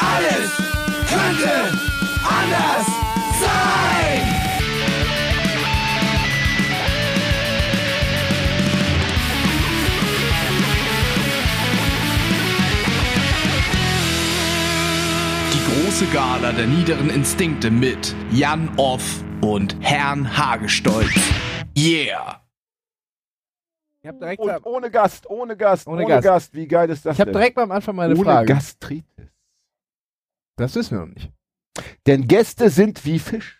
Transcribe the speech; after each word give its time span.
Alles 0.00 0.50
könnte 1.08 1.78
anders 2.24 2.86
sein. 3.40 4.36
Die 15.52 15.84
große 15.84 16.06
Gala 16.06 16.52
der 16.52 16.66
niederen 16.66 17.10
Instinkte 17.10 17.70
mit 17.70 18.14
Jan 18.32 18.70
Off 18.76 19.22
und 19.40 19.76
Herrn 19.80 20.36
Hagestolz. 20.36 21.10
Yeah! 21.76 22.40
Ich 24.02 24.08
habe 24.08 24.18
direkt, 24.18 24.40
Und 24.40 24.64
ohne 24.66 24.90
Gast, 24.90 25.28
ohne 25.28 25.56
Gast, 25.56 25.86
Ohne 25.86 26.04
ohne, 26.04 26.08
Gast. 26.14 26.24
Gast. 26.24 26.54
Wie 26.54 26.66
geil 26.66 26.88
ist 26.88 27.04
das 27.04 27.16
ich 27.16 27.20
hab 27.20 27.26
denn? 27.26 27.34
direkt 27.34 27.58
am 27.58 27.70
Anfang 27.70 27.94
mal 27.96 28.04
eine 28.04 28.14
ohne 28.14 28.24
Frage. 28.24 28.54
Gastritis. 28.54 29.04
Das 30.60 30.74
wissen 30.74 30.98
wir 30.98 31.06
noch 31.06 31.14
nicht. 31.14 31.30
Denn 32.06 32.28
Gäste 32.28 32.70
sind 32.70 33.04
wie 33.04 33.18
Fisch. 33.18 33.58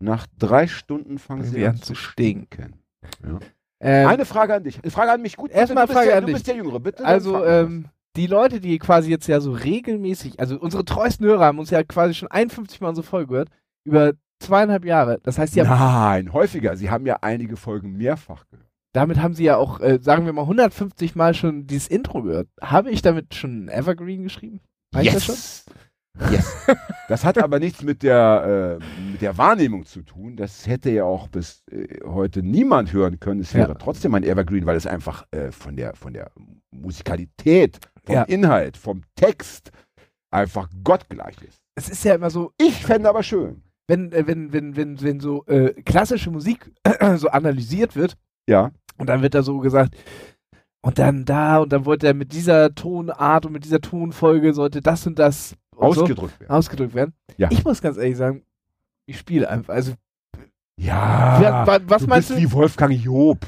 Nach 0.00 0.26
drei 0.38 0.66
Stunden 0.66 1.18
fangen 1.18 1.44
sie 1.44 1.64
an 1.66 1.76
zu 1.76 1.94
stinken. 1.94 2.74
stinken. 3.04 3.40
Ähm, 3.80 4.08
Eine 4.08 4.24
Frage 4.24 4.54
an 4.54 4.64
dich. 4.64 4.82
Eine 4.82 4.90
Frage 4.90 5.12
an 5.12 5.22
mich. 5.22 5.36
Gut, 5.36 5.50
Erstmal 5.50 5.86
du 5.86 5.92
Frage 5.92 6.08
der, 6.08 6.16
an 6.18 6.22
Du 6.22 6.26
dich. 6.26 6.34
bist 6.34 6.46
der 6.48 6.56
Jüngere, 6.56 6.80
bitte. 6.80 7.04
also, 7.04 7.44
ähm, 7.44 7.86
die 8.16 8.26
Leute, 8.26 8.60
die 8.60 8.78
quasi 8.78 9.10
jetzt 9.10 9.26
ja 9.26 9.40
so 9.40 9.52
regelmäßig, 9.52 10.38
also 10.38 10.58
unsere 10.58 10.84
treuesten 10.84 11.24
Hörer 11.26 11.46
haben 11.46 11.58
uns 11.58 11.70
ja 11.70 11.82
quasi 11.82 12.14
schon 12.14 12.30
51 12.30 12.80
Mal 12.80 12.88
unsere 12.90 13.06
Folge 13.06 13.28
gehört, 13.28 13.48
über 13.84 14.12
zweieinhalb 14.40 14.84
Jahre. 14.84 15.18
Das 15.22 15.38
heißt, 15.38 15.54
ja, 15.56 15.64
Nein, 15.64 16.32
häufiger. 16.32 16.76
Sie 16.76 16.90
haben 16.90 17.06
ja 17.06 17.18
einige 17.22 17.56
Folgen 17.56 17.96
mehrfach 17.96 18.44
gehört. 18.50 18.68
damit 18.92 19.22
haben 19.22 19.34
sie 19.34 19.44
ja 19.44 19.56
auch, 19.56 19.80
äh, 19.80 19.98
sagen 20.02 20.26
wir 20.26 20.32
mal, 20.32 20.42
150 20.42 21.14
Mal 21.14 21.32
schon 21.32 21.66
dieses 21.66 21.88
Intro 21.88 22.22
gehört. 22.22 22.48
Habe 22.60 22.90
ich 22.90 23.00
damit 23.02 23.34
schon 23.34 23.68
Evergreen 23.68 24.24
geschrieben? 24.24 24.60
Heißt 24.94 25.14
das 25.14 25.24
schon? 25.24 25.34
Yes. 25.34 25.64
Yes. 26.30 26.56
Das 27.08 27.24
hat 27.24 27.38
aber 27.38 27.58
nichts 27.58 27.82
mit 27.82 28.02
der, 28.02 28.78
äh, 28.80 29.02
mit 29.12 29.22
der 29.22 29.36
Wahrnehmung 29.38 29.86
zu 29.86 30.02
tun. 30.02 30.36
Das 30.36 30.66
hätte 30.66 30.90
ja 30.90 31.04
auch 31.04 31.28
bis 31.28 31.62
äh, 31.70 32.00
heute 32.04 32.42
niemand 32.42 32.92
hören 32.92 33.18
können. 33.18 33.40
Es 33.40 33.54
wäre 33.54 33.70
Ja. 33.72 33.74
trotzdem 33.74 34.14
ein 34.14 34.22
Evergreen, 34.22 34.66
weil 34.66 34.76
es 34.76 34.86
einfach 34.86 35.26
äh, 35.30 35.50
von, 35.50 35.74
der, 35.76 35.94
von 35.94 36.12
der 36.12 36.30
Musikalität, 36.70 37.78
vom 38.04 38.14
Ja. 38.14 38.22
Inhalt, 38.24 38.76
vom 38.76 39.02
Text 39.16 39.70
einfach 40.30 40.68
gottgleich 40.84 41.40
ist. 41.42 41.58
Es 41.74 41.88
ist 41.88 42.04
ja 42.04 42.14
immer 42.14 42.30
so, 42.30 42.52
Ich 42.58 42.84
fände 42.84 43.08
aber 43.08 43.22
schön. 43.22 43.62
wenn, 43.88 44.12
äh, 44.12 44.26
wenn, 44.26 44.52
wenn, 44.52 44.76
wenn, 44.76 45.00
wenn 45.00 45.20
so 45.20 45.44
äh, 45.46 45.72
klassische 45.82 46.30
Musik 46.30 46.70
so 47.16 47.28
analysiert 47.28 47.96
wird, 47.96 48.16
Ja. 48.48 48.70
Und 48.98 49.06
dann 49.08 49.22
wird 49.22 49.34
da 49.34 49.42
so 49.42 49.58
gesagt, 49.58 49.96
und 50.82 50.98
dann 50.98 51.24
da, 51.24 51.58
und 51.58 51.72
dann 51.72 51.84
wollte 51.86 52.06
er 52.08 52.14
mit 52.14 52.32
dieser 52.32 52.74
Tonart 52.74 53.46
und 53.46 53.52
mit 53.52 53.64
dieser 53.64 53.80
Tonfolge 53.80 54.52
sollte 54.52 54.80
das 54.80 55.06
und 55.06 55.18
das 55.18 55.54
und 55.76 55.94
so 55.94 56.02
Ausgedrückt 56.02 56.40
werden. 56.40 56.50
ausgedrückt 56.52 56.94
werden. 56.94 57.14
Ja. 57.38 57.48
Ich 57.50 57.64
muss 57.64 57.80
ganz 57.80 57.96
ehrlich 57.96 58.16
sagen, 58.16 58.44
ich 59.06 59.18
spiele 59.18 59.48
einfach. 59.48 59.74
Also, 59.74 59.92
Ja. 60.78 61.36
Wer- 61.40 61.66
wa- 61.66 61.80
was 61.86 62.02
du 62.02 62.08
meinst 62.08 62.28
bist 62.28 62.38
du? 62.40 62.42
wie 62.44 62.52
Wolfgang 62.52 62.92
Job, 62.92 63.38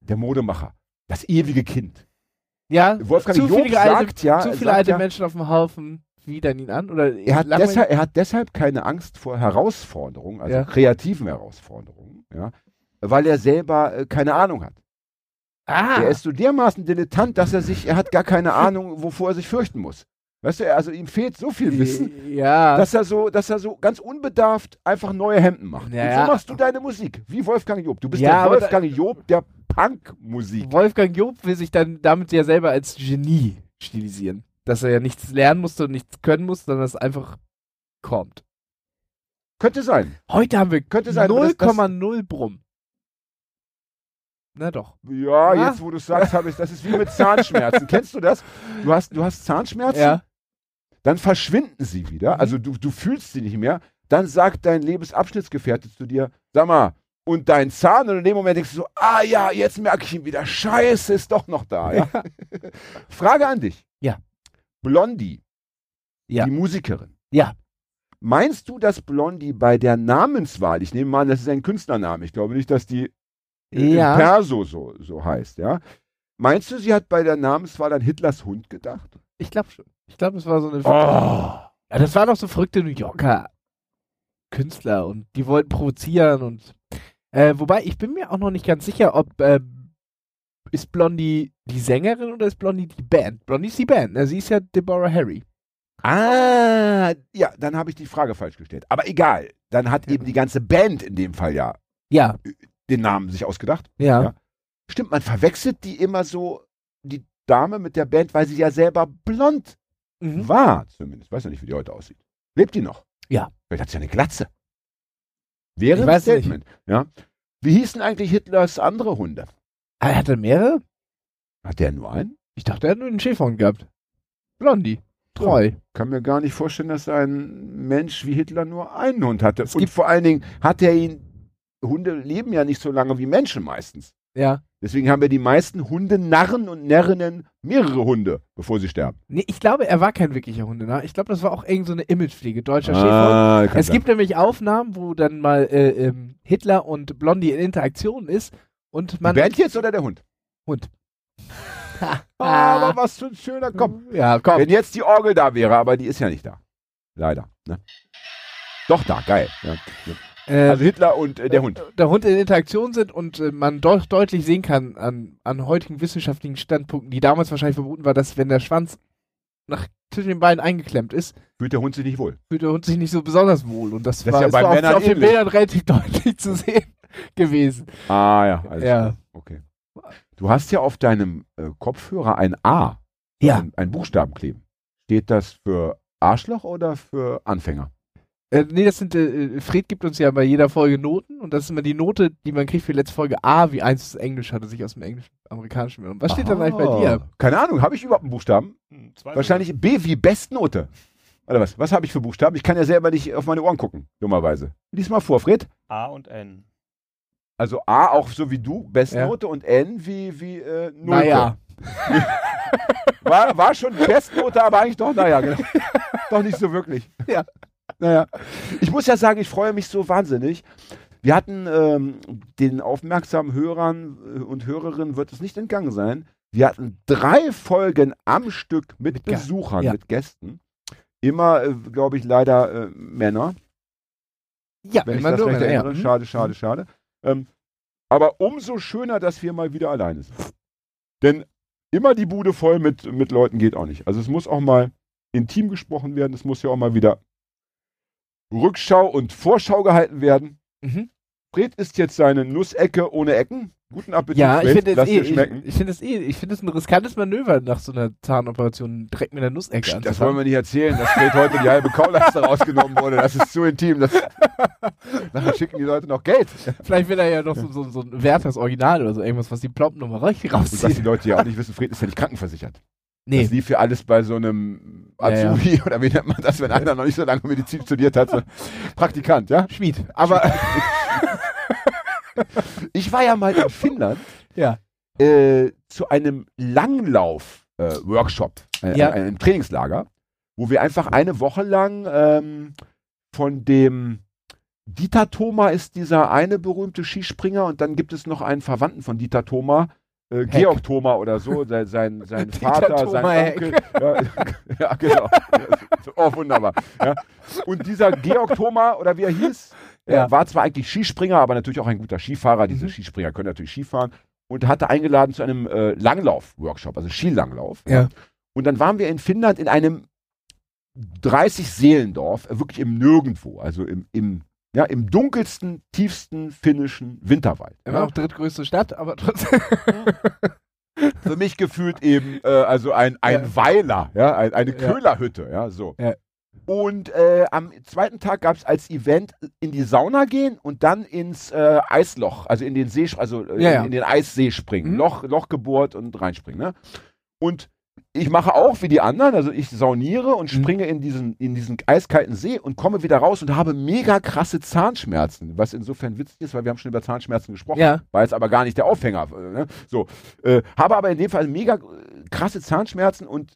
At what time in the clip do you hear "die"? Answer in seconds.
66.46-66.50, 72.86-73.12, 85.36-85.46, 91.66-91.78, 92.88-93.02, 93.78-93.86, 97.96-98.06, 100.24-100.32, 105.84-105.96, 107.02-107.24, 111.66-111.72, 112.74-112.82, 135.28-135.38, 154.94-155.02, 155.96-156.06, 167.10-167.20, 191.82-191.94, 192.46-192.52, 192.92-192.98, 242.14-242.26, 261.62-261.68, 265.78-265.84, 269.60-269.68, 270.72-270.86, 339.72-339.82, 348.88-349.00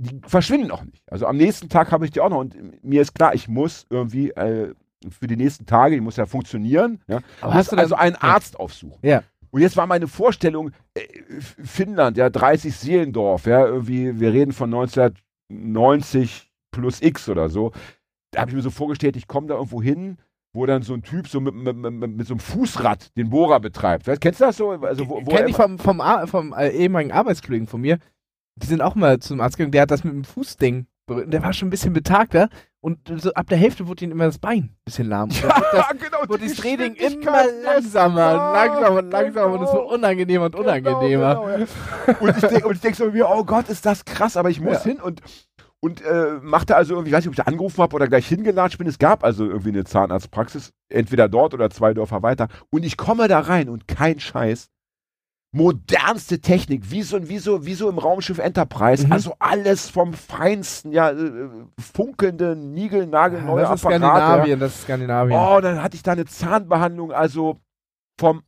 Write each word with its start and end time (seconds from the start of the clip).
die 0.00 0.20
verschwinden 0.26 0.70
auch 0.70 0.84
nicht. 0.84 1.02
Also 1.10 1.26
am 1.26 1.36
nächsten 1.36 1.68
Tag 1.68 1.90
habe 1.90 2.04
ich 2.04 2.12
die 2.12 2.20
auch 2.20 2.30
noch 2.30 2.38
und 2.38 2.54
mir 2.84 3.02
ist 3.02 3.14
klar, 3.14 3.34
ich 3.34 3.48
muss 3.48 3.84
irgendwie 3.90 4.30
äh, 4.30 4.72
für 5.10 5.26
die 5.26 5.36
nächsten 5.36 5.66
Tage, 5.66 5.96
ich 5.96 6.00
muss 6.02 6.16
ja 6.16 6.26
funktionieren, 6.26 7.00
ja, 7.08 7.18
Aber 7.40 7.54
hast 7.54 7.72
du 7.72 7.76
also 7.76 7.94
einen. 7.96 8.14
Arzt 8.16 8.58
aufsuchen. 8.60 8.98
Ja. 9.02 9.22
Und 9.50 9.60
jetzt 9.60 9.76
war 9.76 9.86
meine 9.86 10.08
Vorstellung, 10.08 10.72
äh, 10.94 11.00
Finnland, 11.40 12.16
ja, 12.16 12.28
30 12.30 12.74
Seelendorf, 12.74 13.46
ja, 13.46 13.66
irgendwie, 13.66 14.18
wir 14.20 14.32
reden 14.32 14.52
von 14.52 14.72
1990 15.50 16.50
plus 16.70 17.00
X 17.02 17.28
oder 17.28 17.48
so. 17.48 17.72
Da 18.30 18.40
habe 18.42 18.50
ich 18.50 18.56
mir 18.56 18.62
so 18.62 18.70
vorgestellt, 18.70 19.16
ich 19.16 19.26
komme 19.26 19.46
da 19.46 19.54
irgendwo 19.54 19.82
hin, 19.82 20.18
wo 20.54 20.66
dann 20.66 20.82
so 20.82 20.94
ein 20.94 21.02
Typ 21.02 21.28
so 21.28 21.40
mit, 21.40 21.54
mit, 21.54 21.76
mit, 21.76 22.16
mit 22.16 22.26
so 22.26 22.34
einem 22.34 22.40
Fußrad 22.40 23.16
den 23.16 23.30
Bohrer 23.30 23.60
betreibt. 23.60 24.06
Weißt, 24.06 24.20
kennst 24.20 24.40
du 24.40 24.44
das 24.44 24.56
so? 24.56 24.70
Also, 24.70 25.08
wo, 25.08 25.24
wo 25.24 25.30
Kenn 25.30 25.48
ich 25.48 25.56
vom, 25.56 25.78
vom, 25.78 26.00
Ar- 26.00 26.26
vom 26.26 26.52
äh, 26.52 26.68
ehemaligen 26.70 27.12
Arbeitskollegen 27.12 27.66
von 27.66 27.80
mir. 27.80 27.98
Die 28.56 28.66
sind 28.66 28.82
auch 28.82 28.94
mal 28.94 29.18
zum 29.20 29.40
Arzt 29.40 29.56
gegangen, 29.56 29.72
der 29.72 29.82
hat 29.82 29.90
das 29.90 30.04
mit 30.04 30.12
dem 30.12 30.24
Fußding 30.24 30.86
berührt. 31.06 31.32
Der 31.32 31.42
war 31.42 31.52
schon 31.52 31.68
ein 31.68 31.70
bisschen 31.70 31.92
betagter 31.92 32.48
und 32.80 32.98
so 33.20 33.32
ab 33.34 33.48
der 33.48 33.58
Hälfte 33.58 33.88
wurde 33.88 34.04
ihm 34.04 34.12
immer 34.12 34.26
das 34.26 34.38
Bein 34.38 34.58
ein 34.64 34.76
bisschen 34.84 35.08
lahm. 35.08 35.30
Und 35.30 35.42
wird 35.42 35.52
das, 35.52 35.72
Ja, 35.72 35.88
genau, 35.92 36.28
wurde 36.28 36.42
die 36.44 36.48
das 36.48 36.56
Training 36.58 36.94
immer 36.94 37.44
langsamer, 37.64 38.20
Ja, 38.20 38.52
langsamer 38.52 38.98
und 38.98 39.10
langsamer 39.10 39.52
und 39.54 39.62
es 39.62 39.72
wird 39.72 39.82
genau. 39.82 39.94
unangenehmer 39.94 40.44
und 40.46 40.54
unangenehmer. 40.54 41.34
Genau, 41.34 41.46
genau, 41.46 41.66
ja. 42.06 42.16
und 42.20 42.36
ich 42.36 42.48
denke 42.48 42.74
denk 42.78 42.96
so 42.96 43.10
mir, 43.10 43.28
oh 43.28 43.44
Gott, 43.44 43.68
ist 43.68 43.84
das 43.84 44.04
krass, 44.04 44.36
aber 44.36 44.50
ich 44.50 44.60
muss 44.60 44.84
Ja. 44.84 44.90
hin 44.92 45.00
und 45.00 45.20
und 45.80 46.02
äh, 46.04 46.38
machte 46.42 46.74
also 46.74 46.94
irgendwie, 46.94 47.10
ich 47.10 47.14
weiß 47.16 47.24
nicht, 47.24 47.28
ob 47.28 47.34
ich 47.34 47.44
da 47.44 47.50
angerufen 47.50 47.80
habe 47.82 47.94
oder 47.94 48.08
gleich 48.08 48.26
hingelatscht 48.26 48.78
bin. 48.78 48.88
Es 48.88 48.98
gab 48.98 49.22
also 49.22 49.44
irgendwie 49.44 49.68
eine 49.68 49.84
Zahnarztpraxis, 49.84 50.72
entweder 50.88 51.28
dort 51.28 51.54
oder 51.54 51.70
zwei 51.70 51.94
Dörfer 51.94 52.22
weiter. 52.22 52.48
Und 52.70 52.84
ich 52.84 52.96
komme 52.96 53.28
da 53.28 53.38
rein 53.38 53.68
und 53.68 53.86
kein 53.86 54.18
Scheiß. 54.18 54.70
Modernste 55.58 56.40
Technik, 56.40 56.90
wie 56.90 57.02
so, 57.02 57.28
wie 57.28 57.38
so, 57.38 57.66
wie 57.66 57.74
so 57.74 57.90
im 57.90 57.98
Raumschiff 57.98 58.38
Enterprise. 58.38 59.04
Mhm. 59.06 59.12
Also 59.12 59.34
alles 59.38 59.90
vom 59.90 60.14
Feinsten, 60.14 60.92
ja, 60.92 61.10
äh, 61.10 61.48
funkelnde, 61.78 62.56
niegelnagelneue 62.56 63.62
das 63.62 63.80
ist 63.80 63.84
Apparate. 63.84 64.04
ja. 64.04 64.10
Skandinavien, 64.10 64.60
das 64.60 64.74
ist 64.74 64.82
Skandinavien. 64.82 65.38
Oh, 65.38 65.60
dann 65.60 65.82
hatte 65.82 65.96
ich 65.96 66.02
da 66.02 66.12
eine 66.12 66.24
Zahnbehandlung, 66.24 67.12
also 67.12 67.58
vom 68.18 68.42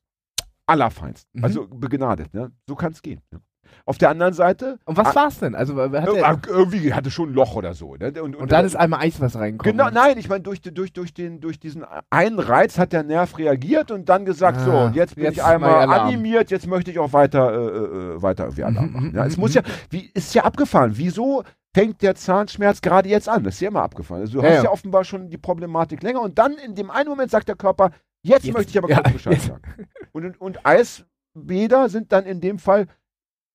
Allerfeinsten. 0.67 1.41
Mhm. 1.41 1.45
Also 1.45 1.67
begnadet, 1.69 2.33
ne? 2.33 2.53
So 2.69 2.77
kann 2.77 2.93
es 2.93 3.03
gehen. 3.03 3.21
Ne? 3.33 3.41
Auf 3.87 3.99
der 3.99 4.11
anderen 4.11 4.33
Seite, 4.35 4.79
Und 4.85 4.97
was 4.97 5.15
war's 5.15 5.39
denn? 5.39 5.55
Also 5.55 5.77
hat 5.77 5.93
er, 5.93 6.39
irgendwie 6.49 6.93
hatte 6.95 7.11
schon 7.11 7.31
ein 7.31 7.35
Loch 7.35 7.55
oder 7.57 7.75
so. 7.75 7.97
Ne? 7.97 8.13
Und, 8.23 8.37
und 8.37 8.53
dann 8.53 8.65
ist 8.65 8.77
einmal 8.77 9.01
Eiswasser 9.01 9.41
reingekommen. 9.41 9.77
Genau, 9.77 9.91
nein, 9.91 10.19
ich 10.19 10.29
meine, 10.29 10.43
durch, 10.43 10.61
durch, 10.61 10.93
durch, 10.93 11.15
den, 11.15 11.41
durch 11.41 11.59
diesen 11.59 11.85
einen 12.11 12.39
Reiz 12.39 12.79
hat 12.79 12.93
der 12.93 13.03
Nerv 13.03 13.39
reagiert 13.39 13.91
und 13.91 14.09
dann 14.09 14.25
gesagt, 14.25 14.61
so, 14.61 14.71
Ah, 14.73 14.85
und 14.87 14.97
jetzt 14.97 15.15
bin 15.15 15.25
jetzt 15.25 15.37
ich 15.39 15.43
mal 15.43 15.55
einmal 15.55 15.89
animiert, 15.91 16.51
jetzt 16.51 16.67
möchte 16.67 16.91
ich 16.91 16.99
auch 16.99 17.13
weiter, 17.13 17.53
äh, 17.53 17.57
äh, 18.17 18.23
weiter 18.23 18.45
irgendwie 18.45 18.65
Alarm 18.65 18.93
machen. 18.93 19.13
Ja, 19.15 19.27
es 19.27 19.37
muss 19.37 19.55
ja, 19.55 19.63
wie, 19.91 20.11
ist 20.15 20.35
ja 20.35 20.45
abgefahren. 20.45 20.93
Wieso 20.95 21.43
fängt 21.75 22.03
der 22.03 22.15
Zahnschmerz 22.15 22.81
gerade 22.81 23.09
jetzt 23.09 23.29
an? 23.29 23.45
Das 23.45 23.55
ist 23.55 23.61
ja 23.61 23.69
immer 23.69 23.83
abgefahren. 23.83 24.21
Also 24.23 24.39
du 24.41 24.45
Ja, 24.45 24.51
hast 24.51 24.57
ja. 24.59 24.65
ja 24.65 24.71
offenbar 24.71 25.05
schon 25.05 25.29
die 25.31 25.39
Problematik 25.39 26.03
länger 26.03 26.21
und 26.21 26.39
dann 26.39 26.55
in 26.55 26.75
dem 26.75 26.91
einen 26.91 27.09
Moment 27.09 27.31
sagt 27.31 27.49
der 27.49 27.57
Körper, 27.57 27.91
jetzt, 28.23 28.45
Jetzt. 28.45 28.55
möchte 28.55 28.71
ich 28.71 28.79
aber 28.79 28.89
Ja, 28.91 29.01
kurz 29.01 29.13
Bescheid 29.13 29.41
sagen. 29.41 29.63
Und, 30.13 30.41
und 30.41 30.67
Eisbäder 31.35 31.89
sind 31.89 32.13
dann 32.13 32.25
in 32.27 32.41
dem 32.41 32.59
Fall 32.59 32.87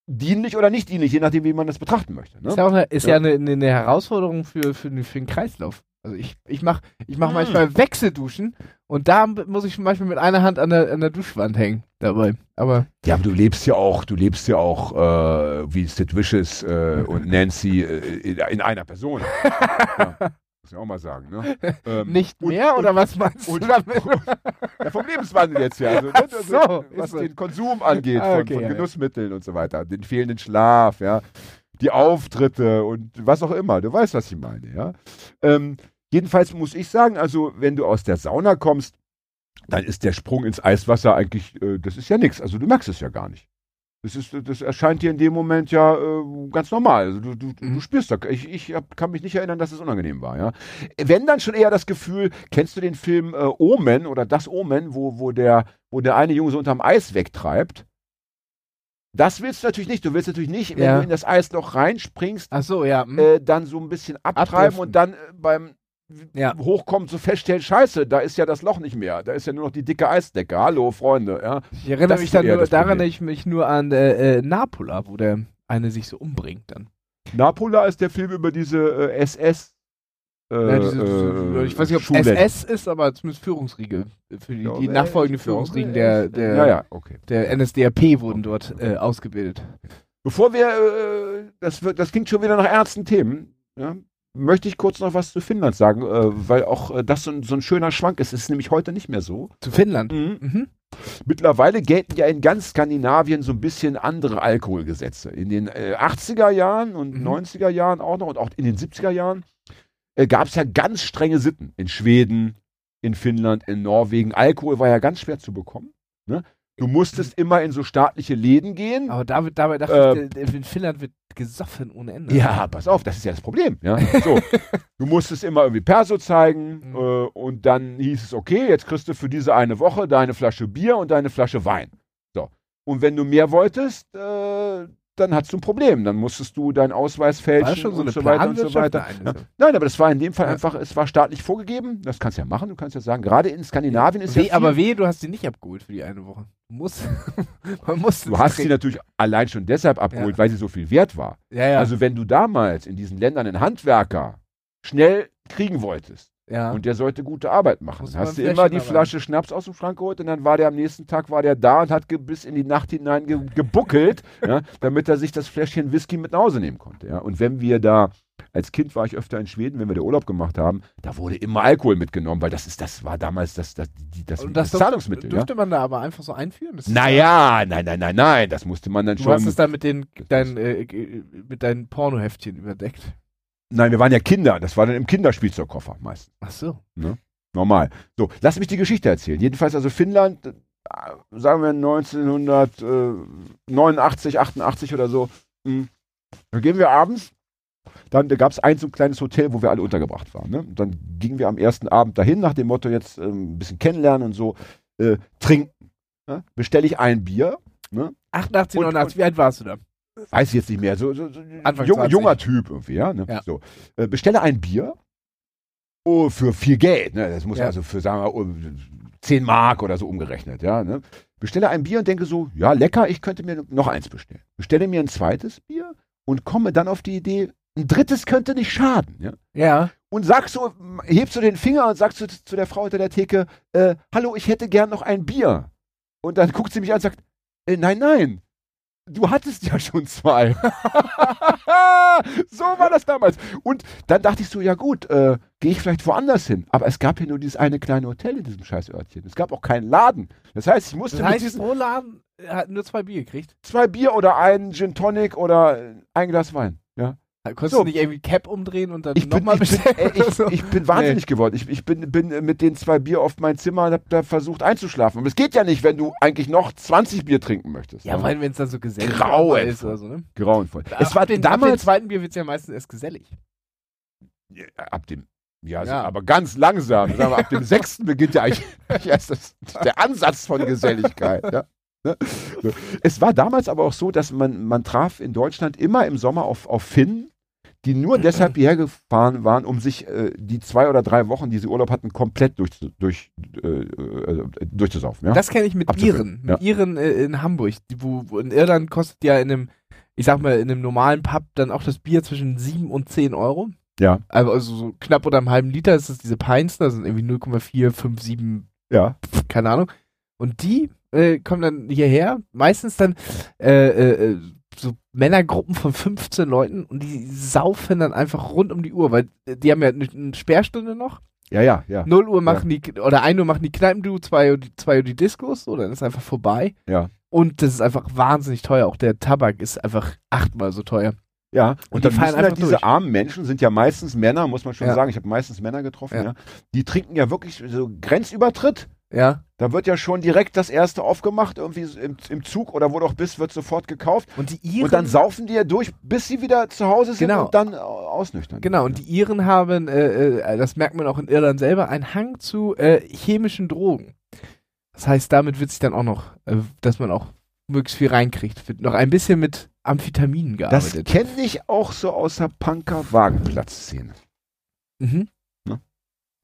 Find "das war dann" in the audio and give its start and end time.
184.60-184.96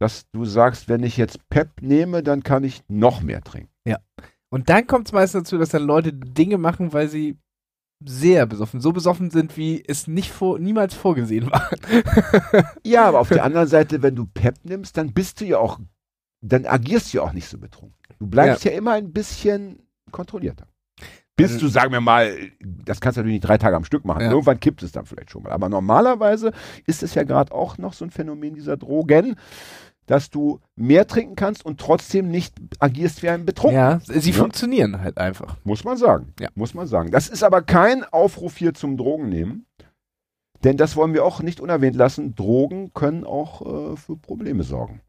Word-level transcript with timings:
Dass 0.02 0.28
du 0.32 0.46
sagst, 0.46 0.90
wenn 0.90 1.04
ich 1.04 1.16
jetzt 1.16 1.48
Pep 1.50 1.70
nehme, 1.82 2.24
dann 2.24 2.42
kann 2.42 2.64
ich 2.64 2.82
noch 2.88 3.22
mehr 3.22 3.42
trinken. 3.44 3.70
Und 4.54 4.68
dann 4.68 4.86
kommt 4.86 5.08
es 5.08 5.14
meist 5.14 5.34
dazu, 5.34 5.58
dass 5.58 5.70
dann 5.70 5.84
Leute 5.84 6.12
Dinge 6.12 6.58
machen, 6.58 6.92
weil 6.92 7.08
sie 7.08 7.38
sehr 8.04 8.46
besoffen, 8.46 8.82
so 8.82 8.92
besoffen 8.92 9.30
sind, 9.32 9.56
wie 9.56 9.82
es 9.88 10.08
nicht 10.08 10.32
vor, 10.32 10.60
niemals 10.60 10.94
vorgesehen 10.94 11.50
war. 11.50 11.70
Ja, 12.84 13.06
aber 13.08 13.20
auf 13.20 13.30
der 13.30 13.46
anderen 13.46 13.68
Seite, 13.68 14.02
wenn 14.02 14.16
du 14.16 14.26
Pep 14.26 14.56
nimmst, 14.64 14.98
dann 14.98 15.14
bist 15.14 15.40
du 15.40 15.46
ja 15.46 15.58
auch, 15.60 15.80
dann 16.42 16.66
agierst 16.66 17.14
du 17.14 17.18
ja 17.20 17.24
auch 17.24 17.32
nicht 17.32 17.48
so 17.48 17.58
betrunken. 17.60 17.96
Du 18.20 18.28
bleibst 18.28 18.66
ja, 18.66 18.72
immer 18.72 18.94
ein 18.94 19.14
bisschen 19.14 19.80
kontrollierter. 20.12 20.68
Bis 21.38 21.54
Also- 21.54 21.68
du, 21.68 21.72
sagen 21.72 21.94
wir 21.94 22.02
mal, 22.02 22.36
das 22.60 23.00
kannst 23.00 23.16
du 23.18 23.22
natürlich 23.22 23.36
nicht 23.36 23.48
drei 23.48 23.58
Tage 23.58 23.76
am 23.78 23.86
Stück 23.86 24.04
machen. 24.04 24.22
Ja. 24.24 24.32
Irgendwann 24.32 24.60
kippt 24.60 24.84
es 24.84 24.92
dann 24.92 25.06
vielleicht 25.06 25.32
schon 25.32 25.44
mal. 25.44 25.52
Aber 25.52 25.70
normalerweise 25.70 26.52
ist 26.86 27.04
es 27.04 27.16
ja 27.16 27.24
gerade 27.24 27.54
auch 27.54 27.78
noch 27.78 27.94
so 27.94 28.04
ein 28.04 28.12
Phänomen 28.12 28.54
dieser 28.56 28.76
Drogen, 28.76 29.36
dass 30.12 30.30
du 30.30 30.60
mehr 30.76 31.08
trinken 31.08 31.36
kannst 31.36 31.66
und 31.66 31.80
trotzdem 31.80 32.28
nicht 32.30 32.54
agierst 32.80 33.24
wie 33.24 33.30
ein 33.30 33.46
Betrunkener. 33.46 34.02
ja, 34.06 34.20
sie 34.20 34.32
Ja. 34.32 34.36
funktionieren 34.38 35.02
halt 35.02 35.18
einfach. 35.18 35.56
Muss 35.64 35.86
man 35.86 35.96
sagen. 35.96 36.34
Ja. 36.40 36.50
Muss 36.54 36.74
man 36.74 36.86
sagen. 36.86 37.12
Das 37.12 37.30
ist 37.30 37.44
aber 37.44 37.62
kein 37.62 38.04
Aufruf 38.04 38.58
hier 38.58 38.74
zum 38.74 38.98
Drogennehmen. 38.98 39.66
Denn 40.66 40.76
das 40.76 40.98
wollen 40.98 41.14
wir 41.14 41.24
auch 41.24 41.42
nicht 41.42 41.62
unerwähnt 41.62 41.96
lassen. 41.96 42.36
Drogen 42.36 42.94
können 42.94 43.24
auch 43.24 43.94
äh, 43.94 43.96
für 43.96 44.18
Probleme 44.18 44.64
sorgen. 44.64 45.00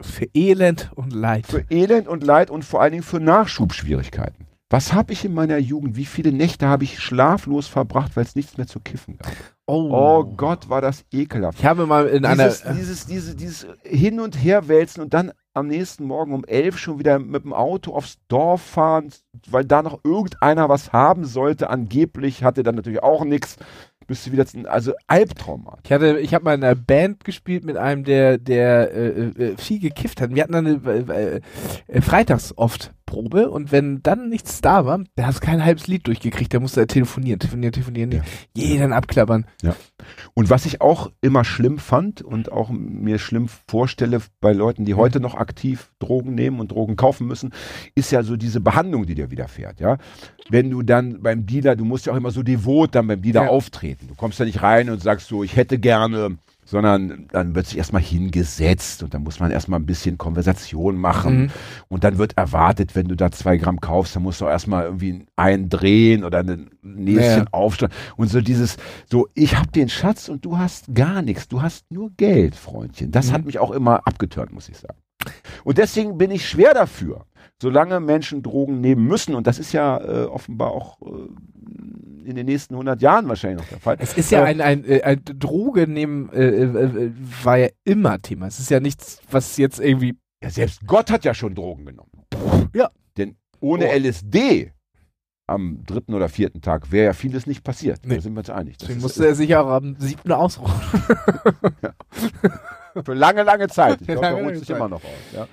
Für 0.00 0.26
Elend 0.32 0.90
und 0.94 1.12
Leid. 1.12 1.46
Für 1.46 1.64
Elend 1.68 2.06
und 2.06 2.22
Leid 2.22 2.48
und 2.50 2.64
vor 2.64 2.80
allen 2.82 2.92
Dingen 2.92 3.02
für 3.02 3.18
Nachschubschwierigkeiten. 3.20 4.46
Was 4.70 4.92
habe 4.92 5.12
ich 5.12 5.24
in 5.24 5.34
meiner 5.34 5.58
Jugend, 5.58 5.96
wie 5.96 6.06
viele 6.06 6.30
Nächte 6.32 6.68
habe 6.68 6.84
ich 6.84 7.00
schlaflos 7.00 7.66
verbracht, 7.66 8.16
weil 8.16 8.24
es 8.24 8.36
nichts 8.36 8.56
mehr 8.58 8.66
zu 8.68 8.78
kiffen 8.80 9.16
gab? 9.18 9.32
Oh 9.68 10.22
Gott, 10.24 10.68
war 10.68 10.80
das 10.80 11.04
ekelhaft. 11.12 11.58
Ich 11.58 11.64
habe 11.66 11.86
mal 11.86 12.06
in 12.06 12.22
Dieses, 12.22 12.62
einer. 12.64 12.74
dieses, 12.76 13.06
dieses, 13.06 13.36
dieses 13.36 13.66
Hin- 13.82 14.20
und 14.20 14.36
Herwälzen 14.42 15.02
und 15.02 15.12
dann 15.12 15.32
am 15.54 15.66
nächsten 15.66 16.04
Morgen 16.04 16.34
um 16.34 16.44
elf 16.44 16.78
schon 16.78 16.98
wieder 16.98 17.18
mit 17.18 17.42
dem 17.44 17.52
Auto 17.52 17.92
aufs 17.94 18.18
Dorf 18.28 18.62
fahren, 18.62 19.10
weil 19.48 19.64
da 19.64 19.82
noch 19.82 20.04
irgendeiner 20.04 20.68
was 20.68 20.92
haben 20.92 21.24
sollte. 21.24 21.68
Angeblich 21.70 22.44
hatte 22.44 22.62
dann 22.62 22.76
natürlich 22.76 23.02
auch 23.02 23.24
nichts. 23.24 23.56
Bist 24.06 24.24
du 24.24 24.30
wieder, 24.32 24.44
also 24.70 24.92
Albtrauma. 25.08 25.78
Ich 25.82 25.90
hatte, 25.90 26.20
ich 26.20 26.32
habe 26.32 26.44
mal 26.44 26.54
in 26.54 26.62
einer 26.62 26.76
Band 26.76 27.24
gespielt 27.24 27.64
mit 27.64 27.76
einem, 27.76 28.04
der, 28.04 28.38
der 28.38 28.92
äh, 28.94 29.08
äh, 29.08 29.56
viel 29.56 29.80
gekifft 29.80 30.20
hat. 30.20 30.32
Wir 30.32 30.44
hatten 30.44 30.52
dann 30.52 30.66
eine 30.84 31.12
äh, 31.12 31.40
äh, 31.88 32.00
freitags 32.00 32.56
oft 32.56 32.92
Probe 33.06 33.50
und 33.50 33.72
wenn 33.72 34.02
dann 34.02 34.28
nichts 34.28 34.60
da 34.60 34.84
war, 34.84 35.00
der 35.16 35.26
hast 35.28 35.40
kein 35.40 35.64
halbes 35.64 35.86
Lied 35.86 36.06
durchgekriegt, 36.06 36.52
der 36.52 36.60
musste 36.60 36.86
telefonieren, 36.86 37.38
telefonieren, 37.38 37.72
telefonieren, 37.72 38.10
Ja. 38.10 38.22
jeden 38.54 38.92
abklappern. 38.92 39.46
Und 40.34 40.50
was 40.50 40.66
ich 40.66 40.80
auch 40.80 41.10
immer 41.20 41.44
schlimm 41.44 41.78
fand 41.78 42.20
und 42.22 42.50
auch 42.52 42.70
mir 42.70 43.18
schlimm 43.18 43.48
vorstelle 43.68 44.20
bei 44.40 44.52
Leuten, 44.52 44.84
die 44.84 44.94
heute 44.94 45.20
noch 45.20 45.34
aktiv 45.36 45.90
Drogen 46.00 46.34
nehmen 46.34 46.60
und 46.60 46.72
Drogen 46.72 46.96
kaufen 46.96 47.26
müssen, 47.26 47.52
ist 47.94 48.10
ja 48.10 48.22
so 48.22 48.36
diese 48.36 48.60
Behandlung, 48.60 49.06
die 49.06 49.14
dir 49.14 49.30
widerfährt, 49.30 49.80
ja. 49.80 49.98
Wenn 50.50 50.70
du 50.70 50.82
dann 50.82 51.22
beim 51.22 51.46
Dealer, 51.46 51.76
du 51.76 51.84
musst 51.84 52.06
ja 52.06 52.12
auch 52.12 52.16
immer 52.16 52.30
so 52.30 52.42
devot 52.42 52.94
dann 52.94 53.06
beim 53.06 53.22
Dealer 53.22 53.44
Ja. 53.44 53.48
auftreten. 53.48 54.08
Du 54.08 54.14
kommst 54.14 54.38
da 54.40 54.44
nicht 54.44 54.62
rein 54.62 54.90
und 54.90 55.00
sagst 55.02 55.28
so, 55.28 55.42
ich 55.44 55.56
hätte 55.56 55.78
gerne, 55.78 56.38
sondern 56.66 57.28
dann 57.30 57.54
wird 57.54 57.66
sich 57.66 57.78
erstmal 57.78 58.02
hingesetzt 58.02 59.02
und 59.02 59.14
dann 59.14 59.22
muss 59.22 59.40
man 59.40 59.50
erstmal 59.50 59.80
ein 59.80 59.86
bisschen 59.86 60.18
Konversation 60.18 60.96
machen. 60.96 61.42
Mhm. 61.44 61.50
Und 61.88 62.04
dann 62.04 62.18
wird 62.18 62.36
erwartet, 62.36 62.94
wenn 62.94 63.08
du 63.08 63.14
da 63.14 63.30
zwei 63.30 63.56
Gramm 63.56 63.80
kaufst, 63.80 64.14
dann 64.16 64.24
musst 64.24 64.40
du 64.40 64.46
auch 64.46 64.50
erstmal 64.50 64.84
irgendwie 64.84 65.26
einen 65.36 65.68
drehen 65.70 66.24
oder 66.24 66.40
ein 66.40 66.70
Näschen 66.82 67.44
Ja, 67.44 67.52
aufstellen. 67.52 67.92
Und 68.16 68.28
so 68.28 68.40
dieses, 68.40 68.76
so, 69.10 69.28
ich 69.34 69.56
hab 69.56 69.72
den 69.72 69.88
Schatz 69.88 70.28
und 70.28 70.44
du 70.44 70.58
hast 70.58 70.92
gar 70.94 71.22
nichts. 71.22 71.48
Du 71.48 71.62
hast 71.62 71.90
nur 71.90 72.10
Geld, 72.16 72.56
Freundchen. 72.56 73.12
Das 73.12 73.28
Mhm. 73.28 73.32
hat 73.32 73.44
mich 73.46 73.58
auch 73.60 73.70
immer 73.70 74.06
abgeturnt, 74.06 74.52
muss 74.52 74.68
ich 74.68 74.76
sagen. 74.76 74.98
Und 75.64 75.78
deswegen 75.78 76.18
bin 76.18 76.30
ich 76.30 76.48
schwer 76.48 76.74
dafür, 76.74 77.26
solange 77.60 78.00
Menschen 78.00 78.42
Drogen 78.42 78.80
nehmen 78.80 79.06
müssen. 79.06 79.34
Und 79.34 79.46
das 79.46 79.58
ist 79.58 79.72
ja 79.72 79.98
äh, 79.98 80.24
offenbar 80.26 80.72
auch 80.72 81.00
äh, 81.02 81.28
in 82.26 82.36
den 82.36 82.46
nächsten 82.46 82.74
100 82.74 83.00
Jahren 83.02 83.28
wahrscheinlich 83.28 83.60
noch 83.62 83.68
der 83.68 83.80
Fall. 83.80 83.96
Es 83.98 84.16
ist 84.16 84.30
ja 84.30 84.42
Äh, 84.42 84.48
ein, 84.48 84.60
ein, 84.60 84.84
äh, 84.84 85.02
ein 85.02 85.22
Droge 85.24 85.86
nehmen, 85.86 86.30
äh, 86.32 86.46
äh, 86.46 86.64
äh, 86.64 87.12
war 87.44 87.56
ja 87.58 87.68
immer 87.84 88.20
Thema. 88.20 88.46
Es 88.46 88.58
ist 88.58 88.70
ja 88.70 88.80
nichts, 88.80 89.20
was 89.30 89.56
jetzt 89.56 89.80
irgendwie. 89.80 90.16
Ja, 90.42 90.50
selbst 90.50 90.86
Gott 90.86 91.10
hat 91.10 91.24
ja 91.24 91.34
schon 91.34 91.54
Drogen 91.54 91.86
genommen. 91.86 92.10
Ja. 92.74 92.90
Denn 93.16 93.36
ohne 93.60 93.86
Oh. 93.86 93.92
LSD 93.96 94.72
am 95.48 95.84
dritten 95.86 96.12
oder 96.14 96.28
vierten 96.28 96.60
Tag 96.60 96.90
wäre 96.90 97.06
ja 97.06 97.12
vieles 97.12 97.46
nicht 97.46 97.62
passiert. 97.62 98.00
Nee. 98.04 98.16
Da 98.16 98.20
sind 98.20 98.34
wir 98.34 98.40
uns 98.40 98.50
einig. 98.50 98.76
Das 98.78 98.88
Deswegen 98.88 98.98
ist- 98.98 99.02
musste 99.04 99.26
er 99.26 99.34
sich 99.36 99.54
auch 99.56 99.68
am 99.68 99.94
siebten 99.98 100.32
ausruhen. 100.32 100.72
für 103.04 103.14
lange, 103.14 103.42
lange 103.42 103.68
Zeit. 103.68 104.00
Ich 104.00 104.06
glaube, 104.08 104.26
er 104.26 104.32
lange 104.32 104.56
sich 104.58 104.66
Zeit. 104.68 104.76
immer 104.76 104.88
noch 104.88 105.02
aus. 105.04 105.10
Ja. 105.32 105.46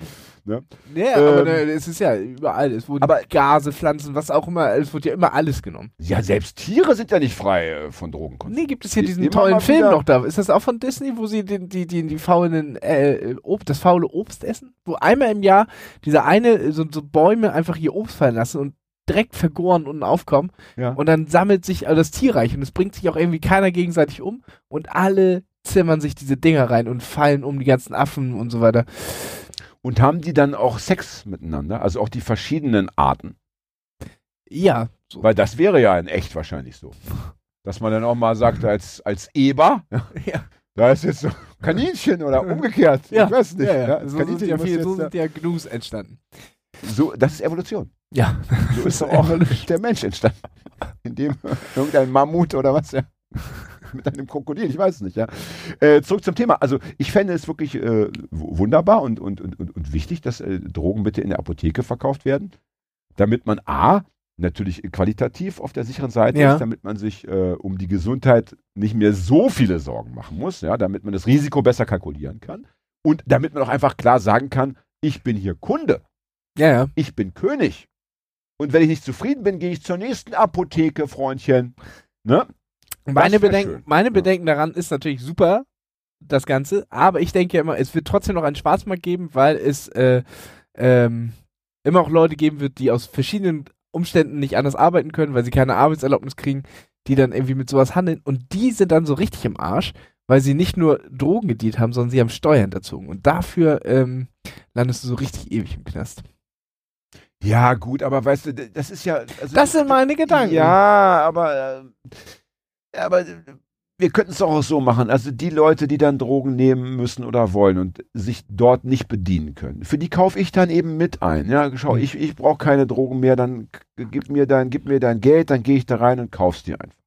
Ne? 0.46 0.62
Ja, 0.94 1.16
aber 1.16 1.40
Ähm, 1.40 1.46
ne, 1.46 1.52
es 1.74 1.88
ist 1.88 2.00
ja 2.00 2.18
überall. 2.18 2.72
Es 2.74 2.90
wurden 2.90 3.04
aber- 3.04 3.22
Gase, 3.30 3.72
Pflanzen, 3.72 4.14
was 4.14 4.30
auch 4.30 4.48
immer. 4.48 4.74
Es 4.76 4.94
wird 4.94 5.06
ja 5.06 5.14
immer 5.14 5.34
alles 5.34 5.62
genommen. 5.62 5.92
ja, 6.00 6.22
selbst 6.22 6.58
Tiere 6.58 6.96
sind 6.96 7.12
ja 7.12 7.20
nicht 7.20 7.34
frei 7.36 7.70
äh, 7.70 7.92
von 7.92 8.12
Drogenkonsum. 8.12 8.54
Nee, 8.60 8.66
gibt 8.68 8.84
es 8.84 8.94
hier 8.94 9.04
Die- 9.04 9.08
diesen 9.08 9.32
tollen 9.32 9.62
Film 9.62 9.80
wieder- 9.80 9.92
noch 9.92 10.04
da? 10.04 10.24
Ist 10.26 10.38
das 10.38 10.50
auch 10.50 10.62
von 10.62 10.80
Disney, 10.80 11.14
wo 11.16 11.28
sie 11.28 11.46
den, 11.46 11.70
die, 11.70 11.88
die, 11.88 12.06
die 12.06 12.18
faulen, 12.18 12.76
äh, 12.78 13.36
Ob 13.44 13.66
das 13.66 13.80
faule 13.80 14.08
Obst 14.08 14.44
essen? 14.44 14.74
Wo 14.86 14.96
einmal 14.96 15.32
im 15.32 15.44
Jahr 15.44 15.68
diese 16.04 16.24
eine, 16.26 16.72
so, 16.74 16.84
so 16.92 17.02
Bäume 17.02 17.54
einfach 17.54 17.78
ihr 17.78 17.94
Obst 17.94 18.16
fallen 18.18 18.36
lassen 18.36 18.60
und 18.60 18.74
direkt 19.10 19.36
vergoren 19.36 19.86
unten 19.86 20.04
aufkommen. 20.04 20.52
Ja. 20.78 20.90
Und 20.94 21.08
dann 21.08 21.28
sammelt 21.28 21.66
sich 21.66 21.88
also 21.88 21.98
das 22.00 22.12
Tierreich 22.12 22.56
und 22.56 22.62
es 22.62 22.72
bringt 22.72 22.96
sich 22.96 23.08
auch 23.10 23.16
irgendwie 23.18 23.40
keiner 23.42 23.72
gegenseitig 23.72 24.22
um 24.22 24.44
und 24.68 24.94
alle 24.96 25.44
zimmern 25.66 26.02
sich 26.02 26.16
diese 26.16 26.36
Dinger 26.38 26.70
rein 26.70 26.88
und 26.90 27.02
fallen 27.04 27.44
um 27.46 27.60
die 27.60 27.66
ganzen 27.66 27.94
Affen 27.96 28.34
und 28.34 28.50
so 28.50 28.60
weiter. 28.62 28.84
Und 29.86 30.00
haben 30.00 30.22
die 30.22 30.34
dann 30.34 30.56
auch 30.56 30.80
Sex 30.80 31.26
miteinander? 31.26 31.82
Also 31.82 32.00
auch 32.00 32.10
die 32.10 32.22
verschiedenen 32.22 32.90
Arten? 32.96 33.36
Ja, 34.50 34.88
so. 35.12 35.22
Weil 35.24 35.36
das 35.36 35.58
wäre 35.58 35.82
ja 35.82 35.98
in 36.00 36.08
echt 36.08 36.36
wahrscheinlich 36.36 36.78
so. 36.78 36.92
Dass 37.66 37.80
man 37.80 37.92
dann 37.92 38.04
auch 38.04 38.16
mal 38.16 38.36
sagt, 38.36 38.64
als, 38.64 39.02
als 39.02 39.30
Eber, 39.34 39.84
ja, 40.26 40.46
da 40.76 40.92
ist 40.92 41.04
jetzt 41.04 41.20
so 41.22 41.30
Kaninchen 41.62 42.24
oder 42.24 42.42
umgekehrt. 42.46 43.10
ja, 43.12 43.26
Ich 43.26 43.32
weiß 43.32 43.56
nicht. 43.56 43.68
Ja, 43.68 43.76
ja. 43.76 44.00
das 44.00 44.12
So, 44.12 44.18
sind 44.18 44.42
ja 44.42 44.58
viel, 44.58 44.82
so 44.84 44.96
sind 44.96 45.14
ja 45.14 45.28
Gnus 45.28 45.66
entstanden. 45.66 46.20
so, 46.82 47.14
das 47.18 47.34
ist 47.34 47.42
Evolution. 47.42 47.92
Ja. 48.14 48.40
So 48.76 48.84
ist 48.88 49.02
doch 49.02 49.10
auch 49.10 49.30
der 49.68 49.80
Mensch 49.80 50.04
entstanden. 50.04 50.40
Indem 51.04 51.36
irgendein 51.76 52.12
Mammut 52.12 52.56
oder 52.56 52.74
was, 52.74 52.92
ja. 52.92 53.02
Mit 53.96 54.08
einem 54.08 54.28
Krokodil, 54.28 54.66
ich 54.66 54.78
weiß 54.78 54.96
es 54.96 55.02
nicht, 55.02 55.16
ja. 55.16 55.28
Äh, 55.80 56.02
zurück 56.02 56.24
zum 56.24 56.36
Thema. 56.36 56.56
Also 56.56 56.80
ich 56.98 57.12
fände 57.12 57.34
es 57.34 57.48
wirklich 57.48 57.76
äh, 57.76 58.10
wunderbar 58.32 59.02
und, 59.02 59.20
und, 59.20 59.42
und, 59.42 59.60
und, 59.60 59.76
und 59.76 59.94
wichtig, 59.94 60.22
dass 60.22 60.42
äh, 60.42 60.60
Drogen 60.60 61.04
bitte 61.04 61.22
in 61.22 61.30
der 61.30 61.40
Apotheke 61.40 61.84
verkauft 61.84 62.26
werden, 62.26 62.52
damit 63.16 63.46
man 63.46 63.60
A, 63.66 64.02
natürlich 64.38 64.82
qualitativ 64.92 65.60
auf 65.60 65.74
der 65.74 65.84
sicheren 65.84 66.10
Seite 66.10 66.40
Ja. 66.40 66.54
ist, 66.54 66.60
damit 66.60 66.84
man 66.84 66.98
sich 66.98 67.28
äh, 67.28 67.54
um 67.54 67.78
die 67.78 67.88
Gesundheit 67.88 68.58
nicht 68.76 68.96
mehr 68.96 69.14
so 69.14 69.50
viele 69.50 69.80
Sorgen 69.80 70.14
machen 70.16 70.38
muss, 70.40 70.62
ja, 70.62 70.76
damit 70.78 71.04
man 71.04 71.14
das 71.14 71.28
Risiko 71.28 71.62
besser 71.62 71.86
kalkulieren 71.86 72.40
kann 72.40 72.66
und 73.06 73.24
damit 73.28 73.54
man 73.54 73.62
auch 73.62 73.70
einfach 73.70 73.96
klar 73.96 74.20
sagen 74.20 74.50
kann, 74.50 74.78
ich 75.02 75.22
bin 75.22 75.36
hier 75.38 75.54
Kunde 75.54 76.02
Ja, 76.58 76.68
ja. 76.72 76.88
ich 76.96 77.16
bin 77.16 77.34
König. 77.36 77.88
Und 78.60 78.72
wenn 78.74 78.82
ich 78.82 78.88
nicht 78.88 79.04
zufrieden 79.04 79.44
bin, 79.44 79.60
gehe 79.60 79.72
ich 79.72 79.84
zur 79.84 79.98
nächsten 79.98 80.34
Apotheke, 80.34 81.08
Freundchen. 81.08 81.76
Ne? 82.24 82.48
Meine, 83.06 83.40
Bedenken, 83.40 83.84
meine 83.86 84.10
Ja. 84.10 84.14
Bedenken 84.14 84.46
daran 84.46 84.72
ist 84.72 84.92
natürlich 84.92 85.22
super, 85.22 85.66
das 86.20 86.46
Ganze, 86.46 86.86
aber 86.90 87.20
ich 87.20 87.34
denke 87.34 87.58
ja 87.58 87.62
immer, 87.62 87.78
es 87.78 87.94
wird 87.94 88.08
trotzdem 88.08 88.36
noch 88.36 88.44
einen 88.44 88.56
Schwarzmarkt 88.56 89.04
geben, 89.04 89.30
weil 89.34 89.58
es 89.58 89.90
äh, 89.90 90.24
ähm, 90.76 91.34
immer 91.84 92.00
auch 92.00 92.10
Leute 92.10 92.36
geben 92.36 92.60
wird, 92.62 92.80
die 92.80 92.92
aus 92.92 93.06
verschiedenen 93.08 93.66
Umständen 93.92 94.40
nicht 94.40 94.56
anders 94.58 94.76
arbeiten 94.76 95.12
können, 95.12 95.34
weil 95.34 95.44
sie 95.44 95.52
keine 95.52 95.76
Arbeitserlaubnis 95.76 96.36
kriegen, 96.38 96.64
die 97.08 97.16
dann 97.16 97.34
irgendwie 97.34 97.56
mit 97.56 97.70
sowas 97.70 97.96
handeln 97.96 98.22
und 98.24 98.54
die 98.54 98.72
sind 98.72 98.92
dann 98.92 99.06
so 99.06 99.14
richtig 99.16 99.44
im 99.44 99.60
Arsch, 99.60 99.92
weil 100.28 100.40
sie 100.40 100.54
nicht 100.54 100.78
nur 100.78 101.00
Drogen 101.12 101.50
gedient 101.50 101.78
haben, 101.80 101.92
sondern 101.92 102.10
sie 102.10 102.22
haben 102.22 102.30
Steuern 102.30 102.62
hinterzogen. 102.62 103.10
Und 103.10 103.28
dafür 103.28 103.82
ähm, 103.86 104.30
landest 104.74 105.04
du 105.04 105.10
so 105.10 105.16
richtig 105.16 105.52
ewig 105.52 105.76
im 105.76 105.84
Knast. 105.84 106.24
Ja, 107.44 107.74
gut, 107.74 108.02
aber 108.04 108.24
weißt 108.24 108.46
du, 108.46 108.54
das 108.54 108.90
ist 108.90 109.04
ja. 109.04 109.16
Also, 109.42 109.54
Das 109.54 109.74
sind 109.74 109.90
meine 109.90 110.16
Gedanken. 110.16 110.56
Ja, 110.56 111.22
aber, 111.26 111.84
äh, 111.84 112.10
aber 112.96 113.22
äh, 113.22 113.36
wir 114.00 114.10
könnten 114.10 114.32
es 114.32 114.42
auch 114.42 114.62
so 114.64 114.82
machen. 114.82 115.10
Also 115.10 115.32
die 115.32 115.50
Leute, 115.50 115.88
die 115.88 115.98
dann 115.98 116.18
Drogen 116.18 116.56
nehmen 116.56 116.96
müssen 116.96 117.24
oder 117.24 117.54
wollen 117.54 117.78
und 117.78 118.04
sich 118.14 118.44
dort 118.50 118.84
nicht 118.86 119.08
bedienen 119.08 119.56
können, 119.56 119.84
für 119.84 119.98
die 119.98 120.10
kaufe 120.10 120.40
ich 120.40 120.52
dann 120.52 120.70
eben 120.70 120.98
mit 120.98 121.22
ein. 121.22 121.50
Ja, 121.50 121.76
schau, 121.78 121.94
Mhm. 121.96 122.02
ich, 122.02 122.16
ich 122.16 122.36
brauche 122.36 122.58
keine 122.58 122.88
Drogen 122.88 123.20
mehr, 123.20 123.36
dann 123.36 123.70
gib 123.96 124.30
mir 124.30 124.46
dein, 124.48 124.70
gib 124.70 124.86
mir 124.86 125.00
dein 125.00 125.22
Geld, 125.22 125.50
dann 125.52 125.64
gehe 125.64 125.78
ich 125.78 125.86
da 125.86 125.98
rein 125.98 126.20
und 126.20 126.32
kauf's 126.32 126.64
dir 126.64 126.82
einfach. 126.82 126.98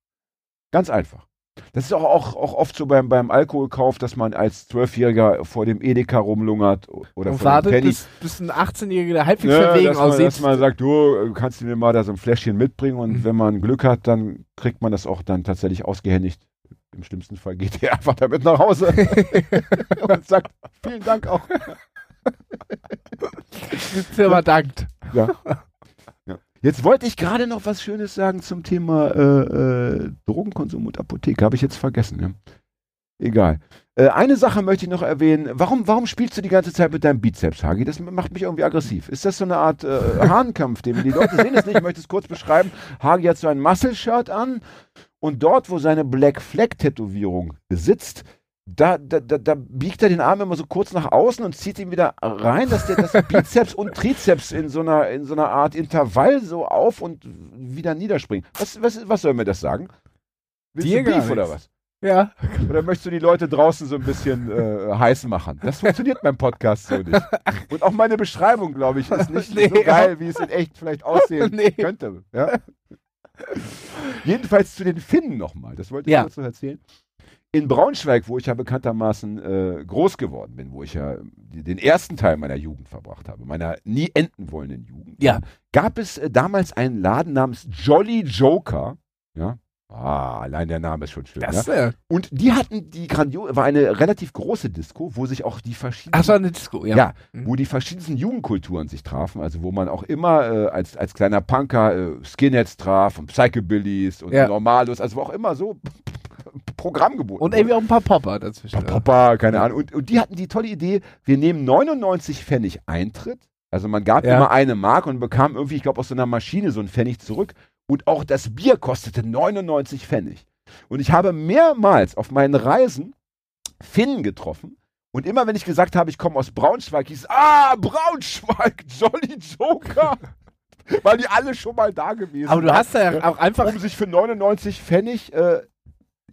Ganz 0.72 0.90
einfach. 0.90 1.26
Das 1.72 1.84
ist 1.84 1.92
auch, 1.92 2.04
auch, 2.04 2.36
auch 2.36 2.52
oft 2.54 2.76
so 2.76 2.86
beim, 2.86 3.08
beim 3.08 3.30
Alkoholkauf, 3.30 3.98
dass 3.98 4.14
man 4.16 4.34
als 4.34 4.68
Zwölfjähriger 4.68 5.44
vor 5.44 5.64
dem 5.66 5.80
Edeka 5.82 6.18
rumlungert 6.18 6.88
oder 6.88 6.98
und 7.14 7.24
vor 7.24 7.24
dem 7.24 7.44
wartet, 7.44 7.72
Penny. 7.72 7.86
bis, 7.86 8.06
bis 8.20 8.40
ein 8.40 8.50
18-Jähriger, 8.50 9.12
der 9.14 9.26
halbwegs 9.26 9.52
Ja, 9.54 9.60
verwegen 9.62 9.86
dass, 9.86 9.96
man, 9.96 10.08
aussieht. 10.10 10.26
dass 10.26 10.40
man 10.40 10.58
sagt, 10.58 10.80
du 10.80 11.32
kannst 11.32 11.60
du 11.60 11.64
mir 11.64 11.76
mal 11.76 11.92
da 11.92 12.04
so 12.04 12.12
ein 12.12 12.16
Fläschchen 12.18 12.56
mitbringen 12.56 12.98
und 12.98 13.10
Mhm. 13.12 13.24
wenn 13.24 13.36
man 13.36 13.60
Glück 13.60 13.84
hat, 13.84 14.06
dann 14.06 14.44
kriegt 14.56 14.82
man 14.82 14.92
das 14.92 15.06
auch 15.06 15.22
dann 15.22 15.44
tatsächlich 15.44 15.84
ausgehändigt. 15.84 16.42
Im 16.96 17.02
schlimmsten 17.04 17.36
Fall 17.36 17.56
geht 17.56 17.82
er 17.82 17.92
einfach 17.94 18.14
damit 18.14 18.44
nach 18.44 18.58
Hause 18.58 18.88
und 20.08 20.26
sagt, 20.26 20.50
vielen 20.82 21.02
Dank 21.04 21.26
auch. 21.26 21.42
Firma 24.12 24.42
dankt. 24.42 24.86
Ja. 25.12 25.28
Jetzt 26.62 26.84
wollte 26.84 27.06
ich 27.06 27.16
gerade 27.16 27.46
noch 27.46 27.66
was 27.66 27.82
Schönes 27.82 28.14
sagen 28.14 28.42
zum 28.42 28.62
Thema 28.62 29.08
äh, 29.08 29.20
äh, 29.22 30.10
Drogenkonsum 30.26 30.86
und 30.86 30.98
Apotheke. 30.98 31.44
Habe 31.44 31.56
ich 31.56 31.62
jetzt 31.62 31.76
vergessen. 31.76 32.20
Ja. 32.20 32.30
Egal. 33.18 33.60
Äh, 33.94 34.08
eine 34.08 34.36
Sache 34.36 34.60
möchte 34.62 34.84
ich 34.84 34.90
noch 34.90 35.02
erwähnen. 35.02 35.48
Warum, 35.54 35.86
warum 35.88 36.06
spielst 36.06 36.36
du 36.36 36.42
die 36.42 36.50
ganze 36.50 36.72
Zeit 36.72 36.92
mit 36.92 37.02
deinem 37.02 37.20
Bizeps, 37.20 37.64
Hagi? 37.64 37.84
Das 37.84 37.98
macht 37.98 38.32
mich 38.32 38.42
irgendwie 38.42 38.64
aggressiv. 38.64 39.08
Ist 39.08 39.24
das 39.24 39.38
so 39.38 39.44
eine 39.44 39.56
Art 39.56 39.84
äh, 39.84 39.88
Hahnkampf, 40.28 40.82
den 40.82 41.02
die 41.02 41.10
Leute 41.10 41.36
sehen 41.36 41.54
es 41.54 41.64
nicht? 41.64 41.78
Ich 41.78 41.82
möchte 41.82 42.00
es 42.00 42.08
kurz 42.08 42.28
beschreiben. 42.28 42.70
Hagi 43.00 43.24
hat 43.24 43.38
so 43.38 43.48
ein 43.48 43.60
Muscle-Shirt 43.60 44.28
an 44.28 44.60
und 45.18 45.42
dort, 45.42 45.70
wo 45.70 45.78
seine 45.78 46.04
Black 46.04 46.42
Flag-Tätowierung 46.42 47.54
sitzt, 47.70 48.24
da, 48.68 48.98
da, 48.98 49.20
da, 49.20 49.38
da 49.38 49.54
biegt 49.56 50.02
er 50.02 50.08
den 50.08 50.20
Arm 50.20 50.40
immer 50.40 50.56
so 50.56 50.66
kurz 50.66 50.92
nach 50.92 51.12
außen 51.12 51.44
und 51.44 51.54
zieht 51.56 51.78
ihn 51.78 51.90
wieder 51.92 52.14
rein, 52.20 52.68
dass 52.68 52.86
der 52.86 52.96
das 52.96 53.12
Bizeps 53.28 53.74
und 53.74 53.94
Trizeps 53.94 54.50
in 54.52 54.68
so 54.68 54.80
einer, 54.80 55.08
in 55.10 55.24
so 55.24 55.34
einer 55.34 55.48
Art 55.50 55.74
Intervall 55.76 56.40
so 56.42 56.66
auf 56.66 57.00
und 57.00 57.22
wieder 57.54 57.94
niederspringen. 57.94 58.44
Was, 58.58 58.82
was, 58.82 59.08
was 59.08 59.22
soll 59.22 59.34
mir 59.34 59.44
das 59.44 59.60
sagen? 59.60 59.88
Willst 60.74 60.88
Dir 60.88 61.04
du 61.04 61.12
Beef 61.12 61.30
oder 61.30 61.48
was? 61.48 61.70
Ja. 62.02 62.32
Oder 62.68 62.82
möchtest 62.82 63.06
du 63.06 63.10
die 63.10 63.18
Leute 63.20 63.48
draußen 63.48 63.86
so 63.86 63.94
ein 63.96 64.02
bisschen 64.02 64.50
äh, 64.50 64.92
heiß 64.94 65.24
machen? 65.28 65.58
Das 65.62 65.80
funktioniert 65.80 66.20
beim 66.22 66.36
Podcast 66.36 66.88
so 66.88 66.98
nicht. 66.98 67.22
Und 67.70 67.82
auch 67.82 67.90
meine 67.92 68.16
Beschreibung, 68.18 68.74
glaube 68.74 69.00
ich, 69.00 69.10
ist 69.10 69.30
nicht 69.30 69.54
Nee, 69.54 69.68
so 69.74 69.82
geil, 69.82 70.20
wie 70.20 70.26
es 70.28 70.38
in 70.38 70.50
echt 70.50 70.76
vielleicht 70.76 71.04
aussehen 71.04 71.52
Nee. 71.54 71.70
könnte. 71.70 72.22
Ja? 72.32 72.58
Jedenfalls 74.24 74.74
zu 74.74 74.84
den 74.84 74.98
Finnen 74.98 75.38
nochmal. 75.38 75.74
Das 75.76 75.90
wollte 75.90 76.10
ich 76.10 76.12
Ja. 76.14 76.22
kurz 76.22 76.36
noch 76.36 76.44
erzählen. 76.44 76.80
In 77.56 77.68
Braunschweig, 77.68 78.28
wo 78.28 78.38
ich 78.38 78.46
ja 78.46 78.54
bekanntermaßen 78.54 79.38
äh, 79.80 79.84
groß 79.86 80.18
geworden 80.18 80.56
bin, 80.56 80.72
wo 80.72 80.82
ich 80.82 80.94
ja 80.94 81.16
den 81.36 81.78
ersten 81.78 82.16
Teil 82.16 82.36
meiner 82.36 82.56
Jugend 82.56 82.88
verbracht 82.88 83.28
habe, 83.28 83.44
meiner 83.44 83.76
nie 83.84 84.10
enden 84.14 84.50
wollenden 84.52 84.84
Jugend, 84.84 85.22
Ja. 85.22 85.40
gab 85.72 85.98
es 85.98 86.18
äh, 86.18 86.30
damals 86.30 86.72
einen 86.72 87.00
Laden 87.00 87.32
namens 87.32 87.66
Jolly 87.70 88.22
Joker. 88.24 88.96
Ja. 89.34 89.58
Ah, 89.88 90.40
allein 90.40 90.66
der 90.66 90.80
Name 90.80 91.04
ist 91.04 91.12
schon 91.12 91.24
schön. 91.26 91.42
ja? 91.42 91.52
Das, 91.52 91.68
äh, 91.68 91.92
Und 92.08 92.28
die 92.32 92.52
hatten 92.52 92.90
die 92.90 93.06
grandiose, 93.06 93.54
war 93.54 93.64
eine 93.64 94.00
relativ 94.00 94.32
große 94.32 94.68
Disco, 94.68 95.12
wo 95.14 95.26
sich 95.26 95.44
auch 95.44 95.60
die 95.60 95.74
verschiedenen, 95.74 96.20
ach, 96.20 96.24
so 96.24 96.32
eine 96.32 96.50
Disco, 96.50 96.84
ja. 96.84 96.96
ja, 96.96 97.12
Mhm. 97.32 97.46
wo 97.46 97.54
die 97.54 97.66
verschiedensten 97.66 98.16
Jugendkulturen 98.16 98.88
sich 98.88 99.04
trafen, 99.04 99.40
also 99.40 99.62
wo 99.62 99.70
man 99.70 99.88
auch 99.88 100.02
immer 100.02 100.50
äh, 100.50 100.66
als, 100.70 100.96
als 100.96 101.14
kleiner 101.14 101.40
Punker 101.40 101.96
äh, 101.96 102.24
Skinheads 102.24 102.76
traf 102.78 103.18
und 103.20 103.26
Psychobillys 103.26 104.24
und 104.24 104.32
Ja. 104.32 104.48
Normalos, 104.48 105.00
also 105.00 105.16
wo 105.16 105.20
auch 105.20 105.30
immer 105.30 105.54
so 105.54 105.78
Programm 106.76 107.16
geboten 107.16 107.42
Und 107.42 107.54
irgendwie 107.54 107.74
auch 107.74 107.80
ein 107.80 107.86
paar 107.86 108.00
Popper 108.00 108.38
dazwischen. 108.38 108.78
Papa, 108.80 109.00
Papa, 109.00 109.36
keine 109.36 109.60
Ahnung. 109.60 109.78
Und, 109.78 109.92
und 109.94 110.08
die 110.08 110.18
hatten 110.20 110.34
die 110.36 110.48
tolle 110.48 110.68
Idee, 110.68 111.00
wir 111.24 111.36
nehmen 111.38 111.64
99 111.64 112.44
Pfennig 112.44 112.80
Eintritt. 112.86 113.40
Also 113.70 113.88
man 113.88 114.04
gab 114.04 114.24
Ja. 114.24 114.36
immer 114.36 114.50
eine 114.50 114.74
Mark 114.74 115.06
und 115.06 115.18
bekam 115.18 115.54
irgendwie, 115.56 115.76
ich 115.76 115.82
glaube, 115.82 116.00
aus 116.00 116.08
so 116.08 116.14
einer 116.14 116.26
Maschine 116.26 116.70
so 116.70 116.80
einen 116.80 116.88
Pfennig 116.88 117.18
zurück. 117.20 117.54
Und 117.88 118.06
auch 118.06 118.24
das 118.24 118.54
Bier 118.54 118.76
kostete 118.76 119.26
99 119.26 120.06
Pfennig. 120.06 120.46
Und 120.88 121.00
ich 121.00 121.12
habe 121.12 121.32
mehrmals 121.32 122.16
auf 122.16 122.30
meinen 122.30 122.54
Reisen 122.54 123.14
Finnen 123.80 124.22
getroffen. 124.22 124.76
Und 125.12 125.26
immer 125.26 125.46
wenn 125.46 125.56
ich 125.56 125.64
gesagt 125.64 125.96
habe, 125.96 126.10
ich 126.10 126.18
komme 126.18 126.36
aus 126.36 126.50
Braunschweig, 126.50 127.08
hieß 127.08 127.26
ah, 127.28 127.74
Braunschweig, 127.76 128.84
Jolly 128.98 129.38
Joker. 129.58 130.16
Weil 131.02 131.18
die 131.18 131.26
alle 131.26 131.54
schon 131.54 131.74
mal 131.74 131.92
da 131.92 132.12
gewesen 132.14 132.48
Aber 132.48 132.62
du 132.62 132.72
hast 132.72 132.94
ja 132.94 133.24
auch 133.24 133.38
einfach. 133.38 133.66
um 133.66 133.78
sich 133.78 133.96
für 133.96 134.06
99 134.06 134.80
Pfennig 134.80 135.32
äh, 135.32 135.62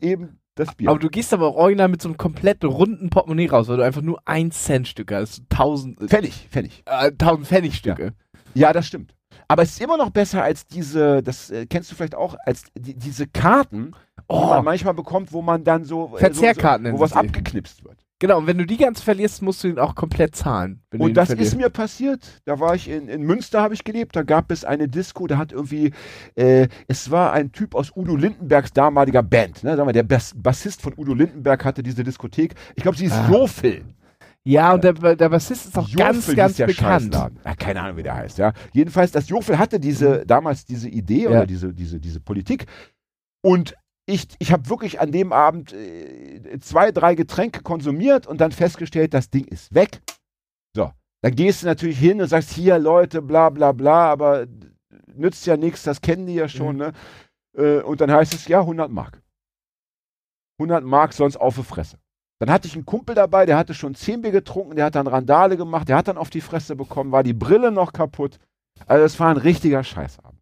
eben 0.03 0.39
das 0.55 0.75
Bier. 0.75 0.89
Aber 0.89 0.99
du 0.99 1.09
gehst 1.09 1.33
aber 1.33 1.47
auch 1.47 1.55
original 1.55 1.87
mit 1.87 2.01
so 2.01 2.09
einem 2.09 2.17
komplett 2.17 2.63
runden 2.63 3.09
Portemonnaie 3.09 3.47
raus, 3.47 3.67
weil 3.67 3.77
du 3.77 3.83
einfach 3.83 4.01
nur 4.01 4.21
ein 4.25 4.51
Cent 4.51 4.87
Stücke 4.87 5.15
hast. 5.15 5.43
Tausend, 5.49 5.99
äh, 6.01 6.07
Pfennig, 6.07 6.47
Pfennig. 6.49 6.83
tausend 7.17 7.47
Pfennig 7.47 7.75
Stücke. 7.75 8.13
Ja, 8.53 8.71
das 8.73 8.85
stimmt. 8.85 9.15
Aber 9.47 9.63
es 9.63 9.71
ist 9.71 9.81
immer 9.81 9.97
noch 9.97 10.11
besser 10.11 10.43
als 10.43 10.67
diese, 10.67 11.23
das 11.23 11.49
äh, 11.49 11.65
kennst 11.65 11.91
du 11.91 11.95
vielleicht 11.95 12.15
auch, 12.15 12.35
als 12.45 12.65
die, 12.77 12.93
diese 12.93 13.27
Karten, 13.27 13.91
die 13.91 14.23
Oh, 14.27 14.47
man 14.47 14.63
manchmal 14.63 14.93
bekommt, 14.93 15.33
wo 15.33 15.41
man 15.41 15.63
dann 15.63 15.83
so, 15.85 16.15
äh, 16.15 16.19
Verzehrkarten 16.19 16.85
so, 16.85 16.87
so 16.87 16.89
nennen 16.89 16.97
wo 16.97 17.01
was 17.01 17.13
abgeknipst 17.13 17.83
wird. 17.83 18.02
Genau. 18.19 18.37
Und 18.39 18.47
wenn 18.47 18.57
du 18.57 18.65
die 18.65 18.77
ganz 18.77 19.01
verlierst, 19.01 19.41
musst 19.41 19.63
du 19.63 19.67
ihn 19.67 19.79
auch 19.79 19.95
komplett 19.95 20.35
zahlen. 20.35 20.81
Und 20.97 21.15
das 21.15 21.27
verlierst. 21.27 21.53
ist 21.53 21.57
mir 21.57 21.69
passiert. 21.69 22.41
Da 22.45 22.59
war 22.59 22.75
ich 22.75 22.89
in, 22.89 23.07
in 23.07 23.21
Münster, 23.23 23.61
habe 23.61 23.73
ich 23.73 23.83
gelebt. 23.83 24.15
Da 24.15 24.23
gab 24.23 24.51
es 24.51 24.63
eine 24.65 24.87
Disco, 24.87 25.27
da 25.27 25.37
hat 25.37 25.51
irgendwie, 25.51 25.91
äh, 26.35 26.67
es 26.87 27.11
war 27.11 27.33
ein 27.33 27.51
Typ 27.51 27.75
aus 27.75 27.91
Udo 27.95 28.15
Lindenbergs 28.15 28.73
damaliger 28.73 29.23
Band. 29.23 29.63
Ne? 29.63 29.75
Sagen 29.75 29.87
wir, 29.87 29.93
der 29.93 30.03
Bass, 30.03 30.33
Bassist 30.35 30.81
von 30.81 30.93
Udo 30.97 31.13
Lindenberg 31.13 31.63
hatte 31.65 31.83
diese 31.83 32.03
Diskothek. 32.03 32.55
Ich 32.75 32.83
glaube, 32.83 32.97
sie 32.97 33.05
ist 33.05 33.13
Ah. 33.13 33.29
Jofel. 33.31 33.83
Ja, 34.45 34.73
und 34.73 34.83
der, 34.83 34.91
der 34.93 35.29
Bassist 35.29 35.67
ist 35.67 35.77
auch 35.77 35.87
Jofel 35.87 35.95
ganz, 36.35 36.35
ganz 36.35 36.57
bekannt. 36.57 37.13
Ja, 37.15 37.55
keine 37.55 37.81
Ahnung, 37.81 37.95
wie 37.95 38.03
der 38.03 38.15
heißt, 38.15 38.37
ja. 38.39 38.51
Jedenfalls, 38.73 39.11
das 39.13 39.29
Jofel 39.29 39.57
hatte 39.57 39.79
diese, 39.79 40.25
damals 40.25 40.65
diese 40.65 40.89
Idee 40.89 41.23
Ja. 41.23 41.29
oder 41.29 41.45
diese, 41.45 41.73
diese, 41.73 41.97
diese 41.99 42.19
Politik. 42.19 42.65
Und 43.41 43.73
ich, 44.05 44.27
ich 44.39 44.51
habe 44.51 44.69
wirklich 44.69 44.99
an 44.99 45.11
dem 45.11 45.31
Abend 45.31 45.73
äh, 45.73 46.59
zwei, 46.59 46.91
drei 46.91 47.15
Getränke 47.15 47.61
konsumiert 47.61 48.27
und 48.27 48.41
dann 48.41 48.51
festgestellt, 48.51 49.13
das 49.13 49.29
Ding 49.29 49.45
ist 49.45 49.73
weg. 49.73 50.01
So, 50.75 50.91
dann 51.21 51.35
gehst 51.35 51.61
du 51.63 51.67
natürlich 51.67 51.99
hin 51.99 52.21
und 52.21 52.27
sagst, 52.27 52.51
hier 52.51 52.79
Leute, 52.79 53.21
bla 53.21 53.49
bla 53.49 53.71
bla, 53.71 54.11
aber 54.11 54.45
nützt 55.15 55.45
ja 55.45 55.57
nichts, 55.57 55.83
das 55.83 56.01
kennen 56.01 56.25
die 56.27 56.35
ja 56.35 56.47
schon, 56.49 56.75
Mhm. 56.75 56.81
ne? 56.81 56.93
Äh, 57.55 57.81
und 57.81 58.01
dann 58.01 58.11
heißt 58.11 58.33
es, 58.33 58.47
ja, 58.47 58.61
100 58.61 58.91
Mark. 58.91 59.21
100 60.59 60.83
Mark 60.83 61.13
sonst 61.13 61.37
auf 61.37 61.55
die 61.55 61.63
Fresse. 61.63 61.97
Dann 62.39 62.51
hatte 62.51 62.67
ich 62.67 62.75
einen 62.75 62.85
Kumpel 62.85 63.15
dabei, 63.15 63.45
der 63.45 63.57
hatte 63.57 63.73
schon 63.73 63.95
10 63.95 64.21
Bier 64.21 64.31
getrunken, 64.31 64.75
der 64.75 64.85
hat 64.85 64.95
dann 64.95 65.07
Randale 65.07 65.55
gemacht, 65.55 65.87
der 65.87 65.95
hat 65.97 66.07
dann 66.07 66.17
auf 66.17 66.29
die 66.29 66.41
Fresse 66.41 66.75
bekommen, 66.75 67.11
war 67.11 67.23
die 67.23 67.33
Brille 67.33 67.71
noch 67.71 67.93
kaputt. 67.93 68.39
Also 68.85 69.05
es 69.05 69.19
war 69.19 69.29
ein 69.29 69.37
richtiger 69.37 69.83
Scheißabend. 69.83 70.39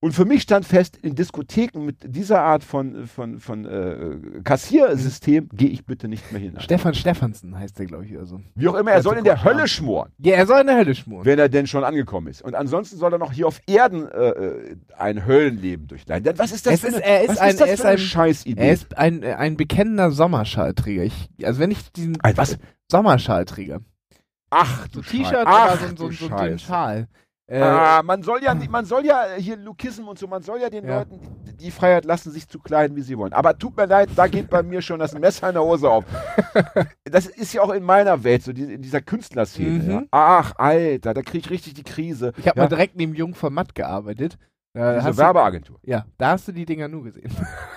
Und 0.00 0.12
für 0.12 0.26
mich 0.26 0.42
stand 0.42 0.66
fest, 0.66 0.98
in 0.98 1.14
Diskotheken 1.14 1.80
mit 1.84 1.96
dieser 2.14 2.42
Art 2.42 2.62
von, 2.62 3.06
von, 3.06 3.40
von 3.40 3.64
äh, 3.64 4.40
Kassiersystem 4.44 5.48
gehe 5.54 5.70
ich 5.70 5.86
bitte 5.86 6.06
nicht 6.06 6.30
mehr 6.32 6.40
hinein. 6.40 6.60
Stefan 6.60 6.94
Stefansen 6.94 7.58
heißt 7.58 7.78
der, 7.78 7.86
glaube 7.86 8.04
ich, 8.04 8.14
oder 8.14 8.26
so. 8.26 8.40
Wie 8.54 8.68
auch 8.68 8.74
immer, 8.74 8.90
er 8.92 9.02
soll 9.02 9.16
in 9.16 9.24
der 9.24 9.42
Hölle 9.42 9.66
schmoren, 9.66 10.12
Ja, 10.18 10.34
er 10.34 10.46
soll 10.46 10.60
in 10.60 10.66
der 10.66 10.76
Hölle 10.76 10.94
schmoren. 10.94 11.24
wenn 11.24 11.38
er 11.38 11.48
denn 11.48 11.66
schon 11.66 11.82
angekommen 11.82 12.26
ist. 12.28 12.42
Und 12.42 12.54
ansonsten 12.54 12.98
soll 12.98 13.10
er 13.14 13.18
noch 13.18 13.32
hier 13.32 13.46
auf 13.46 13.58
Erden 13.66 14.06
äh, 14.06 14.76
ein 14.98 15.24
Höllenleben 15.26 15.86
durchleiden. 15.88 16.24
Denn 16.24 16.38
was 16.38 16.52
ist 16.52 16.66
das 16.66 16.74
Es 16.74 16.80
für 16.80 16.86
ist- 16.88 16.94
eine, 16.96 17.04
er 17.04 17.22
ist 17.22 17.28
was 17.30 17.38
ein- 17.40 17.50
ist 17.50 17.60
das 17.62 17.70
ist 17.70 17.80
für 17.80 17.86
eine 17.88 17.92
ein- 17.96 17.98
Scheißidee? 17.98 18.60
Er 18.60 18.72
ist 18.74 18.98
ein, 18.98 19.22
äh, 19.22 19.32
ein 19.32 19.56
bekennender 19.56 20.10
Sommerschalträger. 20.10 21.04
Ich, 21.04 21.30
also 21.42 21.58
wenn 21.58 21.70
ich 21.70 21.90
diesen 21.92 22.20
Ein 22.20 22.36
was? 22.36 22.58
Sommerschalträger. 22.92 23.80
Ach, 24.50 24.86
du 24.88 25.00
T-Shirt, 25.00 25.42
Ach, 25.46 25.80
so, 25.80 25.86
so, 25.96 26.10
so, 26.10 26.28
so 26.28 26.34
einen. 26.34 26.58
Schal. 26.58 27.08
Äh, 27.48 27.60
ah, 27.60 28.02
man 28.02 28.22
soll 28.24 28.42
ja, 28.42 28.54
man 28.54 28.84
soll 28.84 29.06
ja 29.06 29.24
hier 29.36 29.56
Lukism 29.56 30.08
und 30.08 30.18
so, 30.18 30.26
man 30.26 30.42
soll 30.42 30.60
ja 30.60 30.68
den 30.68 30.84
Ja. 30.86 30.98
Leuten 30.98 31.20
die, 31.60 31.70
Freiheit 31.70 32.04
lassen, 32.04 32.32
sich 32.32 32.48
zu 32.48 32.58
kleiden, 32.58 32.96
wie 32.96 33.02
sie 33.02 33.16
wollen. 33.16 33.32
Aber 33.32 33.56
tut 33.56 33.76
mir 33.76 33.86
leid, 33.86 34.10
da 34.16 34.26
geht 34.26 34.50
bei 34.50 34.62
mir 34.62 34.82
schon 34.82 34.98
das 34.98 35.14
Messer 35.18 35.48
in 35.48 35.54
der 35.54 35.62
Hose 35.62 35.88
auf. 35.88 36.04
Das 37.04 37.26
ist 37.26 37.54
ja 37.54 37.62
auch 37.62 37.70
in 37.70 37.84
meiner 37.84 38.24
Welt, 38.24 38.42
so 38.42 38.50
in 38.50 38.82
dieser 38.82 39.00
Künstlerszene. 39.00 39.82
Mhm. 39.82 39.90
Ja. 39.90 40.02
Ach, 40.10 40.54
Alter, 40.56 41.14
da 41.14 41.22
kriege 41.22 41.38
ich 41.38 41.50
richtig 41.50 41.74
die 41.74 41.82
Krise. 41.84 42.32
ich 42.36 42.48
habe 42.48 42.58
ja, 42.58 42.64
mal 42.64 42.68
direkt 42.68 42.96
neben 42.96 43.14
Jung 43.14 43.34
von 43.34 43.54
Matt 43.54 43.74
gearbeitet. 43.74 44.36
Da 44.74 44.98
diese 44.98 45.16
Werbeagentur. 45.16 45.78
ja, 45.82 46.04
da 46.18 46.32
hast 46.32 46.48
du 46.48 46.52
die 46.52 46.66
Dinger 46.66 46.88
nur 46.88 47.04
gesehen. 47.04 47.30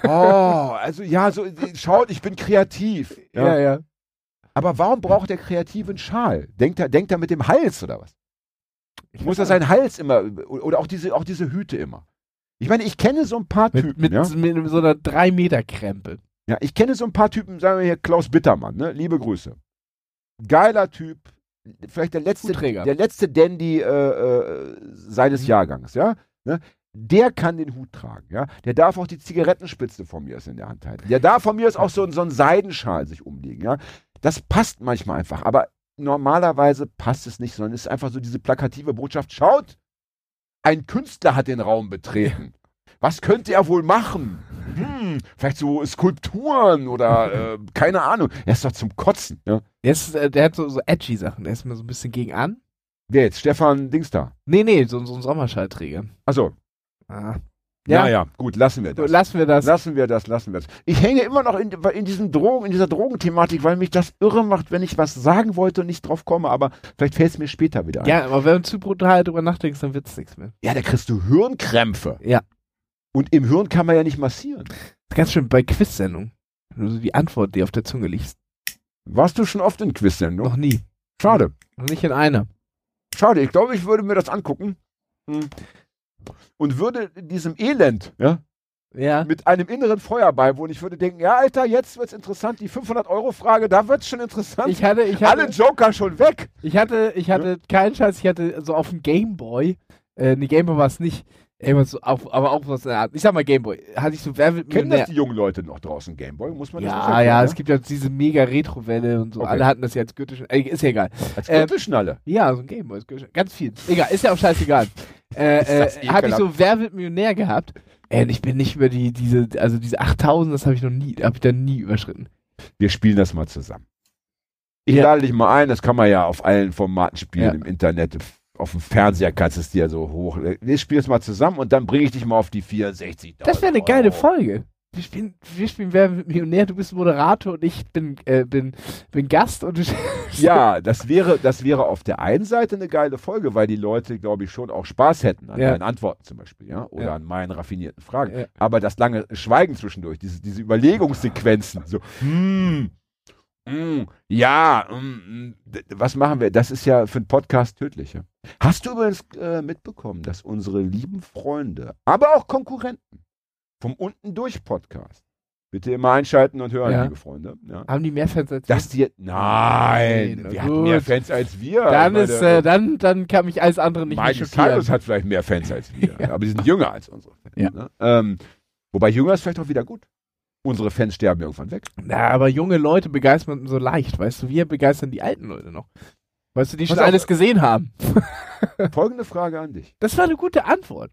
Oh, 0.03 0.10
also 0.82 1.03
ja, 1.03 1.32
so 1.32 1.45
schaut, 1.75 2.12
ich 2.12 2.21
bin 2.21 2.36
kreativ. 2.36 3.17
Ja. 3.34 3.58
ja. 3.58 3.79
Aber 4.53 4.77
warum 4.77 4.99
braucht 4.99 5.29
der 5.29 5.38
Kreative 5.38 5.91
einen 5.91 5.97
Schal? 5.97 6.47
Denkt 6.49 6.79
er, 6.79 6.89
denkt 6.89 7.12
er 7.12 7.17
mit 7.17 7.29
dem 7.29 7.47
Hals 7.47 7.82
oder 7.84 8.01
was? 8.01 8.18
Ich 9.11 9.21
Muss 9.25 9.37
nicht. 9.37 9.47
seinen 9.47 9.67
Hals 9.69 9.97
immer 9.99 10.23
oder 10.49 10.79
auch 10.79 10.87
diese, 10.87 11.15
auch 11.15 11.23
diese 11.23 11.51
Hüte 11.51 11.77
immer? 11.77 12.05
Ich 12.59 12.69
meine, 12.69 12.83
ich 12.83 12.97
kenne 12.97 13.25
so 13.25 13.37
ein 13.37 13.47
paar 13.47 13.69
Mit, 13.73 13.83
Typen. 13.85 14.01
mit, 14.01 14.11
ja? 14.13 14.27
mit 14.35 14.69
so 14.69 14.77
einer 14.79 14.93
3-Meter-Krempe. 14.93 16.19
ja, 16.49 16.57
ich 16.59 16.73
kenne 16.73 16.93
so 16.95 17.05
ein 17.05 17.13
paar 17.13 17.29
Typen, 17.29 17.59
sagen 17.59 17.79
wir 17.79 17.85
hier 17.85 17.97
Klaus 17.97 18.29
Bittermann, 18.29 18.75
ne? 18.75 18.91
Liebe 18.91 19.17
Grüße. 19.17 19.55
Geiler 20.47 20.89
Typ, 20.89 21.17
vielleicht 21.87 22.13
der 22.13 22.21
letzte, 22.21 22.49
Hutträger. 22.49 22.83
der 22.83 22.95
letzte 22.95 23.27
Dandy 23.29 23.79
äh, 23.81 23.85
äh, 23.85 24.77
seines 24.93 25.41
Mhm. 25.43 25.47
Jahrgangs, 25.47 25.93
ja. 25.93 26.15
Ne? 26.45 26.59
Der 26.93 27.31
kann 27.31 27.57
den 27.57 27.75
Hut 27.75 27.91
tragen, 27.91 28.27
ja. 28.29 28.47
Der 28.65 28.73
darf 28.73 28.97
auch 28.97 29.07
die 29.07 29.19
Zigarettenspitze 29.19 30.05
von 30.05 30.23
mir 30.25 30.37
aus 30.37 30.47
in 30.47 30.57
der 30.57 30.67
Hand 30.69 30.85
halten. 30.85 31.07
Der 31.07 31.19
darf 31.19 31.43
von 31.43 31.55
mir 31.55 31.67
aus 31.67 31.75
auch 31.77 31.89
so, 31.89 32.09
so 32.11 32.21
einen 32.21 32.31
Seidenschal 32.31 33.07
sich 33.07 33.25
umlegen, 33.25 33.63
ja. 33.63 33.77
Das 34.21 34.41
passt 34.41 34.81
manchmal 34.81 35.19
einfach, 35.19 35.43
aber 35.43 35.67
normalerweise 35.99 36.85
passt 36.85 37.27
es 37.27 37.39
nicht, 37.39 37.53
sondern 37.53 37.73
es 37.73 37.81
ist 37.81 37.88
einfach 37.88 38.12
so 38.12 38.19
diese 38.19 38.39
plakative 38.39 38.93
Botschaft. 38.93 39.33
Schaut, 39.33 39.77
ein 40.63 40.85
Künstler 40.85 41.35
hat 41.35 41.47
den 41.47 41.59
Raum 41.59 41.89
betreten. 41.89 42.53
Was 42.99 43.21
könnte 43.21 43.53
er 43.53 43.67
wohl 43.67 43.83
machen? 43.83 44.39
Hm, 44.75 45.19
vielleicht 45.38 45.57
so 45.57 45.85
Skulpturen 45.85 46.88
oder 46.88 47.53
äh, 47.53 47.57
keine 47.73 48.01
Ahnung. 48.01 48.29
Er 48.45 48.53
ist 48.53 48.65
doch 48.65 48.71
zum 48.71 48.95
Kotzen. 48.95 49.41
Ja? 49.45 49.62
Der, 49.83 49.91
ist, 49.91 50.15
äh, 50.15 50.29
der 50.29 50.45
hat 50.45 50.55
so, 50.55 50.67
so 50.67 50.81
edgy 50.85 51.15
Sachen. 51.15 51.43
Der 51.43 51.53
ist 51.53 51.65
mir 51.65 51.75
so 51.75 51.83
ein 51.83 51.88
bisschen 51.88 52.12
gegen 52.12 52.33
an. 52.33 52.62
Wer 53.07 53.23
jetzt? 53.23 53.39
Stefan 53.39 53.89
Dings 53.89 54.09
da. 54.12 54.33
Nee, 54.45 54.63
nee, 54.63 54.83
so, 54.83 55.03
so 55.05 55.15
ein 55.15 55.21
Sommerschallträger. 55.21 56.05
Achso, 56.25 56.53
Ah. 57.09 57.38
Ja. 57.89 57.99
Ja, 57.99 58.04
naja, 58.04 58.25
gut, 58.38 58.56
lassen 58.56 58.84
wir 58.84 58.93
das. 58.93 59.10
lassen 59.10 59.39
wir 59.39 59.45
das. 59.45 59.65
Lassen 59.65 59.95
wir 59.95 60.08
das, 60.08 60.28
lassen 60.28 60.54
wir 60.54 60.60
das. 60.60 60.69
Ich 60.86 61.02
hänge 61.02 61.21
immer 61.21 61.43
noch 61.43 61.60
in, 61.60 61.71
in, 61.71 62.06
diesem 62.06 62.32
Drogen, 62.32 62.65
in 62.65 62.71
dieser 62.71 62.88
Drogenthematik, 62.88 63.63
weil 63.63 63.75
mich 63.78 63.89
das 63.89 64.13
irre 64.19 64.43
macht, 64.43 64.71
wenn 64.71 64.84
ich 64.84 64.97
was 64.97 65.15
sagen 65.15 65.56
wollte 65.56 65.82
und 65.82 65.88
nicht 65.88 66.04
drauf 66.04 66.25
komme, 66.25 66.49
aber 66.49 66.71
vielleicht 66.97 67.15
fällt 67.15 67.32
es 67.32 67.38
mir 67.38 67.47
später 67.47 67.88
wieder 67.88 68.02
ein. 68.02 68.08
Ja, 68.08 68.25
aber 68.25 68.45
wenn 68.45 68.58
du 68.58 68.62
zu 68.62 68.80
brutal 68.80 69.23
drüber 69.23 69.41
nachdenkst, 69.41 69.80
dann 69.80 69.93
wird's 69.93 70.15
nichts 70.17 70.38
mehr. 70.38 70.54
ja, 70.63 70.73
da 70.73 70.82
kriegst 70.82 71.10
du 71.10 71.21
Hirnkrämpfe. 71.23 72.17
Ja. 72.21 72.41
Und 73.12 73.34
im 73.34 73.45
Hirn 73.45 73.69
kann 73.69 73.86
man 73.86 73.95
ja 73.95 74.04
nicht 74.04 74.17
massieren. 74.17 74.65
Ganz 75.13 75.32
schön 75.32 75.49
bei 75.49 75.63
Quiz-Sendungen. 75.63 76.32
Wenn 76.75 76.86
du 76.86 76.91
so 76.91 76.99
die 76.99 77.15
Antwort, 77.15 77.56
die 77.56 77.63
auf 77.63 77.71
der 77.71 77.84
Zunge 77.84 78.08
liegt. 78.08 78.36
Warst 79.06 79.39
du 79.39 79.45
schon 79.45 79.62
oft 79.62 79.82
in 79.82 79.93
Quiz-Sendung? 79.93 80.45
Noch 80.45 80.56
nie. 80.56 80.82
Schade. 81.21 81.54
Noch 81.78 81.88
nicht 81.88 82.04
in 82.04 82.12
einer. 82.12 82.45
Schade, 83.15 83.41
ich 83.41 83.49
glaube, 83.49 83.75
ich 83.75 83.86
würde 83.86 84.04
mir 84.04 84.15
das 84.15 84.30
angucken. 84.30 84.78
Hm. 85.30 85.49
Und 86.58 86.77
würde 86.79 87.10
in 87.15 87.27
diesem 87.27 87.55
Elend, 87.58 88.13
ja, 88.17 88.39
Ja. 88.93 89.23
mit 89.23 89.45
einem 89.47 89.67
inneren 89.67 89.99
Feuer 89.99 90.32
beiwohnen. 90.34 90.71
Ich 90.71 90.82
würde 90.82 90.97
denken, 90.97 91.19
ja, 91.19 91.38
Alter, 91.38 91.65
jetzt 91.65 91.97
wird's 91.97 92.13
interessant. 92.13 92.60
Die 92.60 92.69
500-Euro-Frage, 92.69 93.69
da 93.69 93.88
wird's 93.88 94.08
schon 94.08 94.19
interessant. 94.19 94.69
Ich 94.69 94.84
hatte, 94.84 95.03
ich 95.03 95.25
Alle 95.25 95.43
hatte, 95.43 95.51
Joker 95.53 95.93
schon 95.93 96.19
weg. 96.19 96.49
ich 96.62 96.75
hatte, 96.77 97.13
ich 97.15 97.29
hatte 97.32 97.60
keinen 97.69 97.95
Scheiß, 97.95 98.19
ich 98.19 98.27
hatte 98.27 98.62
so 98.63 98.73
auf 98.75 98.89
dem 98.89 99.01
Gameboy, 99.01 99.77
äh, 100.15 100.36
nee, 100.36 100.47
Gameboy 100.47 100.75
war 100.77 100.88
es 100.88 100.99
nicht, 100.99 101.25
irgendwas 101.62 101.91
so 101.91 101.99
auf, 102.01 102.34
aber 102.34 102.51
auch 102.51 102.62
was 102.67 102.84
in 102.86 102.89
der 102.89 102.99
Art. 102.99 103.12
Ich 103.13 103.21
sag 103.21 103.34
mal 103.34 103.43
Gameboy, 103.43 103.77
hatte 103.95 104.15
ich 104.15 104.21
so, 104.21 104.36
wer 104.38 104.55
wird 104.55 104.69
Kennen 104.69 104.89
das 104.89 105.08
die 105.10 105.15
jungen 105.15 105.36
Leute 105.36 105.62
noch 105.62 105.79
draußen, 105.79 106.15
Gameboy? 106.15 106.51
Muss 106.51 106.71
man 106.73 106.84
das 106.84 106.91
Ja, 106.91 106.99
erklären, 106.99 107.25
ja, 107.25 107.39
ne? 107.41 107.45
es 107.45 107.53
gibt 107.55 107.69
ja 107.69 107.77
diese 107.77 108.10
mega 108.10 108.43
Retro-Welle 108.43 109.21
und 109.21 109.34
so. 109.34 109.41
Okay. 109.41 109.49
Alle 109.49 109.65
hatten 109.65 109.82
das 109.82 109.93
ja 109.93 110.01
als 110.01 110.15
Gürtel. 110.15 110.45
Äh, 110.49 110.62
ist 110.62 110.82
ja 110.82 110.89
egal. 110.89 111.10
Als 111.36 111.47
ähm, 111.49 111.60
Gürtelschnalle. 111.60 112.17
Ja, 112.25 112.53
so 112.55 112.62
ein 112.62 112.67
Gameboy. 112.67 113.01
Ganz 113.34 113.53
viel. 113.53 113.73
Egal, 113.89 114.08
ist 114.12 114.23
ja 114.23 114.32
auch 114.32 114.38
scheißegal. 114.38 114.88
Äh, 115.35 115.59
äh, 115.85 116.07
habe 116.07 116.27
ich 116.29 116.35
so 116.35 116.57
Wer 116.57 116.79
wird 116.79 116.93
Millionär 116.93 117.35
gehabt? 117.35 117.73
Ey, 118.09 118.25
ich 118.29 118.41
bin 118.41 118.57
nicht 118.57 118.75
über 118.75 118.89
die, 118.89 119.13
diese, 119.13 119.47
also 119.59 119.77
diese 119.77 119.99
8000, 119.99 120.53
das 120.53 120.65
habe 120.65 120.75
ich 120.75 120.81
noch 120.81 120.89
nie, 120.89 121.15
habe 121.21 121.35
ich 121.35 121.41
da 121.41 121.51
nie 121.51 121.77
überschritten. 121.77 122.27
Wir 122.79 122.89
spielen 122.89 123.15
das 123.15 123.33
mal 123.33 123.47
zusammen. 123.47 123.85
Ich 124.85 124.95
Ja. 124.95 125.03
lade 125.03 125.21
dich 125.21 125.31
mal 125.31 125.55
ein, 125.55 125.69
das 125.69 125.81
kann 125.83 125.95
man 125.95 126.09
ja 126.09 126.25
auf 126.25 126.43
allen 126.43 126.71
Formaten 126.71 127.17
spielen 127.17 127.45
Ja. 127.45 127.51
im 127.51 127.63
Internet. 127.63 128.17
Auf 128.57 128.71
dem 128.71 128.81
Fernseher 128.81 129.31
kannst 129.31 129.55
du 129.57 129.61
es 129.61 129.69
dir 129.69 129.87
so 129.87 130.09
hoch. 130.09 130.37
Wir 130.59 130.77
spielen 130.77 130.99
es 130.99 131.07
mal 131.07 131.21
zusammen 131.21 131.59
und 131.59 131.71
dann 131.71 131.85
bringe 131.85 132.03
ich 132.05 132.11
dich 132.11 132.25
mal 132.25 132.37
auf 132.37 132.49
die 132.49 132.61
64. 132.63 133.35
Das 133.37 133.61
wäre 133.61 133.71
eine 133.71 133.83
geile 133.83 134.11
Folge. 134.11 134.65
Wir 134.95 135.04
spielen, 135.04 135.36
wir 135.56 135.67
spielen 135.67 135.93
Wer 135.93 136.17
wird 136.17 136.28
Millionär, 136.28 136.65
du 136.65 136.73
bist 136.73 136.93
Moderator 136.93 137.54
und 137.54 137.63
ich 137.63 137.86
bin, 137.91 138.15
äh, 138.25 138.43
bin, 138.43 138.73
bin 139.12 139.28
Gast 139.28 139.63
und 139.63 139.80
Ja, 140.34 140.82
das 140.82 141.08
wäre, 141.08 141.38
das 141.38 141.63
wäre 141.63 141.86
auf 141.86 142.04
der 142.04 142.19
einen 142.19 142.43
Seite 142.43 142.75
eine 142.75 142.88
geile 142.88 143.19
Folge, 143.19 143.54
weil 143.54 143.67
die 143.67 143.75
Leute, 143.75 144.17
glaube 144.17 144.45
ich, 144.45 144.52
schon 144.52 144.71
auch 144.71 144.86
Spaß 144.86 145.23
hätten 145.23 145.49
an 145.52 145.60
Ja. 145.60 145.71
deinen 145.71 145.84
Antworten 145.84 146.23
zum 146.23 146.38
Beispiel, 146.38 146.67
ja, 146.69 146.88
oder 146.88 147.04
Ja. 147.06 147.15
an 147.15 147.23
meinen 147.23 147.52
raffinierten 147.52 148.02
Fragen. 148.02 148.36
Ja. 148.39 148.45
Aber 148.58 148.80
das 148.80 148.97
lange 148.97 149.25
Schweigen 149.32 149.75
zwischendurch, 149.75 150.17
diese, 150.17 150.41
diese 150.41 150.62
Überlegungssequenzen, 150.62 151.84
so, 151.86 151.99
hm, 152.21 152.89
hm, 153.67 154.08
ja, 154.28 154.88
d- 155.65 155.84
was 155.93 156.15
machen 156.15 156.39
wir? 156.39 156.49
Das 156.49 156.71
ist 156.71 156.86
ja 156.86 157.06
für 157.06 157.19
einen 157.19 157.28
Podcast 157.28 157.78
tödlich. 157.78 158.17
Hast 158.60 158.88
du 158.88 158.91
übrigens 158.93 159.23
äh, 159.39 159.62
mitbekommen, 159.62 160.23
dass 160.23 160.41
unsere 160.41 160.82
lieben 160.82 161.21
Freunde, 161.21 161.93
aber 162.06 162.36
auch 162.36 162.47
Konkurrenten 162.47 163.19
vom 163.81 163.93
Unten 163.93 164.35
durch 164.35 164.63
Podcast, 164.63 165.23
bitte 165.71 165.91
immer 165.93 166.11
einschalten 166.13 166.61
und 166.61 166.71
hören, 166.73 166.91
Ja. 166.91 167.03
liebe 167.03 167.15
Freunde, 167.15 167.55
ja, 167.67 167.85
Haben 167.87 168.03
die 168.03 168.11
mehr 168.11 168.27
Fans 168.27 168.51
als 168.51 168.67
wir? 168.67 168.75
dass 168.75 168.89
die, 168.89 169.07
nein, 169.17 170.39
na 170.43 170.51
wir 170.51 170.63
hatten 170.63 170.83
mehr. 170.83 171.01
Fans 171.01 171.31
als 171.31 171.59
wir. 171.61 171.83
Dann 171.83 172.13
Meine- 172.13 172.25
ist, 172.25 172.41
äh, 172.41 172.61
dann, 172.61 172.97
dann 172.97 173.27
kann 173.27 173.45
mich 173.45 173.61
alles 173.61 173.79
andere 173.79 174.05
nicht 174.05 174.17
mehr 174.21 174.33
schockieren. 174.33 174.71
Cyrus 174.71 174.89
hat 174.89 175.03
vielleicht 175.03 175.25
mehr 175.25 175.43
Fans 175.43 175.71
als 175.71 175.93
wir, 175.95 176.15
Ja. 176.19 176.29
aber 176.31 176.39
die 176.39 176.49
sind 176.49 176.65
jünger 176.65 176.91
als 176.91 177.09
unsere 177.09 177.35
Fans. 177.35 177.73
Ne? 177.73 177.89
Ähm, 177.99 178.37
wobei 178.91 179.09
jünger 179.09 179.33
ist 179.33 179.41
vielleicht 179.41 179.59
auch 179.59 179.69
wieder 179.69 179.83
gut. 179.83 180.05
Unsere 180.61 180.91
Fans 180.91 181.15
sterben 181.15 181.41
irgendwann 181.41 181.71
weg. 181.71 181.83
Na, 181.95 182.27
aber 182.31 182.49
junge 182.49 182.77
Leute 182.77 183.07
begeistern 183.07 183.65
so 183.65 183.77
leicht, 183.77 184.19
weißt 184.19 184.43
du? 184.43 184.49
Wir 184.49 184.65
begeistern 184.65 185.09
die 185.09 185.21
alten 185.21 185.45
Leute 185.45 185.71
noch. 185.71 185.87
Weißt 186.53 186.73
du, 186.73 186.77
die 186.77 186.85
schon 186.87 186.99
alles 186.99 187.27
gesehen 187.27 187.61
haben. 187.61 187.93
Folgende 188.91 189.23
Frage 189.23 189.59
an 189.61 189.71
dich. 189.71 189.95
Das 189.99 190.17
war 190.17 190.25
eine 190.25 190.35
gute 190.35 190.65
Antwort. 190.65 191.11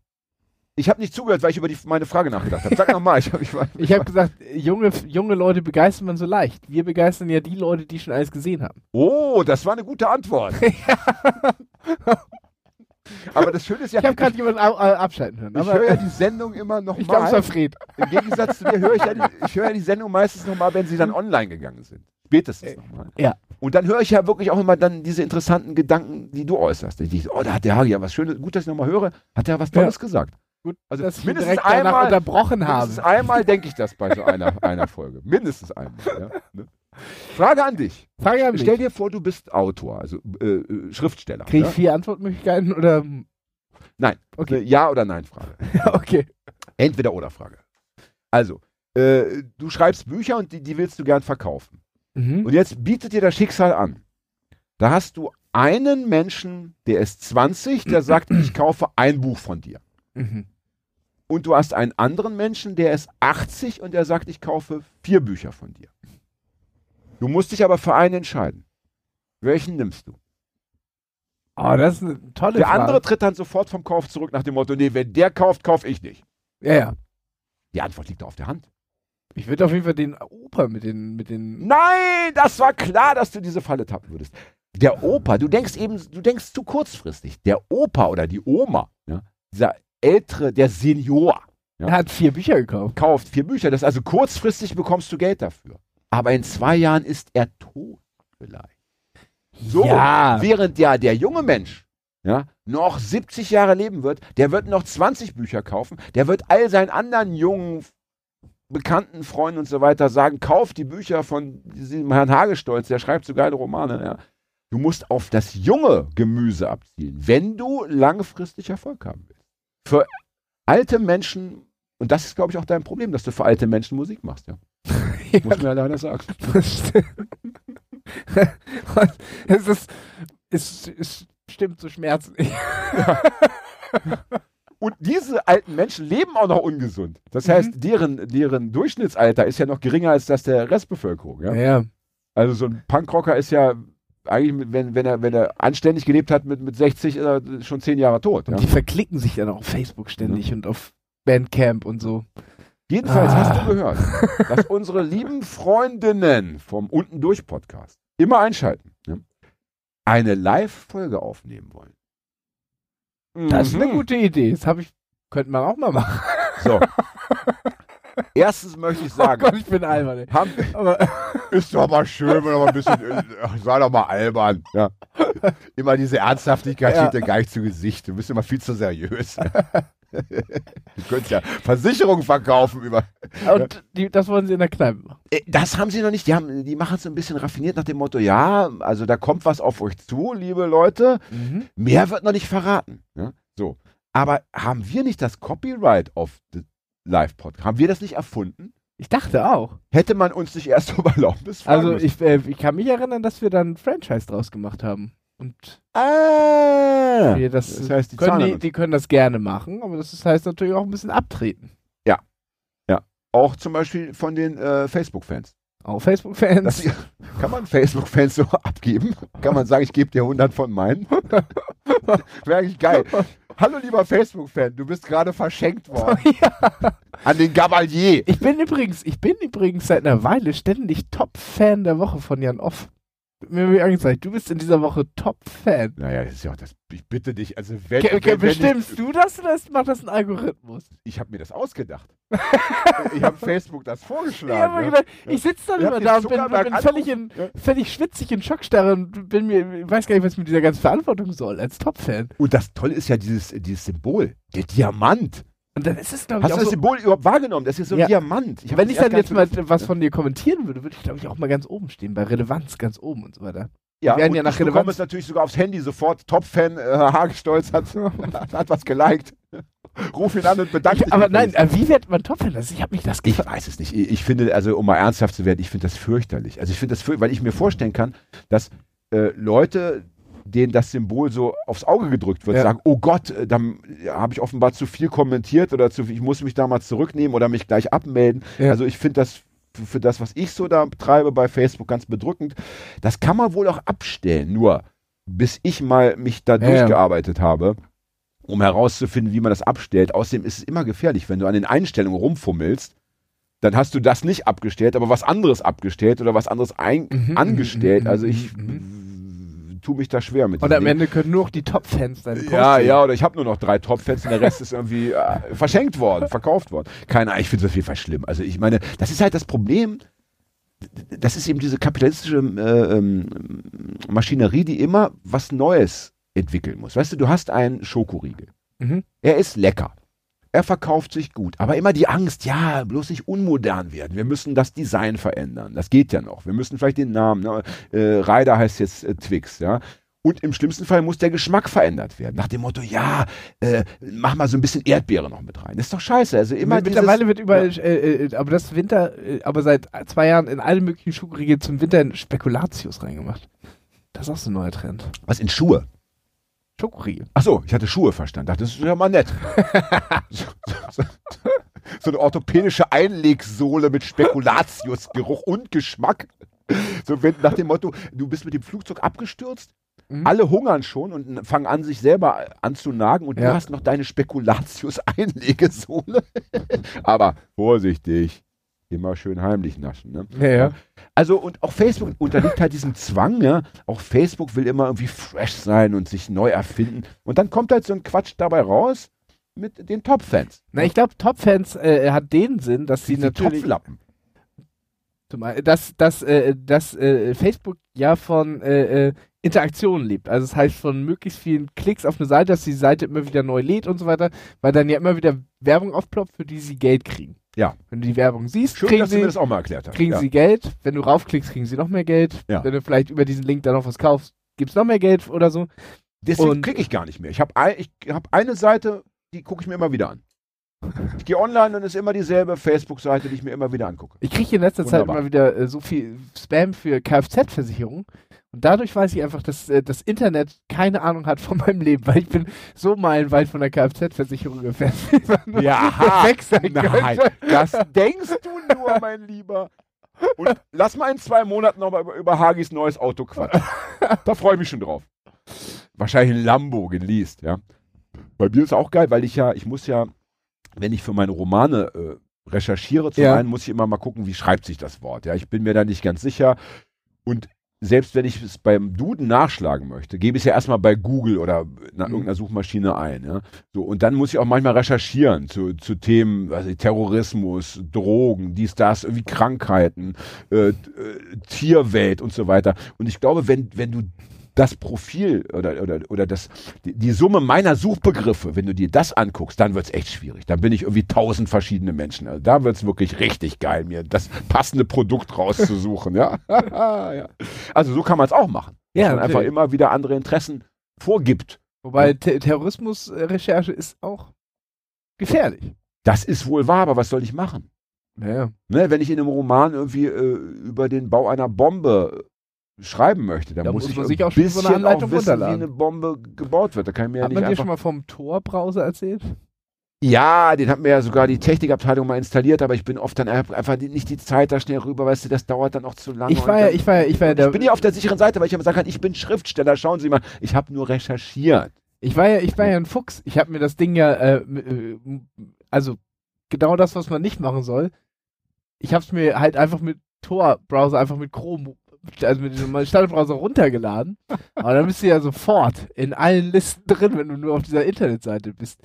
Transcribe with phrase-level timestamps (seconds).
[0.79, 2.77] Ich habe nicht zugehört, weil ich über die, meine Frage nachgedacht habe.
[2.77, 3.19] Sag nochmal.
[3.19, 6.71] Ich hab, ich, war- Ich habe gesagt, junge, junge Leute begeistern man so leicht.
[6.71, 8.83] Wir begeistern ja die Leute, die schon alles gesehen haben.
[8.93, 10.55] oh, das war eine gute Antwort.
[13.35, 15.55] aber das Schöne ist ja, Ich habe gerade jemanden äh, abschalten hören.
[15.59, 17.47] ich höre ja die Sendung immer noch ich glaube, es.
[17.47, 17.75] Fred.
[17.97, 20.75] Im Gegensatz zu dir höre ich ja die, ich höre ja die Sendung meistens nochmal,
[20.75, 22.03] wenn sie dann online gegangen sind.
[22.27, 23.07] Spätestens Äh, nochmal.
[23.19, 23.35] ja.
[23.61, 27.01] Und dann höre ich ja wirklich auch immer dann diese interessanten Gedanken, die du äußerst.
[27.01, 29.13] Ich denke, oh, da hat der Hagi ja was Schönes, gut, dass ich nochmal höre,
[29.35, 29.81] hat er was Ja.
[29.81, 30.35] Tolles gesagt.
[30.67, 32.81] Gut, Also dass mindestens einmal- unterbrochen habe.
[32.89, 35.21] Mindestens einmal denke ich das bei so einer, einer Folge.
[35.23, 36.01] Mindestens einmal.
[36.05, 36.67] Ja, ne?
[37.37, 38.09] Frage an dich.
[38.21, 38.63] Frage an mich.
[38.63, 41.45] Stell dir vor, du bist Autor, also äh, äh, Schriftsteller.
[41.45, 41.71] Kriege ich ja?
[41.71, 43.05] vier Antwortmöglichkeiten oder?
[43.97, 44.17] Nein.
[44.37, 44.59] Okay.
[44.63, 45.55] Ja- oder Nein-Frage.
[45.75, 46.27] Ja, okay.
[46.77, 47.59] Entweder oder Frage.
[48.33, 48.61] Also,
[48.95, 51.81] äh, du schreibst Bücher und die, die willst du gern verkaufen.
[52.15, 52.45] Mhm.
[52.45, 54.01] Und jetzt bietet dir das Schicksal an.
[54.79, 59.61] Da hast du einen Menschen, der ist 20, der sagt, ich kaufe ein Buch von
[59.61, 59.79] dir.
[60.15, 60.47] Mhm.
[61.29, 65.21] Und du hast einen anderen Menschen, der ist 80 und der sagt, ich kaufe vier
[65.21, 65.89] Bücher von dir.
[67.19, 68.65] Du musst dich aber für einen entscheiden.
[69.41, 70.15] Welchen nimmst du?
[71.57, 72.81] Oh, das ist eine tolle Der Frage.
[72.81, 75.89] andere tritt dann sofort vom Kauf zurück nach dem Motto, nee, wenn der kauft, kaufe
[75.89, 76.25] ich nicht.
[76.61, 76.95] ja, ja.
[77.75, 78.71] Die Antwort liegt auf der Hand.
[79.35, 81.67] Ich würde auf jeden Fall den Opa mit den, mit den.
[81.67, 84.33] Nein, das war klar, dass du diese Falle tappen würdest.
[84.75, 87.43] Der Opa, du denkst eben, du denkst zu kurzfristig.
[87.43, 89.75] Der Opa oder die Oma, ja, dieser
[90.07, 91.43] ältere, der Senior,
[91.79, 91.89] Ja.
[91.89, 92.97] Er hat vier Bücher gekauft.
[92.97, 93.71] kauft vier Bücher.
[93.71, 95.77] Das also kurzfristig bekommst du Geld dafür.
[96.11, 97.99] Aber in zwei Jahren ist er tot
[98.39, 98.79] vielleicht.
[99.59, 100.39] So, Ja.
[100.41, 101.85] während ja der junge Mensch
[102.25, 106.69] ja, noch 70 Jahre leben wird, der wird noch 20 Bücher kaufen, der wird all
[106.71, 107.85] seinen anderen jungen
[108.69, 113.25] bekannten Freunden und so weiter sagen, kauf die Bücher von diesem Herrn Hagestolz, der schreibt
[113.27, 114.03] so geile Romane.
[114.05, 114.19] Ja.
[114.73, 119.36] Du musst auf das junge Gemüse abzielen, wenn du langfristig Erfolg haben willst.
[119.87, 120.07] Für
[120.67, 121.67] alte Menschen,
[121.99, 124.47] und das ist, glaube ich, auch dein Problem, dass du für alte Menschen Musik machst,
[124.49, 124.59] ja.
[125.45, 126.23] Muss mir leider sagen.
[126.53, 127.07] Das stimmt.
[129.49, 129.91] es ist,
[130.51, 132.51] es, es stimmt so schmerzlich.
[134.79, 137.21] Und diese alten Menschen leben auch noch ungesund.
[137.31, 137.81] Das heißt, Mhm.
[137.81, 141.43] deren, deren Durchschnittsalter ist ja noch geringer als das der Restbevölkerung.
[141.43, 141.55] Ja?
[141.55, 141.85] ja.
[142.35, 143.75] Also so ein Punkrocker ist ja
[144.29, 147.81] eigentlich, wenn, wenn, er, wenn er anständig gelebt hat, mit, mit 60 ist er schon
[147.81, 148.49] zehn Jahre tot.
[148.49, 148.57] Ja?
[148.57, 150.93] die verklicken sich dann auch auf Facebook ständig und auf
[151.25, 152.25] Bandcamp und so.
[152.91, 153.37] Jedenfalls Ah.
[153.37, 153.99] hast du gehört,
[154.49, 159.17] dass unsere lieben Freundinnen vom Unten durch Podcast immer einschalten, ja?
[160.05, 161.93] eine Live-Folge aufnehmen wollen.
[163.51, 163.93] Das ist eine Mhm.
[163.93, 164.53] gute Idee.
[164.53, 164.91] Das habe ich,
[165.31, 166.21] könnte man auch mal machen.
[166.63, 166.81] So.
[168.35, 170.27] Erstens möchte ich Oh sagen, Gott, ich bin albern.
[170.33, 170.99] haben, Aber
[171.51, 172.97] Ist doch mal schön, wenn mal ein bisschen.
[173.43, 174.63] Ach, sei doch mal albern.
[174.75, 174.91] Ja.
[175.77, 177.09] Immer diese Ernsthaftigkeit Ja.
[177.09, 178.09] steht dir gar nicht zu Gesicht.
[178.09, 179.37] Du bist immer viel zu seriös.
[179.37, 183.05] du könntest ja Versicherungen verkaufen über.
[183.55, 185.21] und die, das wollen sie in der Kneipe machen.
[185.31, 186.27] Äh, Das haben sie noch nicht.
[186.27, 189.17] Die, haben, die machen es so ein bisschen raffiniert nach dem Motto: Ja, also da
[189.17, 191.19] kommt was auf euch zu, liebe Leute.
[191.75, 193.03] Mehr wird noch nicht verraten.
[193.15, 193.33] Ja?
[193.59, 193.77] So.
[194.13, 196.63] Aber haben wir nicht das Copyright auf the
[197.05, 197.65] Live-Podcast?
[197.65, 198.73] Haben wir das nicht erfunden?
[198.99, 199.79] Ich dachte auch.
[199.93, 202.07] Hätte man uns nicht erst um Erlaubnis fragen Also müssen?
[202.07, 205.13] ich, äh, ich kann mich erinnern, dass wir dann ein Franchise draus gemacht haben.
[205.39, 207.35] Und Ah!
[207.37, 210.47] wir das, Das heißt, die können die, die können das gerne machen, aber das heißt
[210.47, 211.71] natürlich auch ein bisschen abtreten.
[213.33, 215.55] Auch zum Beispiel von den äh, Facebook-Fans.
[215.85, 216.85] Auch Facebook-Fans.
[217.39, 219.15] Kann man Facebook-Fans so abgeben?
[219.43, 221.07] Kann man sagen, ich gebe dir 100 von meinen?
[222.47, 223.05] Wäre eigentlich geil.
[223.59, 226.19] Hallo lieber Facebook-Fan, du bist gerade verschenkt worden.
[227.25, 228.23] An den Gabalier.
[228.27, 232.61] Ich bin übrigens, ich bin übrigens seit einer Weile ständig Top-Fan der Woche von Jan
[232.61, 232.91] Off.
[233.49, 235.95] Mir wird angezeigt, du bist in dieser Woche Top-Fan.
[235.97, 236.73] Naja, das ist ja auch das.
[236.93, 238.03] Ich bitte dich, also wenn.
[238.03, 240.85] Ke- wenn, wenn Bestimmst ich, du das oder macht das ein Algorithmus?
[241.05, 242.09] ich habe mir das ausgedacht.
[243.15, 244.75] ich habe Facebook das vorgeschlagen.
[244.79, 244.91] Ich, ja.
[244.91, 247.49] gedacht, ich sitze dann hab immer da und bin, bin völlig, in, ja.
[247.57, 251.33] völlig schwitzig in Schockstarre und bin mir, weiß gar nicht, was mit dieser ganzen Verantwortung
[251.33, 252.29] soll, als Top-Fan.
[252.39, 255.45] Und das Tolle ist ja dieses, dieses Symbol, der Diamant.
[255.77, 257.67] Und dann ist es, glaube ich, Hast du das so, Symbol überhaupt wahrgenommen?
[257.67, 258.07] Das ist so ein Ja.
[258.07, 258.63] Diamant.
[258.69, 261.29] hab wenn ich dann jetzt mal was von dir kommentieren würde, würde ich, glaube ich,
[261.29, 263.69] auch mal ganz oben stehen, bei Relevanz ganz oben und so weiter.
[264.03, 266.27] Ja, werden und ja nach ich bekomme Relevanz- es natürlich sogar aufs Handy sofort.
[266.27, 267.85] Top-Fan, äh, Hagestolz hat,
[268.53, 269.35] hat was geliked.
[270.15, 271.13] Ruf ihn an und bedanke dich.
[271.13, 272.53] Aber nein, äh, wie wird man Top-Fan?
[272.55, 273.95] Das- Ich habe mich das ich weiß es nicht.
[273.95, 276.61] Ich, ich finde, also um mal ernsthaft zu werden, ich finde das fürchterlich.
[276.61, 278.15] Also ich finde das weil ich mir vorstellen kann,
[278.49, 278.71] dass
[279.13, 280.05] äh, Leute,
[280.47, 282.63] denen das Symbol so aufs Auge gedrückt wird, Ja.
[282.63, 283.79] sagen, oh Gott, äh, dann
[284.09, 287.49] habe ich offenbar zu viel kommentiert oder zu, ich muss mich da mal zurücknehmen oder
[287.49, 288.43] mich gleich abmelden.
[288.59, 288.71] Ja.
[288.71, 289.43] Also ich finde das
[289.75, 292.55] für, das, was ich so da treibe bei Facebook, ganz bedrückend.
[293.03, 294.53] Das kann man wohl auch abstellen.
[294.53, 294.83] Nur
[295.29, 297.75] bis ich mal mich da Ja, durchgearbeitet habe,
[298.43, 300.15] um herauszufinden, wie man das abstellt.
[300.15, 302.95] Außerdem ist es immer gefährlich, wenn du an den Einstellungen rumfummelst,
[303.61, 307.37] dann hast du das nicht abgestellt, aber was anderes abgestellt oder was anderes ein Mhm,
[307.37, 308.05] angestellt.
[308.05, 308.81] mhm, also mhm, ich mhm.
[309.87, 310.63] Tue mich da schwer mit.
[310.63, 310.85] Und am.
[310.85, 313.57] Ende können nur noch die Top-Fans deine Posts Ja, ja, oder ich habe nur noch
[313.57, 316.89] drei Top-Fans und der Rest ist irgendwie äh, verschenkt worden, verkauft worden.
[317.07, 318.25] Keine Ahnung, ich finde das auf jeden Fall schlimm.
[318.27, 319.99] Also ich meine, das ist halt das Problem.
[321.09, 323.29] Das ist eben diese kapitalistische äh, ähm,
[324.09, 326.97] Maschinerie, die immer was Neues entwickeln muss.
[326.97, 328.49] Weißt du, du hast einen Schokoriegel.
[328.79, 329.05] Mhm.
[329.23, 329.95] Er ist lecker.
[330.57, 331.55] Er verkauft sich gut.
[331.59, 334.17] Aber immer die Angst, ja, bloß nicht unmodern werden.
[334.17, 335.75] Wir müssen das Design verändern.
[335.75, 336.47] Das geht ja noch.
[336.47, 337.43] Wir müssen vielleicht den Namen.
[337.43, 337.63] Ne?
[337.93, 339.81] Äh, Ryder heißt jetzt äh, Twix, ja.
[340.23, 342.37] Und im schlimmsten Fall muss der Geschmack verändert werden.
[342.37, 343.27] Nach dem Motto, ja,
[343.61, 345.77] äh, mach mal so ein bisschen Erdbeere noch mit rein.
[345.77, 346.39] Das ist doch scheiße.
[346.39, 350.29] Also immer Mittlerweile dieses, wird überall, äh, äh, aber das Winter, äh, aber seit zwei
[350.29, 353.47] Jahren in alle möglichen Schokoriegel zum Winter in Spekulatius reingemacht.
[354.15, 355.05] Das ist auch so ein neuer Trend.
[355.27, 355.87] was in Schuhe.
[356.81, 357.27] Schokoriegel.
[357.35, 358.49] Ach so, ich hatte Schuhe verstanden.
[358.49, 359.29] Dachte, das ist ja mal nett.
[360.91, 361.03] so,
[362.11, 366.29] eine orthopädische Einlegsohle mit Spekulatiusgeruch und Geschmack.
[367.07, 369.71] So wenn, nach dem Motto, du bist mit dem Flugzeug abgestürzt,
[370.09, 370.25] Mhm.
[370.27, 373.55] alle hungern schon und fangen an, sich selber an zu nagen und du Ja.
[373.55, 376.23] hast noch deine Spekulatius-Einlegesohle.
[377.03, 378.45] Aber vorsichtig,
[378.89, 380.13] immer schön heimlich naschen.
[380.13, 380.27] Ne?
[380.39, 380.71] Ja, ja.
[381.15, 383.63] Also und auch Facebook unterliegt halt diesem Zwang, ja.
[383.87, 387.03] Auch Facebook will immer irgendwie fresh sein und sich neu erfinden.
[387.25, 389.11] Und dann kommt halt so ein Quatsch dabei raus
[389.55, 390.63] mit den Top-Fans.
[390.73, 393.99] Na, ich glaube, Top-Fans äh, hat den Sinn, dass sie natürlich, Topflappen.
[395.31, 399.13] Zumal- dass, dass, äh, dass äh, Facebook ja von äh, äh,
[399.47, 400.29] Interaktion lebt.
[400.29, 403.43] Also das heißt von möglichst vielen Klicks auf eine Seite, dass die Seite immer wieder
[403.43, 404.31] neu lädt und so weiter,
[404.61, 407.37] weil dann ja immer wieder Werbung aufploppt, für die sie Geld kriegen.
[407.57, 407.75] Ja.
[407.89, 409.23] Wenn du die Werbung siehst, Schön, kriegen, sie,
[409.93, 410.19] kriegen ja.
[410.19, 410.71] sie Geld.
[410.83, 412.45] Wenn du raufklickst, kriegen sie noch mehr Geld.
[412.49, 412.63] Ja.
[412.63, 415.29] Wenn du vielleicht über diesen Link dann noch was kaufst, gibt es noch mehr Geld
[415.29, 415.67] oder so.
[416.21, 417.31] Deswegen klicke ich gar nicht mehr.
[417.31, 420.23] Ich habe ein, ich hab eine Seite, die gucke ich mir immer wieder an.
[421.17, 424.19] Ich gehe online und es ist immer dieselbe Facebook-Seite, die ich mir immer wieder angucke.
[424.21, 425.19] Ich kriege in letzter Zeit Wunderbar.
[425.19, 428.05] immer wieder äh, so viel Spam für Kfz-Versicherungen.
[428.57, 432.07] Und dadurch weiß ich einfach, dass äh, das Internet keine Ahnung hat von meinem Leben,
[432.07, 434.95] weil ich bin so meilenweit von der Kfz-Versicherung entfernt.
[435.45, 437.33] nur weg sein nein, könnte.
[437.51, 439.69] das denkst du nur, mein Lieber.
[440.39, 443.61] Und lass mal in zwei Monaten nochmal über, über Hagis neues Auto quatschen.
[444.25, 445.03] Da freue ich mich schon drauf.
[445.93, 447.59] Wahrscheinlich ein Lambo geleast, ja.
[448.39, 450.07] Bei mir ist auch geil, weil ich ja, ich muss ja,
[450.77, 453.35] wenn ich für meine Romane äh, recherchiere, zum Ja.
[453.35, 455.27] einen muss ich immer mal gucken, wie schreibt sich das Wort.
[455.27, 456.57] Ja, ich bin mir da nicht ganz sicher.
[457.25, 457.49] Und
[457.81, 461.39] selbst wenn ich es beim Duden nachschlagen möchte, gebe ich es ja erstmal bei Google
[461.39, 462.15] oder nach Mhm.
[462.15, 463.25] irgendeiner Suchmaschine ein.
[463.25, 463.43] Ja?
[463.75, 468.75] So, und dann muss ich auch manchmal recherchieren zu, zu Themen, also Terrorismus, Drogen, dies,
[468.75, 470.15] das, irgendwie Krankheiten,
[470.51, 470.75] äh, äh,
[471.49, 472.75] Tierwelt und so weiter.
[472.99, 474.03] Und ich glaube, wenn, wenn du
[474.57, 476.49] das Profil oder, oder, oder das,
[476.85, 480.47] die, die Summe meiner Suchbegriffe, wenn du dir das anguckst, dann wird's echt schwierig.
[480.47, 482.27] Dann bin ich irgendwie tausend verschiedene Menschen.
[482.27, 486.17] Also da wird's wirklich richtig geil, mir das passende Produkt rauszusuchen.
[486.17, 486.39] ja?
[486.49, 487.29] ja.
[487.75, 488.77] Also so kann man es auch machen.
[488.95, 490.65] Ja, man einfach immer wieder andere Interessen
[490.99, 491.61] vorgibt.
[491.83, 494.33] Wobei Te Terrorismusrecherche ist auch
[495.19, 495.75] gefährlich.
[496.03, 497.71] Das ist wohl wahr, aber was soll ich machen?
[498.19, 498.51] Ja.
[498.69, 502.25] Ne, wenn ich in einem Roman irgendwie äh, über den Bau einer Bombe
[502.81, 505.13] schreiben möchte, dann Da muss muss ich man sich auch schon so eine Anleitung auch
[505.13, 505.63] wissen, wie runterladen.
[505.63, 506.89] eine Bombe gebaut wird.
[506.89, 509.23] Da kann ich mir ja Hat nicht man dir schon mal vom Tor-Browser erzählt?
[510.03, 513.29] Ja, den hat mir ja sogar die Technikabteilung mal installiert, aber ich bin oft dann
[513.29, 516.33] einfach nicht die Zeit da schnell rüber, weißt du, das dauert dann auch zu lange.
[516.35, 518.19] Ich war ja, ich war ja, ich war ja ich bin ja auf der sicheren
[518.19, 520.91] Seite, weil ich immer sagen kann, ich bin Schriftsteller, schauen Sie mal, ich habe nur
[520.91, 521.73] recherchiert.
[522.01, 523.23] Ich war ja, ich war ja ein Fuchs.
[523.25, 524.99] Ich habe mir das Ding ja, äh, äh,
[525.71, 525.97] also
[526.51, 527.91] genau das, was man nicht machen soll.
[528.79, 531.75] Ich habe es mir halt einfach mit Tor-Browser, einfach mit Chrome,
[532.23, 534.17] also mit diesem Standardbrowser runtergeladen.
[534.55, 537.85] Aber dann bist du ja sofort in allen Listen drin, wenn du nur auf dieser
[537.85, 538.81] Internetseite bist,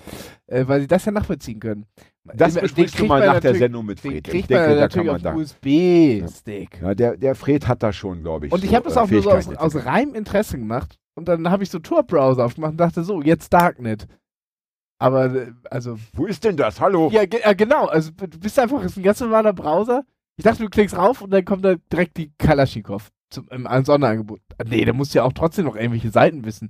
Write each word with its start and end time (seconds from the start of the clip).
äh, 0.48 0.68
weil 0.68 0.82
sie 0.82 0.88
das 0.88 1.06
ja 1.06 1.12
nachvollziehen 1.12 1.60
können. 1.60 1.86
Das 2.24 2.54
Den- 2.54 2.62
besprichst 2.64 2.78
den 2.78 2.86
du 2.86 2.98
kriegt 2.98 3.10
mal 3.10 3.20
man 3.20 3.28
nach 3.36 3.40
der 3.42 3.56
Sendung 3.56 3.86
mit 3.86 4.04
Den 4.04 4.12
Fred. 4.12 4.28
Ich 4.28 4.32
kriegt 4.34 4.50
denke, 4.50 4.68
man 4.70 4.78
da 4.78 4.88
kann 4.88 5.06
man 5.06 5.22
da. 5.22 5.34
USB-Stick. 5.34 6.80
Ja, 6.82 6.94
der, 6.96 7.18
der 7.18 7.36
Fred 7.36 7.68
hat 7.68 7.82
da 7.84 7.92
schon, 7.94 8.22
glaube 8.22 8.48
ich. 8.48 8.54
Und 8.54 8.64
ich 8.64 8.76
habe 8.76 8.86
das 8.86 8.98
auch 8.98 9.10
nur 9.10 9.22
so 9.24 9.32
aus, 9.32 9.48
aus 9.56 9.86
reinem 9.86 10.16
Interesse 10.16 10.58
gemacht. 10.58 10.98
Und 11.16 11.28
dann 11.28 11.50
habe 11.50 11.64
ich 11.64 11.70
so 11.70 11.80
Tor-Browser 11.80 12.46
aufgemacht 12.46 12.72
und 12.72 12.78
dachte 12.78 13.04
so, 13.04 13.22
jetzt 13.22 13.52
Darknet. 13.52 14.08
Aber, 15.00 15.34
äh, 15.34 15.52
also, 15.70 15.98
Wo 16.14 16.26
ist 16.28 16.44
denn 16.44 16.58
das? 16.58 16.80
Hallo? 16.80 17.10
ja, 17.12 17.26
ge 17.26 17.40
äh, 17.44 17.56
genau. 17.56 17.88
Also, 17.88 18.12
du 18.12 18.40
bist 18.40 18.58
einfach, 18.60 18.84
ist 18.84 18.98
ein 18.98 19.04
ganz 19.04 19.20
normaler 19.20 19.52
Browser. 19.54 20.04
Ich 20.38 20.44
dachte, 20.44 20.64
du 20.64 20.70
klickst 20.70 20.98
rauf 20.98 21.22
und 21.22 21.32
dann 21.32 21.46
kommt 21.46 21.64
da 21.66 21.76
direkt 21.92 22.18
die 22.18 22.32
Kalaschnikow 22.38 23.10
zum, 23.30 23.48
im, 23.50 23.66
im 23.66 23.86
Sonderangebot. 23.86 24.42
Nee, 24.68 24.84
da 24.84 24.92
musst 24.92 25.14
du 25.14 25.20
ja 25.20 25.24
auch 25.24 25.32
trotzdem 25.34 25.66
noch 25.66 25.76
irgendwelche 25.76 26.10
Seiten 26.10 26.44
wissen. 26.44 26.70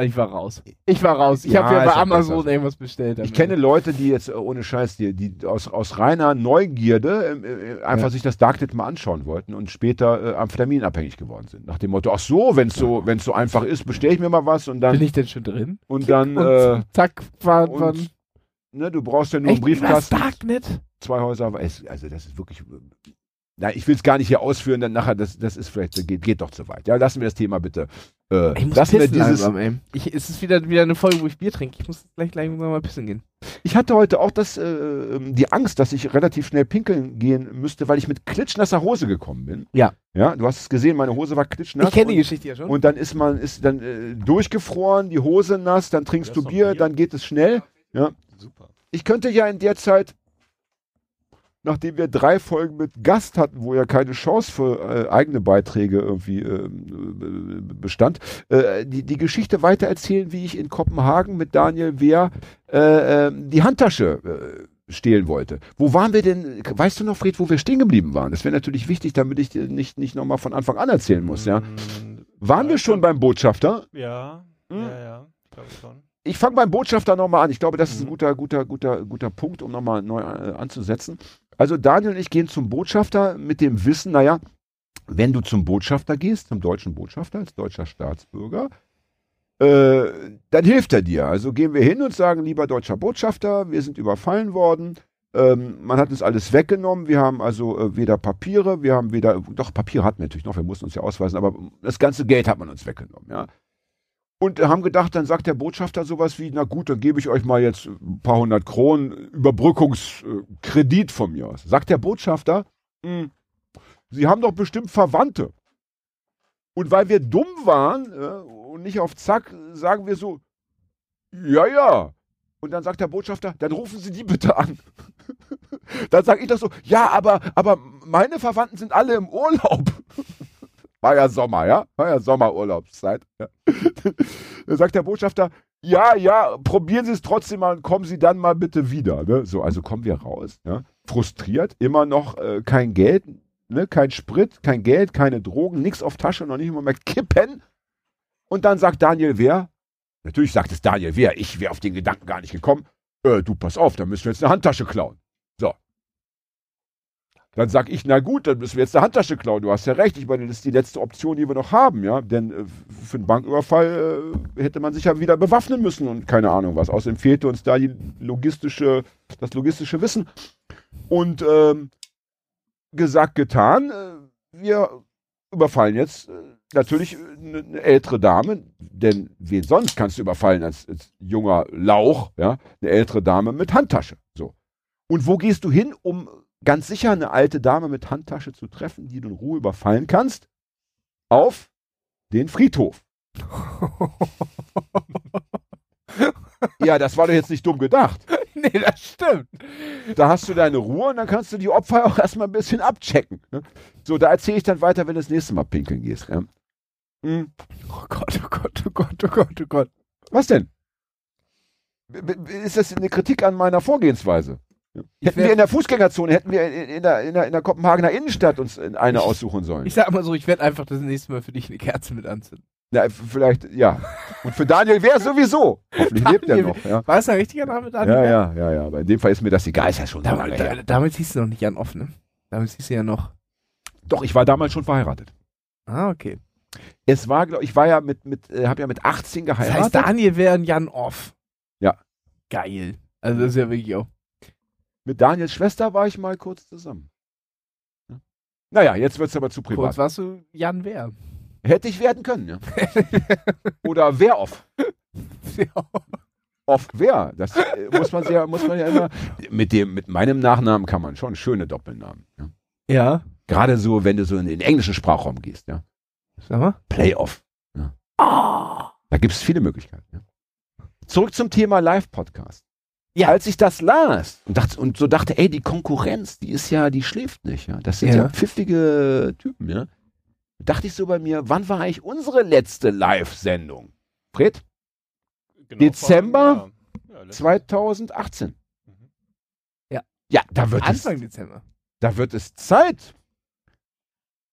Ich 0.00 0.16
war 0.16 0.28
raus. 0.28 0.62
Ich 0.86 1.02
war 1.02 1.16
raus. 1.16 1.44
Ich 1.44 1.52
Ja, 1.52 1.62
habe 1.64 1.74
ja 1.76 1.84
bei 1.84 1.94
Amazon 1.94 2.38
besser. 2.38 2.50
irgendwas 2.50 2.76
bestellt. 2.76 3.18
Ich 3.20 3.32
kenne 3.32 3.54
Leute, 3.54 3.92
die 3.92 4.08
jetzt 4.08 4.28
äh, 4.28 4.32
ohne 4.32 4.64
Scheiß, 4.64 4.96
die, 4.96 5.12
die 5.14 5.46
aus, 5.46 5.68
aus 5.68 5.98
reiner 5.98 6.34
Neugierde 6.34 7.40
äh, 7.44 7.72
äh, 7.78 7.82
einfach 7.84 8.06
Ja. 8.06 8.10
sich 8.10 8.22
das 8.22 8.36
Darknet 8.36 8.74
mal 8.74 8.86
anschauen 8.86 9.26
wollten 9.26 9.54
und 9.54 9.70
später 9.70 10.32
äh, 10.32 10.36
amphetaminabhängig 10.36 11.16
geworden 11.16 11.46
sind. 11.48 11.66
Nach 11.66 11.78
dem 11.78 11.90
Motto, 11.92 12.12
ach 12.12 12.18
so, 12.18 12.56
wenn 12.56 12.68
es 12.68 12.74
so, 12.74 13.02
wenn's 13.06 13.24
so 13.24 13.32
einfach 13.32 13.62
ist, 13.62 13.84
bestelle 13.86 14.14
ich 14.14 14.20
mir 14.20 14.28
mal 14.30 14.46
was 14.46 14.66
und 14.68 14.80
dann, 14.80 14.92
Bin 14.98 15.02
ich 15.06 15.12
denn 15.12 15.28
schon 15.28 15.44
drin? 15.44 15.78
und 15.86 16.08
dann, 16.10 16.36
Und 16.36 16.46
äh, 16.46 16.82
zack, 16.92 17.22
war, 17.42 17.68
und, 17.70 18.10
ne, 18.72 18.90
du 18.90 19.02
brauchst 19.02 19.32
ja 19.34 19.40
nur 19.40 19.50
einen 19.52 19.62
echt 19.66 19.82
das 19.82 20.08
Briefkasten, 20.10 20.16
Darknet? 20.16 20.80
Zwei 21.04 21.20
Häuser, 21.20 21.46
aber 21.46 21.60
es, 21.60 21.86
also 21.86 22.08
das 22.08 22.26
ist 22.26 22.36
wirklich, 22.38 22.62
nein, 23.56 23.72
ich 23.76 23.86
will 23.86 23.94
es 23.94 24.02
gar 24.02 24.18
nicht 24.18 24.28
hier 24.28 24.40
ausführen, 24.40 24.80
dann 24.80 24.92
nachher, 24.92 25.14
das, 25.14 25.38
das 25.38 25.56
ist 25.56 25.68
vielleicht, 25.68 26.06
geht, 26.06 26.22
geht 26.22 26.40
doch 26.40 26.50
zu 26.50 26.66
weit. 26.68 26.88
Ja, 26.88 26.96
lassen 26.96 27.20
wir 27.20 27.26
das 27.26 27.34
Thema 27.34 27.60
bitte. 27.60 27.86
Äh, 28.32 28.58
Ich 28.58 28.66
muss 28.66 28.76
lassen 28.76 28.92
wir 28.94 29.00
pissen 29.00 29.12
dieses, 29.14 29.28
langsam, 29.42 29.56
ey. 29.58 29.72
Ich, 29.92 30.12
es 30.12 30.30
ist 30.30 30.42
wieder, 30.42 30.68
wieder 30.68 30.82
eine 30.82 30.94
Folge, 30.94 31.20
wo 31.20 31.26
ich 31.26 31.38
Bier 31.38 31.52
trinke. 31.52 31.76
Ich 31.80 31.86
muss 31.86 32.04
gleich, 32.16 32.30
gleich 32.30 32.50
mal 32.50 32.80
pissen 32.80 33.06
gehen. 33.06 33.22
Ich 33.62 33.76
hatte 33.76 33.94
heute 33.94 34.18
auch 34.18 34.30
das, 34.30 34.56
äh, 34.56 35.20
die 35.20 35.52
Angst, 35.52 35.78
dass 35.78 35.92
ich 35.92 36.14
relativ 36.14 36.46
schnell 36.46 36.64
pinkeln 36.64 37.18
gehen 37.18 37.48
müsste, 37.60 37.86
weil 37.86 37.98
ich 37.98 38.08
mit 38.08 38.24
klitschnasser 38.26 38.80
Hose 38.82 39.06
gekommen 39.06 39.44
bin. 39.46 39.66
Ja. 39.72 39.92
Ja, 40.16 40.34
du 40.36 40.46
hast 40.46 40.60
es 40.60 40.68
gesehen, 40.68 40.96
meine 40.96 41.14
Hose 41.14 41.36
war 41.36 41.44
klitschnass. 41.44 41.88
ich 41.88 41.94
kenne 41.94 42.06
die 42.06 42.12
und, 42.14 42.22
Geschichte 42.22 42.48
ja 42.48 42.56
schon. 42.56 42.70
und 42.70 42.84
dann 42.84 42.96
ist 42.96 43.14
man 43.14 43.38
ist 43.38 43.64
dann 43.64 43.80
äh, 43.80 44.14
durchgefroren, 44.14 45.10
die 45.10 45.18
Hose 45.18 45.58
nass, 45.58 45.90
dann 45.90 46.04
trinkst 46.04 46.30
Ja, 46.30 46.34
du 46.34 46.42
Bier, 46.48 46.66
Bier. 46.70 46.74
dann 46.76 46.94
geht 46.96 47.12
es 47.14 47.24
schnell. 47.24 47.62
Super. 48.38 48.68
Ich 48.90 49.04
könnte 49.04 49.28
ja 49.30 49.46
in 49.46 49.58
der 49.58 49.76
Zeit, 49.76 50.14
nachdem 51.64 51.96
wir 51.96 52.06
drei 52.08 52.38
Folgen 52.38 52.76
mit 52.76 53.02
Gast 53.02 53.36
hatten, 53.38 53.62
wo 53.62 53.74
ja 53.74 53.84
keine 53.84 54.12
Chance 54.12 54.52
für 54.52 54.78
äh, 54.80 55.08
eigene 55.10 55.40
Beiträge 55.40 55.98
irgendwie 55.98 56.40
ähm, 56.40 57.58
äh, 57.68 57.74
bestand, 57.74 58.18
äh, 58.48 58.86
die, 58.86 59.02
die 59.02 59.16
Geschichte 59.18 59.62
weitererzählen, 59.62 60.30
wie 60.30 60.44
ich 60.44 60.56
in 60.56 60.68
Kopenhagen 60.68 61.36
mit 61.36 61.54
Daniel 61.54 61.98
Wehr 62.00 62.30
äh, 62.72 63.26
äh, 63.26 63.32
die 63.34 63.62
Handtasche 63.62 64.20
äh, 64.24 64.92
stehlen 64.92 65.26
wollte. 65.28 65.60
Wo 65.76 65.94
waren 65.94 66.12
wir 66.12 66.22
denn, 66.22 66.60
weißt 66.64 67.00
du 67.00 67.04
noch, 67.04 67.16
Fred, 67.16 67.40
wo 67.40 67.48
wir 67.48 67.58
stehen 67.58 67.78
geblieben 67.78 68.12
waren? 68.14 68.30
Das 68.30 68.44
wäre 68.44 68.54
natürlich 68.54 68.86
wichtig, 68.88 69.14
damit 69.14 69.38
ich 69.38 69.48
dir 69.48 69.66
nicht, 69.66 69.98
nicht 69.98 70.14
nochmal 70.14 70.38
von 70.38 70.52
Anfang 70.52 70.76
an 70.76 70.90
erzählen 70.90 71.24
muss, 71.24 71.46
ja. 71.46 71.60
Mm, 71.60 72.26
Waren 72.40 72.68
wir 72.68 72.76
schon 72.78 73.00
beim 73.00 73.18
Botschafter? 73.18 73.86
Ja, 73.92 74.44
Hm? 74.70 74.80
ja, 74.80 74.98
ja, 75.00 75.26
ich 75.44 75.50
glaube 75.50 75.68
schon. 75.80 76.02
Ich 76.26 76.38
fange 76.38 76.56
beim 76.56 76.70
Botschafter 76.70 77.16
nochmal 77.16 77.44
an. 77.44 77.50
Ich 77.50 77.58
glaube, 77.58 77.76
das 77.76 77.90
ist 77.92 78.00
ein 78.00 78.04
Mhm. 78.04 78.08
guter, 78.10 78.34
guter, 78.34 78.64
guter, 78.64 79.04
guter 79.04 79.28
Punkt, 79.30 79.60
um 79.60 79.70
nochmal 79.70 80.00
neu 80.02 80.20
äh, 80.20 80.52
anzusetzen. 80.56 81.18
Also 81.56 81.76
Daniel 81.76 82.12
und 82.12 82.18
ich 82.18 82.30
gehen 82.30 82.48
zum 82.48 82.68
Botschafter 82.68 83.38
mit 83.38 83.60
dem 83.60 83.84
Wissen, 83.84 84.12
naja, 84.12 84.40
wenn 85.06 85.32
du 85.32 85.40
zum 85.40 85.64
Botschafter 85.64 86.16
gehst, 86.16 86.48
zum 86.48 86.60
deutschen 86.60 86.94
Botschafter 86.94 87.38
als 87.38 87.54
deutscher 87.54 87.86
Staatsbürger, 87.86 88.70
äh, 89.58 90.04
dann 90.50 90.64
hilft 90.64 90.92
er 90.92 91.02
dir. 91.02 91.26
Also 91.26 91.52
gehen 91.52 91.74
wir 91.74 91.82
hin 91.82 92.02
und 92.02 92.14
sagen, 92.14 92.44
lieber 92.44 92.66
deutscher 92.66 92.96
Botschafter, 92.96 93.70
wir 93.70 93.82
sind 93.82 93.98
überfallen 93.98 94.52
worden. 94.54 94.94
Ähm, 95.34 95.78
man 95.82 95.98
hat 95.98 96.10
uns 96.10 96.22
alles 96.22 96.52
weggenommen. 96.52 97.08
Wir 97.08 97.20
haben 97.20 97.42
also 97.42 97.78
äh, 97.78 97.96
weder 97.96 98.18
Papiere, 98.18 98.82
wir 98.82 98.94
haben 98.94 99.12
weder, 99.12 99.40
doch 99.50 99.74
Papiere 99.74 100.04
hatten 100.04 100.18
wir 100.18 100.26
natürlich 100.26 100.44
noch, 100.44 100.56
wir 100.56 100.62
mussten 100.62 100.86
uns 100.86 100.94
ja 100.94 101.02
ausweisen, 101.02 101.36
aber 101.36 101.54
das 101.82 101.98
ganze 101.98 102.24
Geld 102.24 102.48
hat 102.48 102.58
man 102.58 102.68
uns 102.68 102.86
weggenommen, 102.86 103.28
ja. 103.28 103.46
Und 104.44 104.60
haben 104.60 104.82
gedacht, 104.82 105.14
dann 105.14 105.24
sagt 105.24 105.46
der 105.46 105.54
Botschafter 105.54 106.04
sowas 106.04 106.38
wie, 106.38 106.50
na 106.50 106.64
gut, 106.64 106.90
dann 106.90 107.00
gebe 107.00 107.18
ich 107.18 107.30
euch 107.30 107.46
mal 107.46 107.62
jetzt 107.62 107.86
ein 107.86 108.20
paar 108.22 108.36
hundert 108.36 108.66
Kronen 108.66 109.10
Überbrückungskredit 109.12 111.10
von 111.10 111.32
mir 111.32 111.48
aus. 111.48 111.62
Sagt 111.64 111.88
der 111.88 111.96
Botschafter, 111.96 112.66
"Hm, 113.02 113.30
Sie 114.10 114.26
haben 114.26 114.42
doch 114.42 114.52
bestimmt 114.52 114.90
Verwandte. 114.90 115.54
Und 116.74 116.90
weil 116.90 117.08
wir 117.08 117.20
dumm 117.20 117.46
waren 117.64 118.12
und 118.12 118.82
nicht 118.82 119.00
auf 119.00 119.16
Zack, 119.16 119.54
sagen 119.72 120.06
wir 120.06 120.14
so, 120.14 120.40
ja, 121.32 121.66
ja. 121.66 122.12
Und 122.60 122.70
dann 122.70 122.82
sagt 122.82 123.00
der 123.00 123.08
Botschafter, 123.08 123.54
dann 123.58 123.72
rufen 123.72 123.98
Sie 123.98 124.12
die 124.12 124.24
bitte 124.24 124.58
an. 124.58 124.78
dann 126.10 126.22
sage 126.22 126.42
ich 126.42 126.48
doch 126.48 126.58
so, 126.58 126.68
ja, 126.82 127.08
aber, 127.08 127.40
aber 127.54 127.78
meine 128.04 128.38
Verwandten 128.38 128.76
sind 128.76 128.92
alle 128.92 129.14
im 129.14 129.26
Urlaub. 129.30 129.84
War 131.04 131.16
ja 131.16 131.28
Sommer, 131.28 131.66
ja? 131.66 131.84
War 131.96 132.08
ja 132.08 132.18
Sommerurlaubszeit. 132.18 133.26
Ja. 133.38 133.48
dann 134.66 134.76
sagt 134.78 134.94
der 134.94 135.02
Botschafter, 135.02 135.50
ja, 135.82 136.16
ja, 136.16 136.56
probieren 136.64 137.04
Sie 137.04 137.12
es 137.12 137.20
trotzdem 137.20 137.60
mal 137.60 137.76
und 137.76 137.82
kommen 137.82 138.06
Sie 138.06 138.18
dann 138.18 138.38
mal 138.38 138.54
bitte 138.54 138.90
wieder. 138.90 139.22
Ne? 139.24 139.44
So, 139.44 139.62
also 139.62 139.82
kommen 139.82 140.04
wir 140.04 140.14
raus. 140.14 140.60
Ja? 140.64 140.82
Frustriert, 141.06 141.76
immer 141.78 142.06
noch 142.06 142.38
äh, 142.38 142.62
kein 142.64 142.94
Geld, 142.94 143.24
ne? 143.68 143.86
kein 143.86 144.12
Sprit, 144.12 144.62
kein 144.62 144.82
Geld, 144.82 145.12
keine 145.12 145.42
Drogen, 145.42 145.82
nichts 145.82 146.02
auf 146.02 146.16
Tasche, 146.16 146.46
noch 146.46 146.56
nicht 146.56 146.72
mal 146.72 146.80
mehr 146.80 146.94
kippen. 146.94 147.62
Und 148.48 148.64
dann 148.64 148.78
sagt 148.78 149.02
Daniel 149.02 149.36
Wehr, 149.36 149.68
natürlich 150.22 150.52
sagt 150.52 150.72
es 150.72 150.80
Daniel 150.80 151.16
Wehr, 151.16 151.36
ich 151.36 151.60
wäre 151.60 151.70
auf 151.70 151.80
den 151.80 151.92
Gedanken 151.92 152.24
gar 152.24 152.40
nicht 152.40 152.52
gekommen. 152.52 152.86
äh, 153.26 153.42
du 153.42 153.54
pass 153.54 153.76
auf, 153.76 153.96
da 153.96 154.06
müssen 154.06 154.24
wir 154.24 154.32
jetzt 154.32 154.42
eine 154.42 154.50
Handtasche 154.50 154.86
klauen. 154.86 155.18
So. 155.60 155.74
Dann 157.56 157.68
sag 157.68 157.88
ich, 157.88 158.04
na 158.04 158.20
gut, 158.20 158.46
dann 158.46 158.58
müssen 158.58 158.76
wir 158.76 158.84
jetzt 158.84 158.96
eine 158.96 159.04
Handtasche 159.04 159.36
klauen. 159.36 159.62
Du 159.62 159.70
hast 159.70 159.86
ja 159.86 159.92
recht, 159.92 160.18
ich 160.18 160.26
meine, 160.26 160.46
das 160.46 160.56
ist 160.56 160.64
die 160.64 160.70
letzte 160.70 161.00
Option, 161.00 161.36
die 161.36 161.46
wir 161.46 161.54
noch 161.54 161.72
haben, 161.72 162.02
ja. 162.02 162.20
Denn 162.20 162.50
äh, 162.50 162.64
für 163.04 163.16
einen 163.16 163.26
Banküberfall 163.26 164.34
äh, 164.56 164.62
hätte 164.62 164.80
man 164.80 164.92
sich 164.92 165.04
ja 165.04 165.18
wieder 165.18 165.36
bewaffnen 165.36 165.82
müssen 165.82 166.08
und 166.08 166.26
keine 166.26 166.50
Ahnung 166.50 166.76
was. 166.76 166.90
Außerdem 166.90 167.16
fehlte 167.16 167.48
uns 167.48 167.62
da 167.62 167.78
die 167.78 167.94
logistische, 168.20 169.02
das 169.40 169.54
logistische 169.54 170.00
Wissen. 170.00 170.28
Und 171.08 171.44
ähm, 171.48 171.90
gesagt, 172.92 173.34
getan, 173.34 173.90
äh, 173.90 174.14
wir 174.52 175.02
überfallen 175.52 175.94
jetzt 175.94 176.28
äh, 176.28 176.32
natürlich 176.74 177.16
eine, 177.16 177.58
eine 177.58 177.80
ältere 177.80 178.18
Dame, 178.20 178.64
denn 178.78 179.30
wen 179.38 179.62
sonst 179.62 179.96
kannst 179.96 180.18
du 180.18 180.22
überfallen 180.22 180.62
als, 180.62 180.88
als 180.88 181.12
junger 181.20 181.66
Lauch, 181.70 182.32
ja, 182.36 182.58
eine 182.80 182.90
ältere 182.90 183.22
Dame 183.22 183.52
mit 183.52 183.72
Handtasche. 183.72 184.16
So. 184.36 184.54
Und 185.08 185.26
wo 185.26 185.36
gehst 185.36 185.64
du 185.64 185.70
hin, 185.70 185.94
um 186.02 186.28
ganz 186.64 186.86
sicher 186.86 187.12
eine 187.12 187.30
alte 187.30 187.60
Dame 187.60 187.88
mit 187.88 188.10
Handtasche 188.10 188.52
zu 188.52 188.66
treffen, 188.66 189.08
die 189.08 189.20
du 189.20 189.28
in 189.28 189.34
Ruhe 189.34 189.58
überfallen 189.58 190.06
kannst? 190.06 190.48
Auf 191.28 191.70
den 192.32 192.48
Friedhof. 192.48 193.04
ja, 196.80 196.98
das 196.98 197.16
war 197.16 197.26
doch 197.26 197.34
jetzt 197.34 197.50
nicht 197.50 197.66
dumm 197.66 197.78
gedacht. 197.78 198.20
nee, 198.54 198.70
das 198.70 199.00
stimmt. 199.02 199.48
Da 200.16 200.28
hast 200.28 200.48
du 200.48 200.54
deine 200.54 200.78
Ruhe 200.78 201.10
und 201.10 201.16
dann 201.16 201.26
kannst 201.26 201.52
du 201.52 201.58
die 201.58 201.68
Opfer 201.68 202.06
auch 202.06 202.18
erstmal 202.18 202.48
ein 202.48 202.52
bisschen 202.52 202.80
abchecken. 202.80 203.40
Ne? 203.50 203.62
So, 204.04 204.18
da 204.18 204.30
erzähle 204.30 204.58
ich 204.58 204.62
dann 204.62 204.80
weiter, 204.80 205.06
wenn 205.06 205.14
du 205.14 205.20
das 205.20 205.30
nächste 205.30 205.54
Mal 205.54 205.64
pinkeln 205.64 206.02
gehst. 206.02 206.28
Ja? 206.28 206.42
Hm. 207.24 207.52
Oh 207.88 208.04
Gott, 208.08 208.40
oh 208.44 208.48
Gott, 208.50 208.84
oh 208.86 208.90
Gott, 208.90 209.24
oh 209.24 209.28
Gott, 209.28 209.60
oh 209.60 209.66
Gott. 209.66 209.90
Was 210.30 210.46
denn? 210.46 210.70
Ist 212.64 212.76
das 212.76 212.94
eine 212.94 213.08
Kritik 213.08 213.42
an 213.42 213.54
meiner 213.54 213.80
Vorgehensweise? 213.80 214.60
Hätten 214.94 215.36
wir 215.36 215.36
werd- 215.36 215.50
in 215.52 215.58
der 215.58 215.68
Fußgängerzone, 215.68 216.32
hätten 216.32 216.50
wir 216.52 216.66
in, 216.66 216.88
in, 216.88 217.02
der, 217.02 217.22
in, 217.22 217.34
der, 217.34 217.46
in 217.46 217.52
der 217.52 217.62
Kopenhagener 217.62 218.10
Innenstadt 218.10 218.58
uns 218.60 218.78
eine 218.78 219.18
Ich- 219.18 219.24
aussuchen 219.24 219.64
sollen. 219.64 219.86
Ich 219.86 219.94
sag 219.94 220.10
mal 220.12 220.22
so, 220.22 220.34
ich 220.34 220.46
werde 220.46 220.62
einfach 220.62 220.86
das 220.86 221.00
nächste 221.00 221.32
Mal 221.32 221.42
für 221.42 221.52
dich 221.52 221.68
eine 221.68 221.78
Kerze 221.78 222.14
mit 222.14 222.26
anzünden. 222.26 222.64
Na, 222.92 223.08
vielleicht, 223.08 223.64
ja. 223.72 224.00
Und 224.44 224.54
für 224.54 224.66
Daniel 224.66 225.02
wäre 225.02 225.18
sowieso. 225.18 225.82
Hoffentlich 225.98 226.28
lebt 226.28 226.48
er 226.48 226.62
noch. 226.62 226.84
Ja. 226.84 227.04
War 227.06 227.18
es 227.18 227.28
ein 227.28 227.36
richtiger 227.38 227.66
Name, 227.66 227.90
Daniel? 227.90 228.14
ja, 228.16 228.24
ja, 228.24 228.52
ja, 228.52 228.72
ja. 228.72 228.86
Aber 228.86 229.00
in 229.00 229.06
dem 229.06 229.18
Fall 229.18 229.32
ist 229.32 229.42
mir 229.42 229.50
das 229.50 229.66
egal. 229.66 229.90
Ist 229.90 229.98
ja 229.98 230.06
schon 230.06 230.22
Damals, 230.22 230.56
lange 230.58 230.74
her. 230.76 230.82
damals 230.84 231.16
hieß 231.16 231.28
es 231.30 231.34
noch 231.34 231.46
nicht 231.46 231.60
Jan 231.60 231.76
Off, 231.76 231.96
ne? 231.96 232.06
Damals 232.50 232.74
hieß 232.76 232.84
es 232.84 232.88
ja 232.90 233.02
noch. 233.02 233.32
Doch, 234.06 234.22
ich 234.22 234.32
war 234.34 234.44
damals 234.44 234.72
schon 234.72 234.84
verheiratet. 234.84 235.32
Ah, 235.86 236.10
okay. 236.10 236.38
Es 237.06 237.26
war, 237.26 237.46
glaube 237.46 237.64
ich, 237.64 237.74
war 237.74 237.86
ja 237.88 238.00
mit, 238.00 238.24
mit 238.26 238.48
äh, 238.50 238.68
habe 238.68 238.82
ja 238.82 238.86
mit 238.86 239.04
18 239.04 239.44
Das 239.46 239.56
geheiratet. 239.56 239.82
heißt, 239.84 239.94
Daniel 239.94 240.36
wäre 240.36 240.54
ein 240.54 240.64
Jan 240.64 240.86
Off. 240.88 241.34
Ja. 241.80 241.96
Geil. 242.50 242.94
Also 243.20 243.40
das 243.40 243.50
ist 243.50 243.56
ja 243.56 243.70
wirklich 243.70 243.94
auch. 243.96 244.06
Mit 245.04 245.20
Daniels 245.20 245.52
Schwester 245.52 245.92
war 245.92 246.06
ich 246.06 246.18
mal 246.18 246.36
kurz 246.36 246.66
zusammen. 246.66 247.10
Ja. 248.10 248.20
Naja, 248.70 248.96
jetzt 248.96 249.18
wird 249.18 249.28
es 249.28 249.36
aber 249.36 249.50
zu 249.50 249.62
privat. 249.62 249.84
Kurz 249.84 249.98
warst 249.98 250.18
du 250.18 250.44
Jan 250.52 250.84
Wer. 250.84 251.12
Hätte 251.62 251.88
ich 251.88 251.98
werden 252.00 252.22
können, 252.22 252.48
ja. 252.48 252.58
Oder 253.86 254.18
wer 254.18 254.38
off. 254.38 254.66
Off 256.66 256.88
wer. 256.92 257.32
Das 257.36 257.56
äh, 257.56 257.88
muss 257.90 258.12
man 258.12 258.24
sehr, 258.24 258.46
muss 258.46 258.66
man 258.66 258.78
ja 258.78 258.86
immer. 258.86 259.08
Mit 259.50 259.72
dem, 259.72 259.94
mit 259.94 260.08
meinem 260.08 260.40
Nachnamen 260.40 260.86
kann 260.86 261.00
man 261.00 261.16
schon 261.16 261.36
schöne 261.36 261.66
Doppelnamen. 261.66 262.26
Ja. 262.38 262.50
ja. 262.90 263.24
Gerade 263.46 263.76
so, 263.78 264.04
wenn 264.04 264.16
du 264.16 264.24
so 264.24 264.36
in 264.36 264.46
den 264.46 264.60
englischen 264.60 264.94
Sprachraum 264.94 265.40
gehst, 265.40 265.68
ja. 265.68 265.84
Sag 266.48 266.60
mal. 266.60 266.74
Playoff. 266.88 267.44
Ja. 267.76 267.94
Da 268.18 269.18
gibt 269.18 269.32
es 269.32 269.42
viele 269.42 269.60
Möglichkeiten. 269.60 270.04
Ja. 270.12 270.20
Zurück 271.06 271.34
zum 271.34 271.50
Thema 271.50 271.80
Live-Podcast. 271.80 272.64
Ja. 273.16 273.28
Als 273.28 273.46
ich 273.46 273.56
das 273.56 273.80
las 273.80 274.42
und, 274.44 274.56
dachte, 274.56 274.80
und 274.80 274.96
so 274.96 275.06
dachte, 275.06 275.38
ey, 275.38 275.48
die 275.48 275.60
Konkurrenz, 275.60 276.38
die 276.40 276.50
ist 276.50 276.70
ja, 276.70 276.90
die 276.90 277.02
schläft 277.02 277.44
nicht. 277.44 277.68
Ja. 277.68 277.78
Das 277.78 278.00
sind 278.00 278.08
ja, 278.10 278.16
Ja. 278.24 278.28
pfiffige 278.28 279.34
Typen, 279.38 279.68
ja. 279.70 279.86
Dachte 280.58 280.86
ich 280.88 280.94
so 280.94 281.06
bei 281.06 281.18
mir, 281.18 281.48
wann 281.48 281.68
war 281.68 281.80
eigentlich 281.80 282.02
unsere 282.02 282.42
letzte 282.42 282.90
Live-Sendung? 282.90 283.92
Fred? 284.34 284.64
Genau 285.68 285.78
Dezember. 285.78 286.70
Ja, 287.08 287.18
letztes- 287.22 287.36
2018. 287.38 288.54
Mhm. 288.86 289.10
Ja. 289.92 290.02
Ja, 290.30 290.42
da 290.52 290.70
wird, 290.70 290.82
es, 290.82 290.88
Anfang 290.88 291.20
Dezember. 291.20 291.62
da 292.00 292.16
wird 292.16 292.34
es 292.34 292.54
Zeit. 292.56 293.14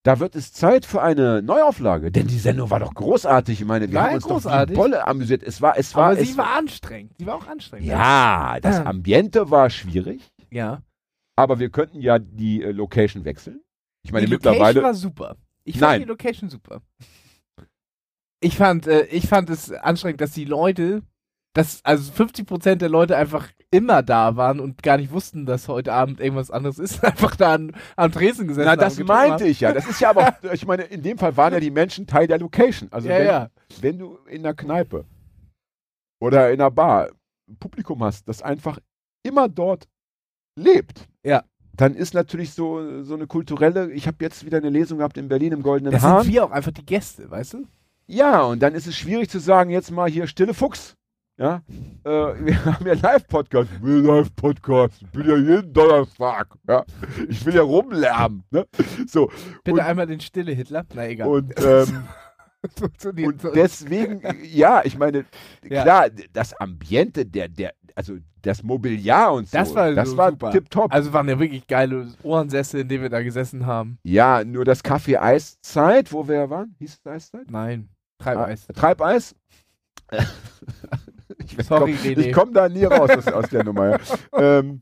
Da 0.04 0.20
wird 0.20 0.36
es 0.36 0.52
Zeit 0.52 0.86
für 0.86 1.02
eine 1.02 1.44
Neuauflage, 1.44 2.12
denn 2.12 2.26
die 2.26 2.40
Sendung 2.40 2.72
war 2.72 2.80
doch 2.80 2.94
großartig. 2.96 3.62
Ich 3.62 3.68
meine, 3.68 3.88
wir 3.88 3.94
War 4.00 4.08
haben 4.08 4.16
uns 4.16 4.24
großartig. 4.24 4.76
doch 4.76 4.82
Bolle 4.84 5.06
amüsiert. 5.08 5.44
Es 5.44 5.62
war, 5.62 5.78
es 5.78 5.94
war, 5.94 6.12
Aber 6.12 6.20
es 6.20 6.30
sie 6.32 6.38
war 6.38 6.56
anstrengend. 6.58 7.14
Sie 7.20 7.26
war 7.28 7.36
auch 7.36 7.48
anstrengend. 7.48 7.88
ja, 7.88 8.60
das 8.62 8.78
Ah. 8.80 8.86
Ambiente 8.86 9.52
war 9.52 9.70
schwierig, 9.70 10.32
Ja. 10.50 10.82
aber 11.36 11.60
wir 11.60 11.70
könnten 11.70 12.02
ja 12.02 12.18
die 12.18 12.64
äh, 12.64 12.72
Location 12.72 13.26
wechseln. 13.26 13.62
Ich 14.04 14.12
meine, 14.12 14.26
die 14.26 14.32
Location 14.32 14.54
mittlerweile, 14.56 14.84
war 14.84 14.94
super. 14.96 15.36
Ich 15.66 15.78
fand 15.78 15.92
Nein. 15.92 16.02
die 16.02 16.08
Location 16.08 16.50
super. 16.50 16.82
Ich 18.40 18.58
fand, 18.58 18.88
äh, 18.88 19.04
ich 19.06 19.28
fand 19.28 19.52
es 19.52 19.72
anstrengend, 19.72 20.20
dass 20.22 20.32
die 20.32 20.46
Leute, 20.46 21.04
dass 21.54 21.84
also 21.84 22.12
50% 22.12 22.76
der 22.76 22.90
Leute 22.90 23.18
einfach 23.18 23.50
immer 23.72 24.04
da 24.04 24.36
waren 24.36 24.60
und 24.60 24.84
gar 24.84 24.98
nicht 24.98 25.12
wussten, 25.12 25.46
dass 25.46 25.68
heute 25.68 25.92
Abend 25.94 26.20
irgendwas 26.20 26.52
anderes 26.52 26.80
ist, 26.80 27.04
einfach 27.04 27.36
da 27.36 27.54
an, 27.56 27.76
am 27.96 28.12
Tresen 28.12 28.48
gesessen 28.48 28.66
na, 28.66 28.72
haben 28.72 28.80
das 28.80 28.94
und 28.98 29.08
getrunken 29.08 29.30
meinte 29.30 29.48
ich 29.48 29.60
ja. 29.62 29.74
Das 29.74 29.88
ist 29.88 30.00
ja 30.02 30.10
aber, 30.10 30.36
ich 30.54 30.66
meine, 30.66 30.84
in 30.84 31.02
dem 31.04 31.18
Fall 31.18 31.36
waren 31.38 31.54
ja 31.54 31.60
die 31.60 31.72
Menschen 31.72 32.08
Teil 32.08 32.28
der 32.28 32.40
Location. 32.40 32.90
Also 32.92 33.10
Ja, 33.10 33.18
wenn, 33.18 33.26
ja. 33.26 33.50
wenn 33.82 34.00
du 34.00 34.18
in 34.28 34.44
der 34.44 34.54
Kneipe 34.54 35.06
oder 36.22 36.52
in 36.52 36.62
einer 36.62 36.72
Bar 36.72 37.10
ein 37.50 37.58
Publikum 37.58 38.04
hast, 38.04 38.28
das 38.28 38.42
einfach 38.42 38.80
immer 39.24 39.50
dort 39.50 39.88
lebt, 40.58 41.08
Ja. 41.24 41.44
dann 41.76 41.96
ist 41.96 42.14
natürlich 42.14 42.54
so, 42.54 43.04
so 43.04 43.16
eine 43.16 43.28
kulturelle, 43.28 43.92
ich 43.92 44.08
habe 44.08 44.18
jetzt 44.22 44.46
wieder 44.46 44.58
eine 44.58 44.70
Lesung 44.70 45.00
gehabt 45.00 45.18
in 45.18 45.28
Berlin 45.28 45.54
im 45.54 45.64
Goldenen 45.64 45.92
Das 45.92 46.04
Hahn. 46.04 46.24
sind 46.24 46.34
wir 46.34 46.46
auch 46.46 46.52
einfach 46.52 46.72
die 46.72 46.86
Gäste, 46.86 47.30
weißt 47.30 47.54
du? 47.54 47.68
Ja, 48.08 48.42
und 48.44 48.62
dann 48.62 48.76
ist 48.76 48.88
es 48.88 48.96
schwierig 48.98 49.30
zu 49.30 49.40
sagen, 49.40 49.70
jetzt 49.70 49.92
mal 49.92 50.10
hier 50.10 50.28
stille 50.28 50.54
Fuchs. 50.54 50.96
Ja, 51.42 51.60
äh, 52.04 52.10
wir 52.46 52.66
haben 52.66 52.86
ja 52.86 52.94
Live-Podcast. 52.94 53.68
Will 53.82 54.02
Live-Podcast. 54.06 55.02
Ich 55.02 55.10
bin 55.10 55.28
ja 55.28 55.38
jeden 55.38 55.74
Donnerstag. 55.74 56.48
Ja, 56.68 56.86
ich 57.28 57.44
will 57.44 57.56
ja 57.56 57.64
rumlärmen. 57.64 58.44
Ne? 58.52 58.68
So, 59.08 59.32
Bitte 59.64 59.72
Und- 59.74 59.80
einmal 59.80 60.06
den 60.06 60.20
stille 60.20 60.52
Hitler. 60.52 60.86
Na 60.94 61.08
egal. 61.08 61.28
und, 61.28 61.52
ähm, 61.66 62.04
und 63.26 63.44
deswegen, 63.56 64.22
ja, 64.44 64.82
ich 64.84 65.00
meine, 65.00 65.26
Ja. 65.68 65.82
klar, 65.82 66.10
das 66.32 66.54
Ambiente, 66.54 67.26
der, 67.26 67.48
der, 67.48 67.74
also 67.96 68.18
das 68.44 68.62
Mobiliar 68.62 69.34
und 69.34 69.50
so, 69.50 69.58
Das 69.58 69.74
war 69.74 69.92
das 69.94 70.10
so 70.12 70.18
war 70.18 70.30
super. 70.30 70.52
tipptopp. 70.52 70.94
Also 70.94 71.12
waren 71.12 71.28
ja 71.28 71.40
wirklich 71.40 71.66
geile 71.66 72.08
Ohrensessel, 72.22 72.82
in 72.82 72.88
denen 72.88 73.02
wir 73.02 73.10
da 73.10 73.24
gesessen 73.24 73.66
haben. 73.66 73.98
ja, 74.04 74.44
nur 74.44 74.64
das 74.64 74.86
Café 74.86 75.18
Eiszeit, 75.20 76.14
wo 76.14 76.28
wir 76.28 76.52
waren, 76.52 76.76
hieß 76.78 77.00
es 77.04 77.12
Eiszeit? 77.12 77.50
Nein. 77.50 77.90
Treibeis. 78.20 78.68
Ah, 78.70 78.74
Treibeis. 78.74 79.36
ich 81.46 81.66
Sorry, 81.66 81.94
komm, 81.94 82.12
René. 82.12 82.20
Ich 82.20 82.34
komme 82.34 82.52
da 82.52 82.70
nie 82.70 82.86
raus 82.86 83.10
aus, 83.10 83.28
aus 83.28 83.50
der 83.50 83.64
Nummer. 83.64 83.92
Ja. 83.92 83.98
ähm, 84.60 84.82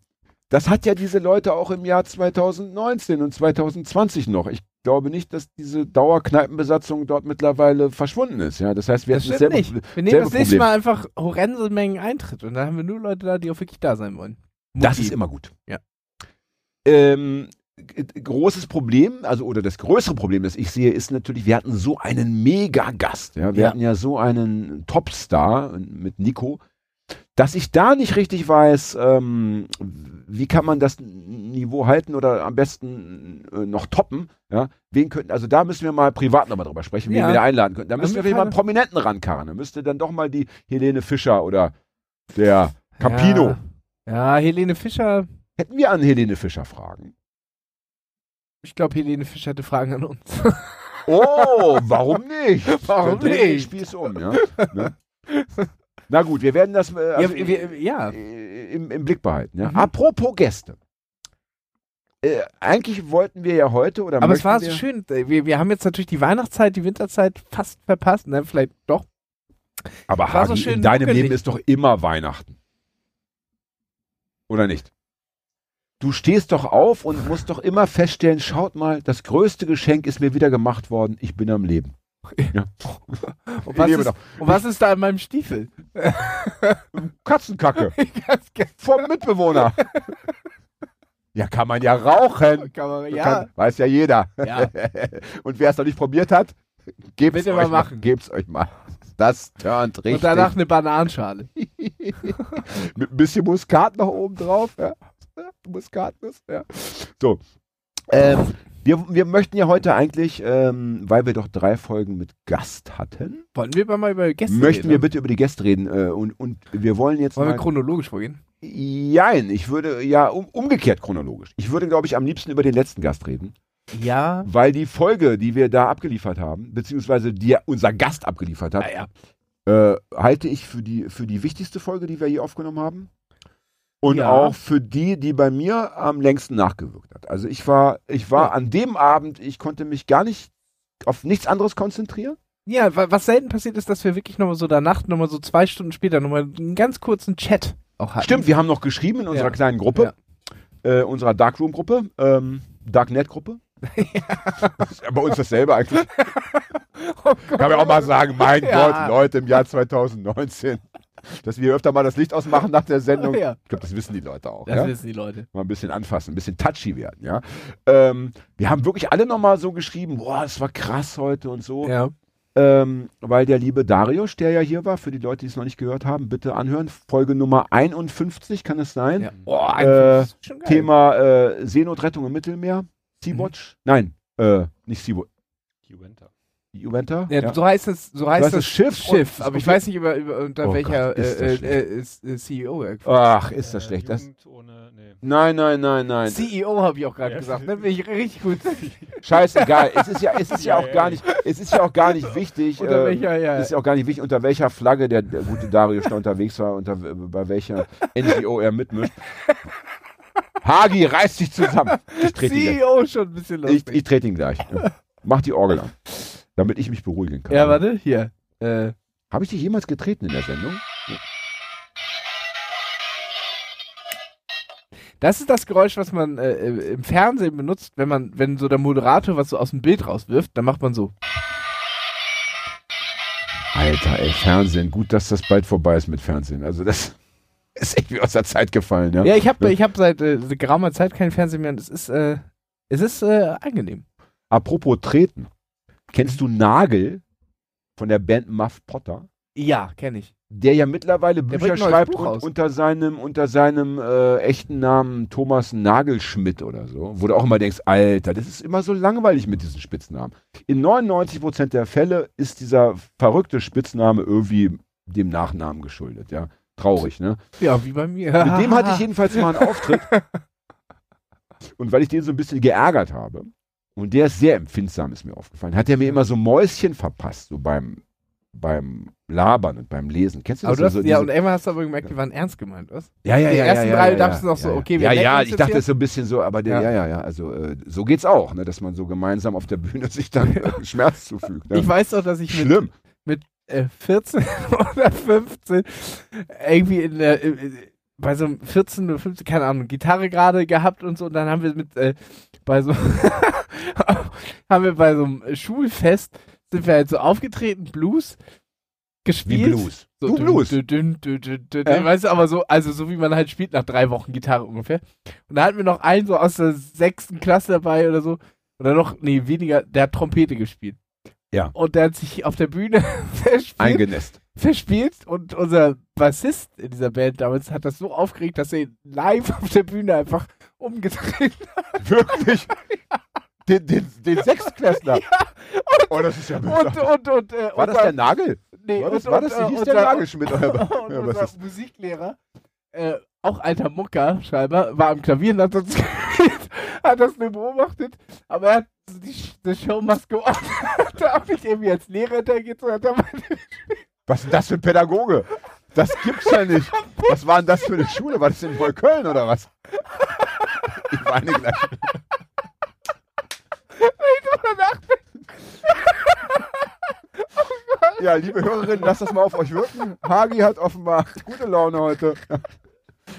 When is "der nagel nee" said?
337.97-339.03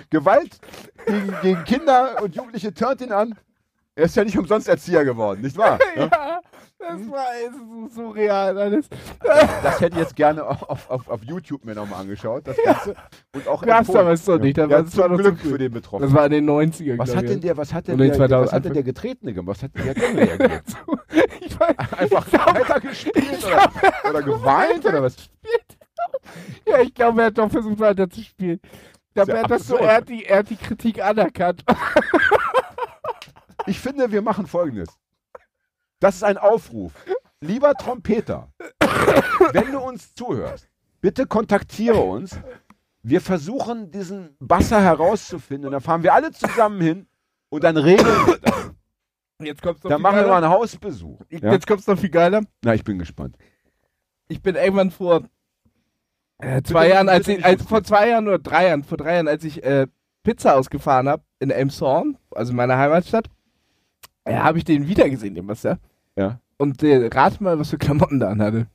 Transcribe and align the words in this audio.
Gewalt 0.09 0.59
gegen, 1.07 1.37
gegen 1.43 1.65
Kinder 1.65 2.23
und 2.23 2.35
Jugendliche 2.35 2.73
turnt 2.73 3.01
ihn 3.03 3.13
an. 3.13 3.39
Er 3.95 4.05
ist 4.05 4.17
ja 4.17 4.25
nicht 4.25 4.39
umsonst 4.39 4.69
Erzieher 4.69 5.05
geworden, 5.05 5.43
nicht 5.43 5.57
wahr? 5.57 5.79
Ja? 5.97 6.30
Ja, 6.83 6.97
das 6.97 7.11
war 7.11 7.25
so 7.53 7.89
surreal 7.89 8.57
alles. 8.59 8.89
Das 9.63 9.81
hätte 9.81 9.97
ich 9.97 10.03
jetzt 10.03 10.17
gerne 10.17 10.45
auf, 10.47 10.89
auf, 10.91 11.09
auf 11.09 11.23
YouTube 11.25 11.65
mir 11.65 11.75
nochmal 11.75 12.01
angeschaut, 12.01 12.47
das 12.47 12.57
Ganze. 12.65 12.95
Und 13.35 13.47
auch 13.49 13.63
Gab's 13.63 13.95
aber 13.95 14.17
so 14.17 14.37
nicht, 14.37 14.57
das 14.57 14.71
Ja, 14.71 14.77
war- 14.79 14.83
das 14.85 14.97
war 14.97 15.05
zum 15.09 15.13
noch 15.17 15.19
Glück 15.23 15.39
für 15.41 15.59
den 15.59 15.73
Das 15.73 15.83
Betroffenen. 15.83 16.15
war 16.15 16.25
in 16.27 16.33
den 16.33 16.47
90ern. 16.49 16.99
Was 16.99 17.11
glaub 17.11 17.17
hat 17.19 17.25
ich. 17.25 17.31
denn 17.33 17.41
der, 17.43 17.57
was 17.57 17.75
hat 17.75 17.89
denn 17.89 17.99
der, 17.99 18.09
was 18.11 18.17
2000 18.17 18.53
hat 18.53 18.65
denn 18.65 18.73
der 18.75 18.83
Getretene 18.83 19.33
gemacht? 19.35 19.57
Was 19.59 19.63
hat 19.63 19.71
denn 19.77 19.85
der 19.85 19.95
denn 19.95 20.19
reagiert? 20.19 20.63
ich 21.41 21.61
weiß, 21.61 21.77
Einfach 21.99 22.33
weiter 22.33 22.81
gespielt 22.81 23.45
oder, 23.45 23.71
oder 24.11 24.23
geweint 24.23 24.87
oder 24.87 25.03
was? 25.03 25.17
ja, 26.67 26.81
ich 26.81 26.95
glaube, 26.95 27.21
er 27.21 27.27
hat 27.27 27.37
doch 27.39 27.51
versucht 27.51 27.79
weiter 27.79 28.09
zu 28.09 28.23
spielen. 28.23 28.61
Ich 29.09 29.15
glaube, 29.15 29.33
Ist 29.33 29.35
ja 29.35 29.35
er, 29.37 29.43
hat 29.45 29.51
das 29.51 29.67
so, 29.67 29.77
er, 29.77 29.97
hat 29.97 30.09
die, 30.09 30.25
er 30.25 30.39
hat 30.39 30.51
die 30.51 30.57
Kritik 30.57 31.03
anerkannt. 31.05 31.63
Ich 33.67 33.79
finde, 33.81 34.11
wir 34.11 34.23
machen 34.23 34.47
folgendes. 34.47 34.89
Das 36.01 36.17
ist 36.17 36.25
ein 36.25 36.39
Aufruf. 36.39 36.93
Lieber 37.41 37.75
Trompeter, 37.75 38.49
wenn 39.53 39.73
du 39.73 39.79
uns 39.81 40.15
zuhörst, 40.15 40.69
bitte 41.01 41.27
kontaktiere 41.27 42.01
uns. 42.01 42.39
Wir 43.03 43.21
versuchen, 43.23 43.91
diesen 43.91 44.37
Basser 44.41 44.83
herauszufinden. 44.83 45.71
Da 45.73 45.81
fahren 45.81 46.03
wir 46.03 46.13
alle 46.13 46.33
zusammen 46.33 46.81
hin 46.83 47.07
und 47.49 47.65
dann 47.65 47.77
regeln 47.79 48.27
wir 48.27 48.39
das. 48.39 48.71
Jetzt 49.43 49.63
kommt's 49.63 49.83
noch 49.83 49.89
Dann 49.91 49.99
viel 49.99 50.03
machen 50.03 50.17
wir 50.17 50.23
mal 50.23 50.29
geiler. 50.41 50.47
einen 50.49 50.53
Hausbesuch. 50.55 51.19
Ja? 51.31 51.53
Jetzt 51.53 51.67
kommt's 51.67 51.87
noch 51.87 51.99
viel 51.99 52.11
geiler. 52.11 52.43
Na, 52.63 52.75
ich 52.75 52.85
bin 52.85 52.99
gespannt. 52.99 53.37
Ich 54.29 54.43
bin 54.43 54.55
irgendwann 54.55 54.91
vor 54.91 55.23
äh, 56.39 56.61
zwei 56.63 56.83
Bitte- 56.85 56.95
Jahren, 56.95 57.09
als 57.09 57.19
bitte 57.21 57.31
ich, 57.33 57.37
nicht 57.39 57.47
als, 57.47 57.63
vor 57.63 57.83
zwei 57.83 58.09
Jahren 58.11 58.29
oder 58.29 58.39
drei 58.39 58.67
Jahren, 58.69 58.85
vor 58.85 58.99
drei 58.99 59.15
Jahren, 59.15 59.29
als 59.29 59.45
ich 59.45 59.63
äh, 59.65 59.87
Pizza 60.23 60.57
ausgefahren 60.57 61.09
habe 61.09 61.23
in 61.39 61.51
Elmshorn, 61.51 62.19
also 62.33 62.53
meiner 62.53 62.77
Heimatstadt, 62.77 63.29
äh, 64.25 64.35
habe 64.37 64.59
ich 64.59 64.65
den 64.65 64.87
wiedergesehen, 64.89 65.35
den 65.35 65.49
was 65.49 65.63
ja. 66.21 66.41
Und 66.59 66.83
äh, 66.83 67.09
rat 67.13 67.41
mal, 67.41 67.59
was 67.59 67.71
für 67.71 67.79
Klamotten 67.79 68.21
da 68.21 68.29
anhatte. 68.29 68.67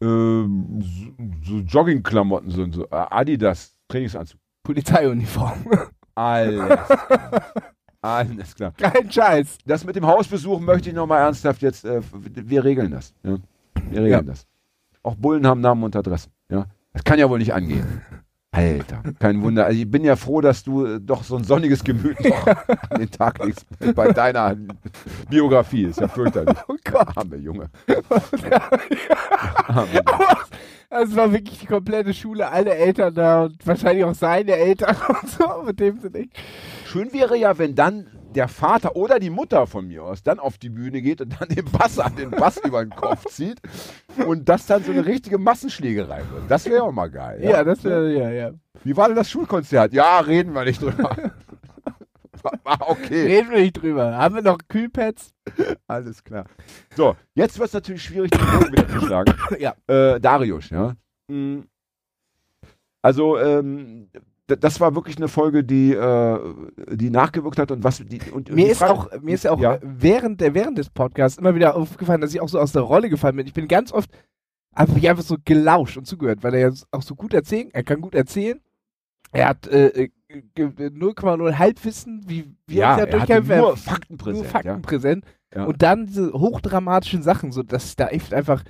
Ähm, 0.00 0.80
so, 0.80 1.12
so 1.44 1.58
Joggingklamotten, 1.60 2.50
so, 2.50 2.70
so 2.72 2.84
äh, 2.86 2.88
Adidas, 3.10 3.74
Trainingsanzug. 3.88 4.38
Polizeiuniform. 4.64 5.64
Alles. 6.14 6.78
Alles 8.00 8.54
klar. 8.54 8.72
Kein 8.76 9.10
Scheiß. 9.10 9.58
Das 9.64 9.84
mit 9.84 9.94
dem 9.96 10.06
Hausbesuch 10.06 10.60
möchte 10.60 10.88
ich 10.88 10.94
nochmal 10.94 11.20
ernsthaft 11.20 11.62
jetzt, 11.62 11.84
äh, 11.84 12.00
wir 12.12 12.64
regeln 12.64 12.90
das. 12.90 13.14
Ja? 13.22 13.36
Wir 13.90 14.02
regeln 14.02 14.10
Ja. 14.10 14.22
das. 14.22 14.46
Auch 15.02 15.14
Bullen 15.16 15.46
haben 15.46 15.60
Namen 15.60 15.82
und 15.84 15.94
Adressen. 15.96 16.32
Ja? 16.48 16.66
Das 16.92 17.04
kann 17.04 17.18
ja 17.18 17.28
wohl 17.30 17.38
nicht 17.38 17.54
angehen. 17.54 18.02
Alter, 18.54 19.02
kein 19.18 19.42
Wunder. 19.42 19.64
Also 19.64 19.80
ich 19.80 19.90
bin 19.90 20.04
ja 20.04 20.14
froh, 20.14 20.42
dass 20.42 20.62
du 20.62 20.84
äh, 20.84 21.00
doch 21.00 21.24
so 21.24 21.36
ein 21.36 21.44
sonniges 21.44 21.82
Gemüt 21.82 22.22
noch 22.22 22.46
an 22.46 23.00
den 23.00 23.10
Tag 23.10 23.42
legst 23.42 23.66
bei 23.94 24.12
deiner 24.12 24.54
Biografie. 25.30 25.84
Ist 25.84 26.00
ja 26.00 26.08
fürchterlich. 26.08 26.58
Oh 26.68 26.76
Gott. 26.84 27.16
Arme 27.16 27.36
Junge. 27.36 27.70
Arme 29.66 29.86
Junge. 29.90 30.36
Es 30.90 31.16
war 31.16 31.32
wirklich 31.32 31.60
die 31.60 31.66
komplette 31.66 32.12
Schule, 32.12 32.46
alle 32.50 32.74
Eltern 32.74 33.14
da 33.14 33.44
und 33.44 33.66
wahrscheinlich 33.66 34.04
auch 34.04 34.14
seine 34.14 34.52
Eltern 34.52 34.94
und 35.08 35.30
so, 35.30 35.62
mit 35.62 35.80
dem 35.80 35.98
sind 35.98 36.14
echt. 36.14 36.32
Schön 36.84 37.10
wäre 37.14 37.38
ja, 37.38 37.56
wenn 37.56 37.74
dann 37.74 38.06
der 38.34 38.48
Vater 38.48 38.96
oder 38.96 39.18
die 39.18 39.30
Mutter 39.30 39.66
von 39.66 39.86
mir 39.86 40.04
aus 40.04 40.22
dann 40.22 40.38
auf 40.38 40.58
die 40.58 40.70
Bühne 40.70 41.02
geht 41.02 41.20
und 41.20 41.40
dann 41.40 41.48
den 41.48 41.64
Bass 41.64 41.98
an 41.98 42.16
den 42.16 42.30
Bass 42.30 42.58
über 42.58 42.84
den 42.84 42.90
Kopf 42.90 43.26
zieht 43.26 43.60
und 44.26 44.48
das 44.48 44.66
dann 44.66 44.84
so 44.84 44.92
eine 44.92 45.04
richtige 45.04 45.38
Massenschlägerei 45.38 46.22
wird. 46.30 46.50
Das 46.50 46.66
wäre 46.66 46.82
auch 46.82 46.92
mal 46.92 47.10
geil. 47.10 47.42
Ja, 47.42 47.64
das 47.64 47.84
wäre, 47.84 48.12
ja, 48.12 48.30
ja. 48.30 48.50
Wie 48.84 48.96
war 48.96 49.08
denn 49.08 49.16
das 49.16 49.30
Schulkonzert? 49.30 49.92
Ja, 49.92 50.20
reden 50.20 50.54
wir 50.54 50.64
nicht 50.64 50.82
drüber. 50.82 51.16
War 52.64 52.78
okay, 52.88 53.26
Reden 53.26 53.50
wir 53.50 53.60
nicht 53.60 53.80
drüber. 53.80 54.16
Haben 54.16 54.36
wir 54.36 54.42
noch 54.42 54.58
Kühlpads? 54.68 55.32
alles 55.86 56.22
klar. 56.24 56.46
So, 56.96 57.16
jetzt 57.34 57.58
wird 57.58 57.68
es 57.68 57.74
natürlich 57.74 58.02
schwierig, 58.02 58.30
den 58.30 58.40
Bogen 58.40 58.72
wieder 58.72 58.88
zu 58.88 59.00
schlagen. 59.00 59.34
Ja. 59.58 59.74
Äh, 59.86 60.20
Darius, 60.20 60.70
ja. 60.70 60.94
Mm. 61.28 61.60
Also, 63.02 63.38
ähm, 63.38 64.08
das 64.56 64.80
war 64.80 64.94
wirklich 64.94 65.16
eine 65.16 65.28
Folge, 65.28 65.64
die, 65.64 65.92
äh, 65.92 66.38
die 66.92 67.10
nachgewirkt 67.10 67.58
hat 67.58 67.70
und 67.70 67.84
was 67.84 67.98
die 67.98 68.20
und 68.32 68.50
Mir 68.50 68.66
die 68.66 68.70
ist 68.72 68.78
Frage- 68.78 68.92
auch, 68.92 69.08
mir 69.20 69.34
ist 69.34 69.44
ja 69.44 69.50
auch 69.52 69.60
Ja. 69.60 69.78
während 69.82 70.40
der 70.40 70.54
während 70.54 70.78
des 70.78 70.90
Podcasts 70.90 71.38
immer 71.38 71.54
wieder 71.54 71.76
aufgefallen, 71.76 72.20
dass 72.20 72.34
ich 72.34 72.40
auch 72.40 72.48
so 72.48 72.58
aus 72.58 72.72
der 72.72 72.82
Rolle 72.82 73.08
gefallen 73.10 73.36
bin. 73.36 73.46
Ich 73.46 73.54
bin 73.54 73.68
ganz 73.68 73.92
oft 73.92 74.10
ich 74.96 75.10
einfach 75.10 75.22
so 75.22 75.36
gelauscht 75.44 75.98
und 75.98 76.06
zugehört, 76.06 76.42
weil 76.42 76.54
er 76.54 76.68
ja 76.70 76.74
auch 76.92 77.02
so 77.02 77.14
gut 77.14 77.34
erzählen, 77.34 77.68
er 77.72 77.82
kann 77.82 78.00
gut 78.00 78.14
erzählen. 78.14 78.58
Er 79.30 79.48
hat 79.48 79.66
äh, 79.66 79.88
äh, 79.88 80.08
ge- 80.54 80.88
0,0 80.90 81.58
Halbwissen, 81.58 82.22
wie 82.26 82.54
wir 82.66 82.76
ja, 82.80 82.98
ja 82.98 83.04
er 83.04 83.06
durchkämpfen. 83.06 83.58
nur 83.58 83.76
Fakten 83.76 84.16
präsent. 84.16 84.42
nur 84.42 84.50
Fakten 84.50 84.82
präsent. 84.82 85.24
Ja. 85.54 85.64
Und 85.64 85.82
dann 85.82 86.06
diese 86.06 86.32
hochdramatischen 86.32 87.22
Sachen, 87.22 87.52
so 87.52 87.62
dass 87.62 87.96
da 87.96 88.08
echt 88.08 88.32
einfach 88.32 88.62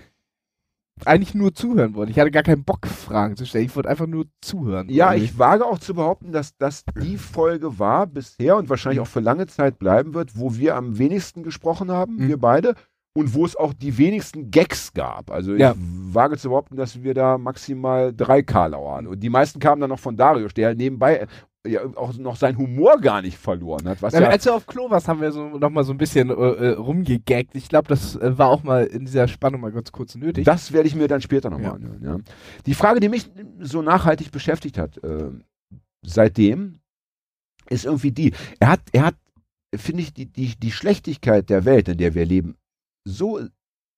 eigentlich 1.05 1.35
nur 1.35 1.53
zuhören 1.55 1.95
wollte. 1.95 2.13
Ich 2.13 2.19
hatte 2.19 2.31
gar 2.31 2.43
keinen 2.43 2.65
Bock, 2.65 2.87
Fragen 2.87 3.37
zu 3.37 3.45
stellen. 3.47 3.65
Ich 3.65 3.75
wollte 3.77 3.89
einfach 3.89 4.07
nur 4.07 4.27
zuhören. 4.41 4.89
Ja, 4.89 5.15
ich 5.15 5.39
wage 5.39 5.65
auch 5.67 5.79
zu 5.79 5.95
behaupten, 5.95 6.33
dass 6.33 6.57
das 6.57 6.85
die 7.03 7.17
Folge 7.17 7.79
war 7.79 8.07
bisher 8.07 8.57
und 8.57 8.69
wahrscheinlich 8.69 9.01
auch 9.01 9.07
für 9.07 9.21
lange 9.21 9.47
Zeit 9.47 9.79
bleiben 9.79 10.15
wird, 10.15 10.39
wo 10.39 10.55
wir 10.57 10.77
am 10.77 10.99
wenigsten 10.99 11.43
gesprochen 11.43 11.91
haben, 11.91 12.17
Mhm. 12.17 12.29
wir 12.29 12.37
beide, 12.39 12.75
und 13.15 13.35
wo 13.35 13.45
es 13.45 13.57
auch 13.57 13.75
die 13.75 13.99
wenigsten 13.99 14.51
Gags 14.51 14.93
gab. 14.95 15.31
Also 15.31 15.55
Ja. 15.55 15.73
ich 15.73 16.15
wage 16.15 16.39
zu 16.39 16.49
behaupten, 16.51 16.77
dass 16.77 17.03
wir 17.03 17.15
da 17.15 17.37
maximal 17.37 18.13
drei 18.15 18.43
Karlauer 18.43 18.97
hatten. 18.97 19.07
Und 19.09 19.21
die 19.21 19.29
meisten 19.29 19.59
kamen 19.61 19.81
dann 19.81 19.91
noch 19.91 19.99
von 19.99 20.17
Darius, 20.17 20.55
der 20.55 20.75
nebenbei 20.75 21.17
äh, 21.17 21.27
ja 21.67 21.85
auch 21.97 22.13
noch 22.15 22.37
seinen 22.37 22.59
Humor 22.59 23.01
gar 23.01 23.23
nicht 23.23 23.39
verloren 23.39 23.89
hat. 23.89 24.03
Was 24.03 24.13
Na, 24.15 24.23
ja, 24.23 24.29
Als 24.29 24.45
du 24.45 24.51
auf 24.53 24.67
Klo 24.67 24.91
warst, 24.91 25.07
haben 25.09 25.21
wir 25.21 25.31
so 25.31 25.59
nochmal 25.59 25.85
so 25.85 25.93
ein 25.93 25.99
bisschen 25.99 26.31
äh, 26.31 26.33
äh, 26.33 26.69
rumgegaggt. 26.71 27.55
Ich 27.55 27.69
glaube, 27.69 27.89
das 27.89 28.17
äh, 28.17 28.37
war 28.37 28.49
auch 28.49 28.63
mal 28.65 28.85
in 28.85 29.05
dieser 29.05 29.29
Spannung 29.29 29.61
mal 29.61 29.71
ganz 29.73 29.93
kurz 29.93 30.15
nötig. 30.17 30.45
das 30.45 30.73
werde 30.73 30.89
ich 30.89 30.95
mir 30.95 31.07
dann 31.09 31.21
später 31.21 31.51
nochmal 31.51 31.67
Ja. 31.69 31.75
anhören. 31.75 32.03
Ja. 32.05 32.19
Die 32.67 32.75
Frage, 32.75 33.01
die 33.01 33.09
mich 33.09 33.31
so 33.61 33.81
nachhaltig 33.83 34.33
beschäftigt 34.33 34.77
hat, 34.79 34.99
äh, 35.05 35.31
seitdem, 36.05 36.81
ist 37.71 37.85
irgendwie 37.85 38.11
die. 38.11 38.33
Er 38.59 38.69
hat, 38.71 38.81
er 38.93 39.07
hat, 39.07 39.15
finde 39.75 40.03
ich, 40.03 40.13
die, 40.13 40.27
die, 40.27 40.57
die 40.59 40.73
Schlechtigkeit 40.73 41.49
der 41.49 41.65
Welt, 41.65 41.89
in 41.89 41.97
der 41.97 42.15
wir 42.15 42.25
leben, 42.27 42.57
so 43.05 43.41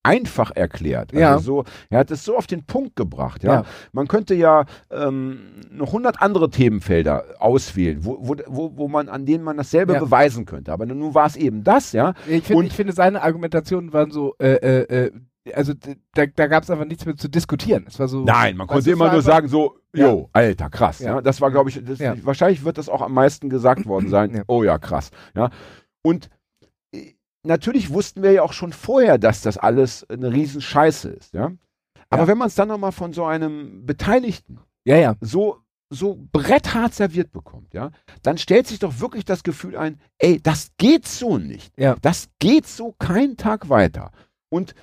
einfach 0.05 0.51
erklärt. 0.55 1.11
Also 1.13 1.19
Ja. 1.19 1.39
so, 1.39 1.63
er 1.89 1.99
hat 1.99 2.11
es 2.11 2.23
so 2.23 2.37
auf 2.37 2.47
den 2.47 2.63
Punkt 2.65 2.95
gebracht. 2.95 3.43
Ja. 3.43 3.53
Ja. 3.53 3.63
Man 3.91 4.07
könnte 4.07 4.35
ja 4.35 4.65
ähm, 4.91 5.39
noch 5.71 5.91
hundert 5.91 6.21
andere 6.21 6.49
Themenfelder 6.49 7.23
auswählen, 7.39 8.05
wo, 8.05 8.17
wo, 8.21 8.35
wo, 8.47 8.77
wo 8.77 8.87
man, 8.87 9.09
an 9.09 9.25
denen 9.25 9.43
man 9.43 9.57
dasselbe 9.57 9.93
Ja. 9.93 9.99
beweisen 9.99 10.45
könnte. 10.45 10.71
Aber 10.71 10.85
nun 10.85 11.13
war 11.15 11.25
es 11.25 11.35
eben 11.35 11.63
das, 11.63 11.91
ja. 11.91 12.13
ich, 12.27 12.43
find, 12.43 12.59
und- 12.59 12.65
ich 12.67 12.73
finde, 12.73 12.93
seine 12.93 13.21
Argumentationen 13.23 13.91
waren 13.93 14.11
so, 14.11 14.35
äh, 14.39 14.53
äh, 14.55 15.05
äh, 15.07 15.11
also 15.53 15.73
da, 16.15 16.25
da 16.25 16.47
gab 16.47 16.63
es 16.63 16.71
einfach 16.71 16.85
nichts 16.85 17.05
mehr 17.05 17.15
zu 17.15 17.27
diskutieren. 17.29 17.85
Es 17.87 17.99
war 17.99 18.07
so. 18.07 18.23
Nein, 18.23 18.57
man 18.57 18.67
weißt 18.67 18.73
konnte 18.77 18.91
immer 18.91 19.11
nur 19.11 19.21
sagen 19.21 19.47
so, 19.47 19.77
jo, 19.93 20.27
alter, 20.33 20.69
krass. 20.71 20.99
Ja. 20.99 21.21
Das 21.21 21.39
war, 21.39 21.51
glaube 21.51 21.69
ich, 21.69 21.79
das, 21.83 21.99
wahrscheinlich 22.25 22.63
wird 22.65 22.77
das 22.79 22.89
auch 22.89 23.01
am 23.01 23.13
meisten 23.13 23.49
gesagt 23.49 23.85
worden 23.85 24.09
sein. 24.09 24.43
Oh 24.47 24.63
ja, 24.63 24.77
krass. 24.79 25.11
Ja. 25.35 25.49
Und 26.01 26.29
natürlich 27.45 27.91
wussten 27.91 28.23
wir 28.23 28.31
ja 28.31 28.41
auch 28.43 28.53
schon 28.53 28.73
vorher, 28.73 29.17
dass 29.17 29.41
das 29.41 29.57
alles 29.57 30.09
eine 30.09 30.31
riesen 30.33 30.61
Scheiße 30.61 31.09
ist. 31.09 31.33
Ja. 31.33 31.51
Aber 32.09 32.23
Ja. 32.23 32.27
wenn 32.27 32.37
man 32.37 32.47
es 32.47 32.55
dann 32.55 32.67
nochmal 32.67 32.91
von 32.91 33.13
so 33.13 33.25
einem 33.25 33.85
Beteiligten 33.85 34.59
Ja, 34.85 34.97
ja. 34.97 35.15
so 35.21 35.61
so 35.91 36.17
bretthart 36.31 36.95
serviert 36.95 37.31
bekommt, 37.31 37.73
ja, 37.75 37.91
dann 38.23 38.39
stellt 38.39 38.65
sich 38.65 38.79
doch 38.79 38.99
wirklich 38.99 39.23
das 39.23 39.43
Gefühl 39.43 39.77
ein, 39.77 39.99
ey, 40.17 40.41
das 40.41 40.71
geht 40.77 41.07
so 41.07 41.37
nicht. 41.37 41.71
Ja. 41.77 41.95
Das 42.01 42.27
geht 42.39 42.65
so 42.67 42.93
keinen 42.93 43.37
Tag 43.37 43.69
weiter. 43.69 44.11
Und 44.49 44.73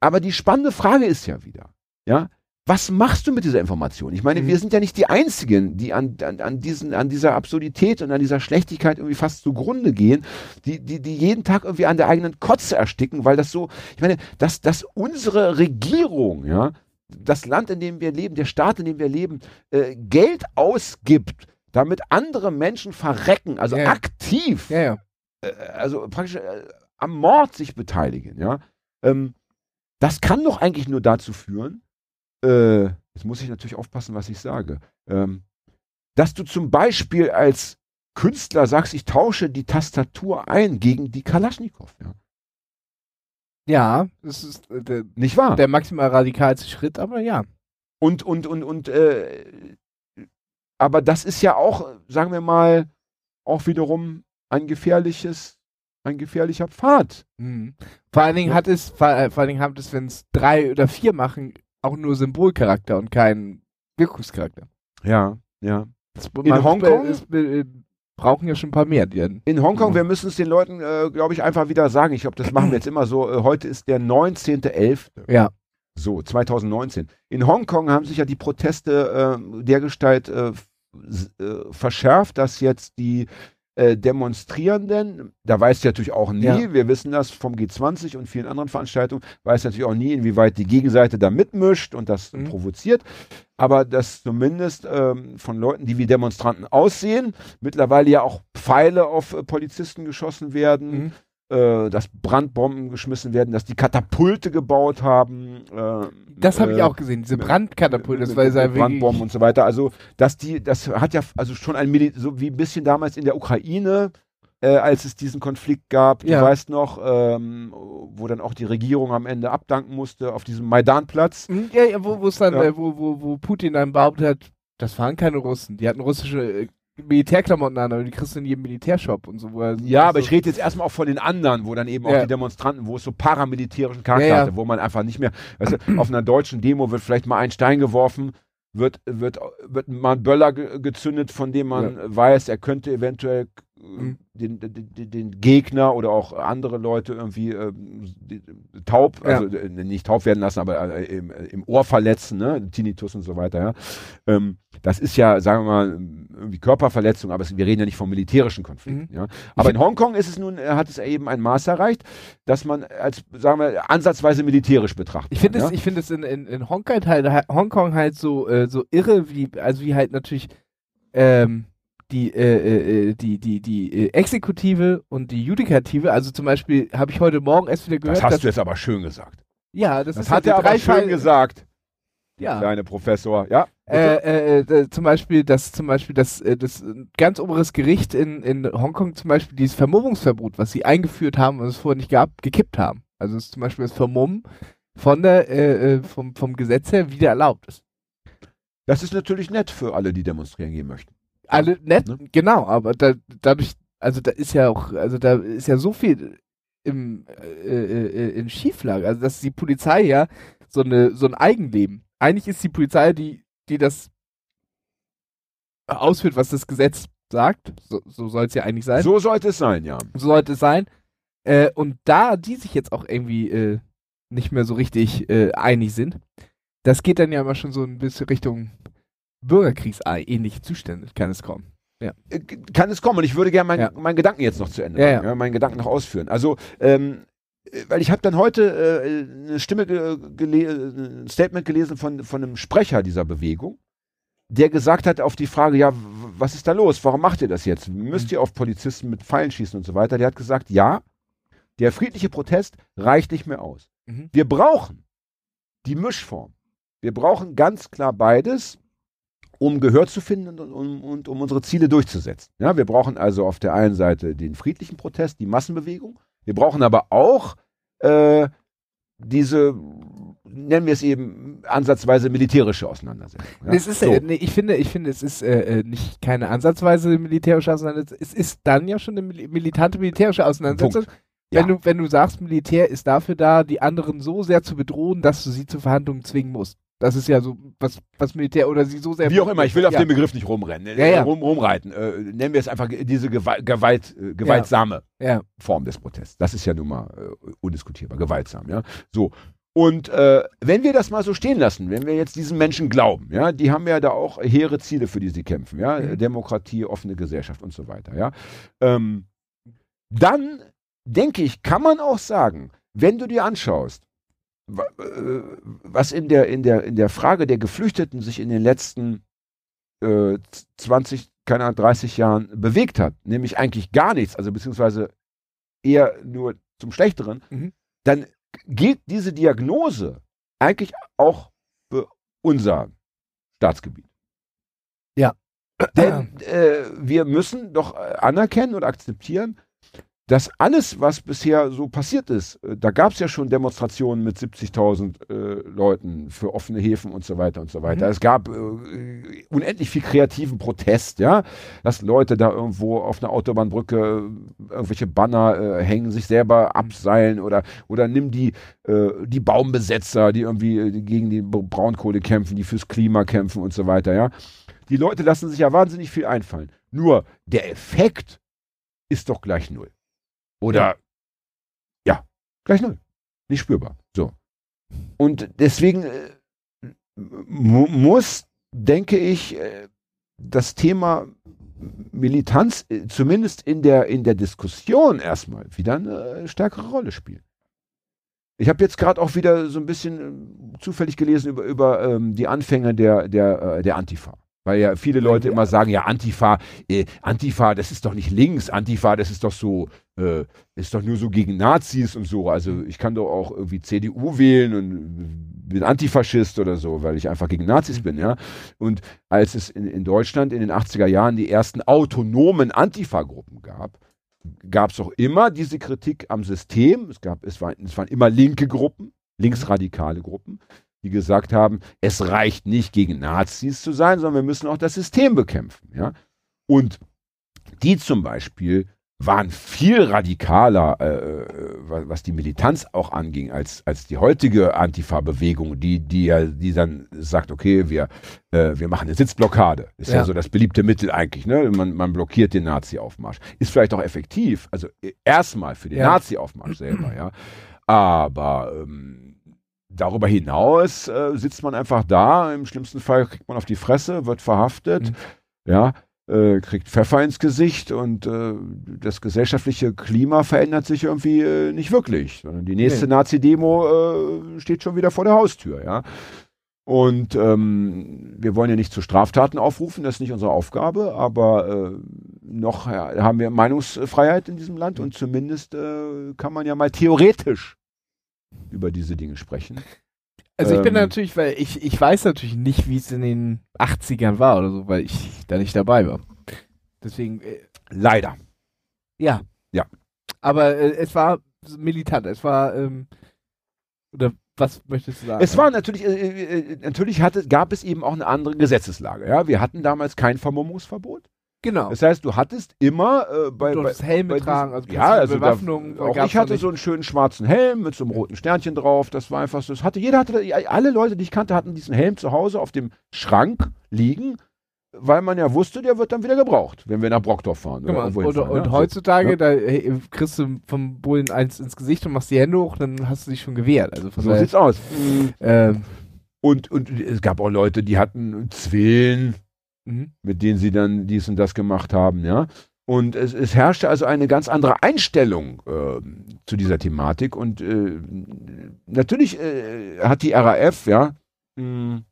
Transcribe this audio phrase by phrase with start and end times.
[0.00, 1.70] aber die spannende Frage ist ja wieder,
[2.06, 2.28] ja,
[2.70, 4.12] was machst du mit dieser Information?
[4.12, 4.46] Ich meine, Mhm.
[4.46, 8.12] wir sind ja nicht die Einzigen, die an, an, an, diesen, an dieser Absurdität und
[8.12, 10.24] an dieser Schlechtigkeit irgendwie fast zugrunde gehen,
[10.64, 14.00] die, die, die jeden Tag irgendwie an der eigenen Kotze ersticken, weil das so, ich
[14.00, 16.70] meine, dass, dass unsere Regierung, ja,
[17.08, 19.40] das Land, in dem wir leben, der Staat, in dem wir leben,
[19.72, 23.88] äh, Geld ausgibt, damit andere Menschen verrecken, also ja.
[23.88, 24.98] aktiv, ja.
[25.40, 26.68] äh, also praktisch äh,
[26.98, 28.60] am Mord sich beteiligen, ja.
[29.02, 29.34] Ähm,
[29.98, 31.82] das kann doch eigentlich nur dazu führen,
[32.44, 35.42] äh, jetzt muss ich natürlich aufpassen, was ich sage, ähm,
[36.16, 37.76] dass du zum Beispiel als
[38.14, 42.14] Künstler sagst, ich tausche die Tastatur ein gegen die Kalaschnikow, ja.
[43.68, 45.54] Ja, das ist äh, der, Nicht wahr?
[45.56, 47.44] der maximal radikalste Schritt, aber ja.
[48.02, 49.76] Und, und, und, und, äh,
[50.78, 52.88] aber das ist ja auch, sagen wir mal,
[53.46, 55.58] auch wiederum ein gefährliches,
[56.04, 57.26] ein gefährlicher Pfad.
[57.36, 57.74] Mhm.
[58.12, 58.54] Vor allen Dingen Ja.
[58.54, 61.54] hat es, vor, äh, vor allen Dingen hat es, wenn es drei oder vier machen,
[61.82, 63.62] auch nur Symbolcharakter und keinen
[63.96, 64.68] Wirkungscharakter.
[65.02, 65.86] Ja, ja.
[66.14, 67.06] Das, In Hongkong?
[67.06, 67.64] Es, äh,
[68.16, 69.06] brauchen ja schon ein paar mehr.
[69.06, 69.94] Die dann, In Hongkong, Ja.
[69.96, 72.12] wir müssen es den Leuten, äh, glaube ich, einfach wieder sagen.
[72.14, 73.30] Ich glaube, das machen wir jetzt immer so.
[73.30, 75.10] Äh, heute ist der 19.11.
[75.28, 75.50] ja.
[75.98, 77.08] So, 2019.
[77.28, 80.52] In Hongkong haben sich ja die Proteste äh, dergestalt äh,
[81.38, 83.26] äh, verschärft, dass jetzt die
[83.80, 86.72] äh, Demonstrierenden, da weiß natürlich auch nie, Ja.
[86.72, 90.64] wir wissen das vom G20 und vielen anderen Veranstaltungen, weiß natürlich auch nie, inwieweit die
[90.66, 92.44] Gegenseite da mitmischt und das Mhm.
[92.44, 93.02] provoziert.
[93.56, 99.32] Aber dass zumindest ähm, von Leuten, die wie Demonstranten aussehen, mittlerweile ja auch Pfeile auf
[99.34, 101.12] äh, Polizisten geschossen werden Mhm.
[101.50, 105.64] Äh, dass Brandbomben geschmissen werden, dass die Katapulte gebaut haben.
[105.72, 109.32] Äh, Das habe ich äh, auch gesehen, diese mit- Brandkatapult, das war sehr Brandbomben und
[109.32, 109.64] so weiter.
[109.64, 113.16] Also, dass die, das hat ja also schon ein Mili so wie ein bisschen damals
[113.16, 114.12] in der Ukraine,
[114.62, 116.38] äh, als es diesen Konflikt gab, Ja.
[116.40, 120.66] du weißt noch, ähm, wo dann auch die Regierung am Ende abdanken musste auf diesem
[120.66, 121.48] Maidanplatz.
[121.48, 122.62] Mhm, Ja, ja, wo, dann, Ja.
[122.64, 126.68] äh, wo, wo, wo Putin dann behauptet hat, das waren keine Russen, die hatten russische
[127.08, 129.60] Militärklamotten an, aber die kriegst du in jedem Militärshop und so.
[129.60, 132.06] Er, Ja, aber so, ich rede jetzt erstmal auch von den anderen, wo dann eben
[132.06, 132.20] auch Ja.
[132.22, 134.40] die Demonstranten, wo es so paramilitärischen Charakter Ja, ja.
[134.42, 137.38] hatte, wo man einfach nicht mehr, weißt du, auf einer deutschen Demo wird vielleicht mal
[137.38, 138.32] ein Stein geworfen,
[138.72, 143.48] wird, wird, wird mal ein Böller ge gezündet, von dem man weiß, er könnte eventuell
[143.82, 144.18] Mhm.
[144.48, 147.72] Den, den, den- Gegner oder auch andere Leute irgendwie äh,
[148.84, 149.38] taub, Ja.
[149.38, 152.70] also äh, nicht taub werden lassen, aber äh, im, äh, im Ohr verletzen, ne?
[152.70, 153.72] Tinnitus und so weiter, ja.
[154.26, 157.96] Ähm, das ist ja, sagen wir mal, irgendwie Körperverletzung, aber es, wir reden ja nicht
[157.96, 159.10] vom militärischen Konflikt.
[159.10, 159.16] Mhm.
[159.16, 159.26] Ja?
[159.56, 162.04] Aber in Hongkong ist es nun, äh, hat es eben ein Maß erreicht,
[162.46, 165.32] dass man als, sagen wir, ansatzweise militärisch betrachtet.
[165.32, 165.66] Ich finde ja?
[165.66, 169.28] es, ich finde es in, in, in Hongkong halt, Hongkong halt so, äh, so irre,
[169.30, 170.48] wie, also wie halt natürlich
[171.12, 171.64] ähm,
[172.12, 177.12] die, äh, äh, die, die, die äh, Exekutive und die Judikative, also zum Beispiel habe
[177.12, 179.42] ich heute Morgen erst wieder gehört, das hast dass, du jetzt aber schön gesagt.
[179.72, 181.66] ja, das, Das ist hat ja er aber schön gesagt,
[182.38, 182.58] Ja.
[182.58, 183.46] kleine Professor.
[183.50, 183.66] Ja?
[183.88, 188.14] Äh, äh, äh, zum Beispiel, dass zum Beispiel das, äh, das äh, ganz oberes Gericht
[188.14, 192.10] in, in Hongkong zum Beispiel dieses Vermummungsverbot, was sie eingeführt haben und es vorher nicht
[192.10, 193.02] gab, gekippt haben.
[193.18, 194.44] Also es ist zum Beispiel das Vermummen
[194.96, 197.82] von der, äh, äh, vom, vom Gesetz her wieder erlaubt ist.
[198.86, 201.14] das ist natürlich nett für alle, die demonstrieren gehen möchten.
[201.50, 202.18] Alle nett, Ne?
[202.32, 206.38] genau, aber da, dadurch, also da ist ja auch, also da ist ja so viel
[206.84, 210.28] im, äh, äh, äh, in Schieflage, also dass die Polizei ja
[210.68, 212.04] so eine, so ein Eigenleben.
[212.18, 214.10] Eigentlich ist die Polizei, die, die das
[215.86, 217.72] ausführt, was das Gesetz sagt.
[217.82, 219.02] So, so soll es ja eigentlich sein.
[219.02, 219.98] So sollte es sein, ja.
[220.14, 220.86] So sollte es sein.
[221.44, 223.80] Äh, und da die sich jetzt auch irgendwie äh,
[224.30, 226.18] nicht mehr so richtig äh, einig sind,
[226.84, 228.70] das geht dann ja immer schon so ein bisschen Richtung
[229.42, 231.66] Bürgerkriegsähnliche Zustände, kann es kommen.
[232.00, 232.12] Äh,
[232.72, 233.90] Kann es kommen und ich würde gerne meinen Ja.
[233.94, 235.34] meinen Gedanken jetzt noch zu Ende Ja, ja.
[235.34, 236.28] meinen Gedanken noch ausführen.
[236.28, 237.26] Also, ähm,
[237.70, 238.62] äh, weil ich habe dann heute
[239.04, 243.78] äh, eine Stimme, äh, ein Statement gelesen von, von einem Sprecher dieser Bewegung,
[244.48, 245.92] der gesagt hat auf die Frage, ja,
[246.38, 247.04] was ist da los?
[247.04, 247.88] Warum macht ihr das jetzt?
[247.88, 248.32] Müsst Mhm.
[248.32, 250.16] ihr auf Polizisten mit Pfeilen schießen und so weiter?
[250.16, 251.02] Der hat gesagt, ja,
[251.78, 253.90] der friedliche Protest reicht nicht mehr aus.
[254.06, 254.30] Mhm.
[254.32, 255.04] Wir brauchen
[255.86, 256.54] die Mischform.
[257.02, 258.78] Wir brauchen ganz klar beides,
[259.60, 262.50] um Gehör zu finden und um, und um unsere Ziele durchzusetzen.
[262.58, 266.18] Ja, wir brauchen also auf der einen Seite den friedlichen Protest, die Massenbewegung.
[266.46, 267.56] Wir brauchen aber auch
[267.98, 268.48] äh,
[269.18, 269.74] diese,
[270.44, 273.46] nennen wir es eben, ansatzweise militärische Auseinandersetzung.
[273.66, 273.72] Ja?
[273.74, 274.10] Es ist, so.
[274.10, 278.16] äh, nee, ich finde, ich finde, es ist äh, äh, nicht keine ansatzweise militärische Auseinandersetzung.
[278.18, 281.04] Es ist dann ja schon eine mil militante militärische Auseinandersetzung.
[281.52, 281.60] Ja.
[281.60, 285.20] Wenn, du, wenn du sagst, Militär ist dafür da, die anderen so sehr zu bedrohen,
[285.20, 286.78] dass du sie zu Verhandlungen zwingen musst.
[287.00, 289.30] Das ist ja so, was, was Militär oder sie so sehr.
[289.30, 290.00] Wie auch immer, ich will auf ja.
[290.00, 291.22] den Begriff nicht rumrennen, Ja, ja.
[291.22, 291.92] Rum, rumreiten.
[291.92, 295.40] Äh, nennen wir es einfach diese Gewalt, Gewalt, äh, gewaltsame Ja.
[295.58, 296.36] Form des Protests.
[296.36, 298.82] Das ist ja nun mal äh, undiskutierbar, gewaltsam, ja.
[299.14, 299.30] So.
[299.72, 303.28] Und äh, wenn wir das mal so stehen lassen, wenn wir jetzt diesen Menschen glauben,
[303.32, 306.18] ja, die haben ja da auch hehre Ziele, für die sie kämpfen, ja, Mhm.
[306.18, 308.32] Demokratie, offene Gesellschaft und so weiter, ja.
[308.82, 309.24] Ähm,
[310.12, 310.60] dann
[311.06, 314.02] denke ich, kann man auch sagen, wenn du dir anschaust,
[314.76, 319.24] was in der, in der, in der Frage der Geflüchteten sich in den letzten
[320.02, 320.38] äh,
[320.78, 325.10] 20, keine Ahnung, 30 Jahren bewegt hat, nämlich eigentlich gar nichts, also beziehungsweise
[325.82, 327.72] eher nur zum Schlechteren, Mhm.
[328.04, 328.26] dann
[328.66, 330.20] gilt diese Diagnose
[330.58, 331.50] eigentlich auch
[331.92, 332.08] für
[332.42, 332.90] unser
[333.56, 334.06] Staatsgebiet.
[335.16, 335.34] Ja.
[335.96, 339.58] Denn äh, wir müssen doch äh, anerkennen und akzeptieren,
[340.30, 344.38] das alles, was bisher so passiert ist, äh, da gab es ja schon Demonstrationen mit
[344.38, 348.06] 70.000 äh, Leuten für offene Häfen und so weiter und so weiter.
[348.06, 348.12] Mhm.
[348.12, 351.42] Es gab äh, unendlich viel kreativen Protest, ja,
[351.82, 357.40] dass Leute da irgendwo auf einer Autobahnbrücke äh, irgendwelche Banner äh, hängen, sich selber abseilen
[357.40, 358.52] oder oder nimm die
[358.84, 363.72] äh, die Baumbesetzer, die irgendwie gegen die Br- Braunkohle kämpfen, die fürs Klima kämpfen und
[363.72, 364.30] so weiter, ja.
[364.90, 366.70] Die Leute lassen sich ja wahnsinnig viel einfallen.
[366.92, 368.40] Nur der Effekt
[369.08, 369.90] ist doch gleich null.
[370.60, 370.96] Oder
[372.06, 372.24] ja,
[372.64, 372.98] gleich null.
[373.48, 373.96] Nicht spürbar.
[374.14, 374.32] So.
[375.16, 376.30] Und deswegen äh,
[377.16, 378.44] mu- muss,
[378.74, 379.88] denke ich, äh,
[380.38, 381.26] das Thema
[382.12, 387.42] Militanz äh, zumindest in der, in der Diskussion erstmal wieder eine stärkere Rolle spielen.
[388.58, 392.34] Ich habe jetzt gerade auch wieder so ein bisschen äh, zufällig gelesen über, über ähm,
[392.34, 394.36] die Anfänge der, der, äh, der Antifa.
[394.64, 396.58] Weil ja viele Leute immer sagen, ja, Antifa,
[396.88, 399.88] äh, Antifa, das ist doch nicht links, Antifa, das ist doch so,
[400.18, 400.44] äh,
[400.74, 402.50] ist doch nur so gegen Nazis und so.
[402.50, 407.28] Also ich kann doch auch irgendwie CDU wählen und bin Antifaschist oder so, weil ich
[407.28, 408.36] einfach gegen Nazis bin, ja.
[408.78, 409.00] Und
[409.30, 413.98] als es in, in Deutschland in den 80er Jahren die ersten autonomen Antifa-Gruppen gab,
[414.70, 417.08] gab es auch immer diese Kritik am System.
[417.10, 420.60] Es, gab, es, war, es waren immer linke Gruppen, linksradikale Gruppen,
[421.02, 424.94] die gesagt haben, es reicht nicht gegen Nazis zu sein, sondern wir müssen auch das
[424.94, 425.90] System bekämpfen.
[425.94, 426.12] Ja?
[426.68, 426.98] Und
[427.82, 428.86] die zum Beispiel
[429.22, 431.44] waren viel radikaler, äh,
[431.90, 436.72] wa- was die Militanz auch anging, als, als die heutige Antifa-Bewegung, die, die ja, die
[436.72, 438.08] dann sagt, okay, wir,
[438.50, 439.88] äh, wir machen eine Sitzblockade.
[439.98, 440.16] Ist ja.
[440.20, 440.24] Ja.
[440.24, 441.70] so das beliebte Mittel eigentlich, ne?
[441.70, 443.40] Man, man blockiert den Nazi-Aufmarsch.
[443.58, 446.12] Ist vielleicht auch effektiv, also äh, erstmal für den Ja.
[446.12, 447.30] Nazi-Aufmarsch selber, ja.
[447.86, 449.29] Aber ähm,
[449.90, 454.26] darüber hinaus äh, sitzt man einfach da, im schlimmsten Fall kriegt man auf die Fresse,
[454.26, 455.14] wird verhaftet, Mhm.
[455.72, 455.92] ja,
[456.28, 458.54] äh, kriegt Pfeffer ins Gesicht und äh,
[459.00, 463.14] das gesellschaftliche Klima verändert sich irgendwie äh, nicht wirklich, sondern die nächste Nee.
[463.14, 463.86] Nazi-Demo
[464.56, 466.02] äh, steht schon wieder vor der Haustür, ja.
[466.84, 471.68] Und ähm, wir wollen ja nicht zu Straftaten aufrufen, das ist nicht unsere Aufgabe, aber
[471.68, 471.98] äh,
[472.42, 477.76] noch ja, haben wir Meinungsfreiheit in diesem Land und zumindest kann man ja mal theoretisch
[478.70, 479.80] über diese Dinge sprechen.
[480.56, 481.00] Also ich bin Ähm.
[481.04, 484.88] natürlich, weil ich, ich weiß natürlich nicht, wie es in den 80ern war oder so,
[484.88, 486.20] weil ich da nicht dabei war.
[487.02, 488.36] Deswegen, äh, Leider.
[489.18, 489.40] ja.
[489.72, 489.86] Ja.
[490.42, 491.38] Aber äh, es war
[491.78, 493.06] militant, es war, ähm,
[494.12, 495.42] oder was möchtest du sagen?
[495.42, 499.26] Es war natürlich, äh, äh, natürlich hatte, gab es eben auch eine andere Gesetzeslage.
[499.26, 499.46] Ja?
[499.46, 501.30] Wir hatten damals kein Vermummungsverbot.
[501.62, 501.90] Genau.
[501.90, 505.34] Das heißt, du hattest immer äh, bei, du bei, Helme bei tragen, also ja, also
[505.34, 505.98] da, Bewaffnung.
[505.98, 506.60] auch gab's ich hatte nicht.
[506.60, 509.10] so einen schönen schwarzen Helm mit so einem roten Sternchen drauf.
[509.10, 509.72] Das war einfach so.
[509.72, 512.72] Das hatte jeder hatte, alle Leute, die ich kannte, hatten diesen Helm zu Hause auf
[512.72, 514.36] dem Schrank liegen,
[514.92, 517.84] weil man ja wusste, der wird dann wieder gebraucht, wenn wir nach Brockdorf fahren.
[517.86, 518.72] Guck oder und, hinfahren, und ja.
[518.72, 519.36] heutzutage, Ja.
[519.36, 523.08] da äh, kriegst du vom Bullen eins ins Gesicht und machst die Hände hoch, dann
[523.08, 523.92] hast du dich schon gewehrt.
[523.96, 524.76] Also So sieht's aus.
[525.40, 525.82] ähm,
[526.42, 529.34] Und, und es gab auch Leute, die hatten Zwillen,
[529.84, 530.12] mhm.
[530.22, 532.46] mit denen sie dann dies und das gemacht haben, ja.
[532.86, 536.00] Und es, es herrschte also eine ganz andere Einstellung äh,
[536.46, 537.36] zu dieser Thematik.
[537.36, 538.00] Und äh,
[538.86, 541.14] natürlich äh, hat die RAF, ja,
[541.54, 542.02] mh,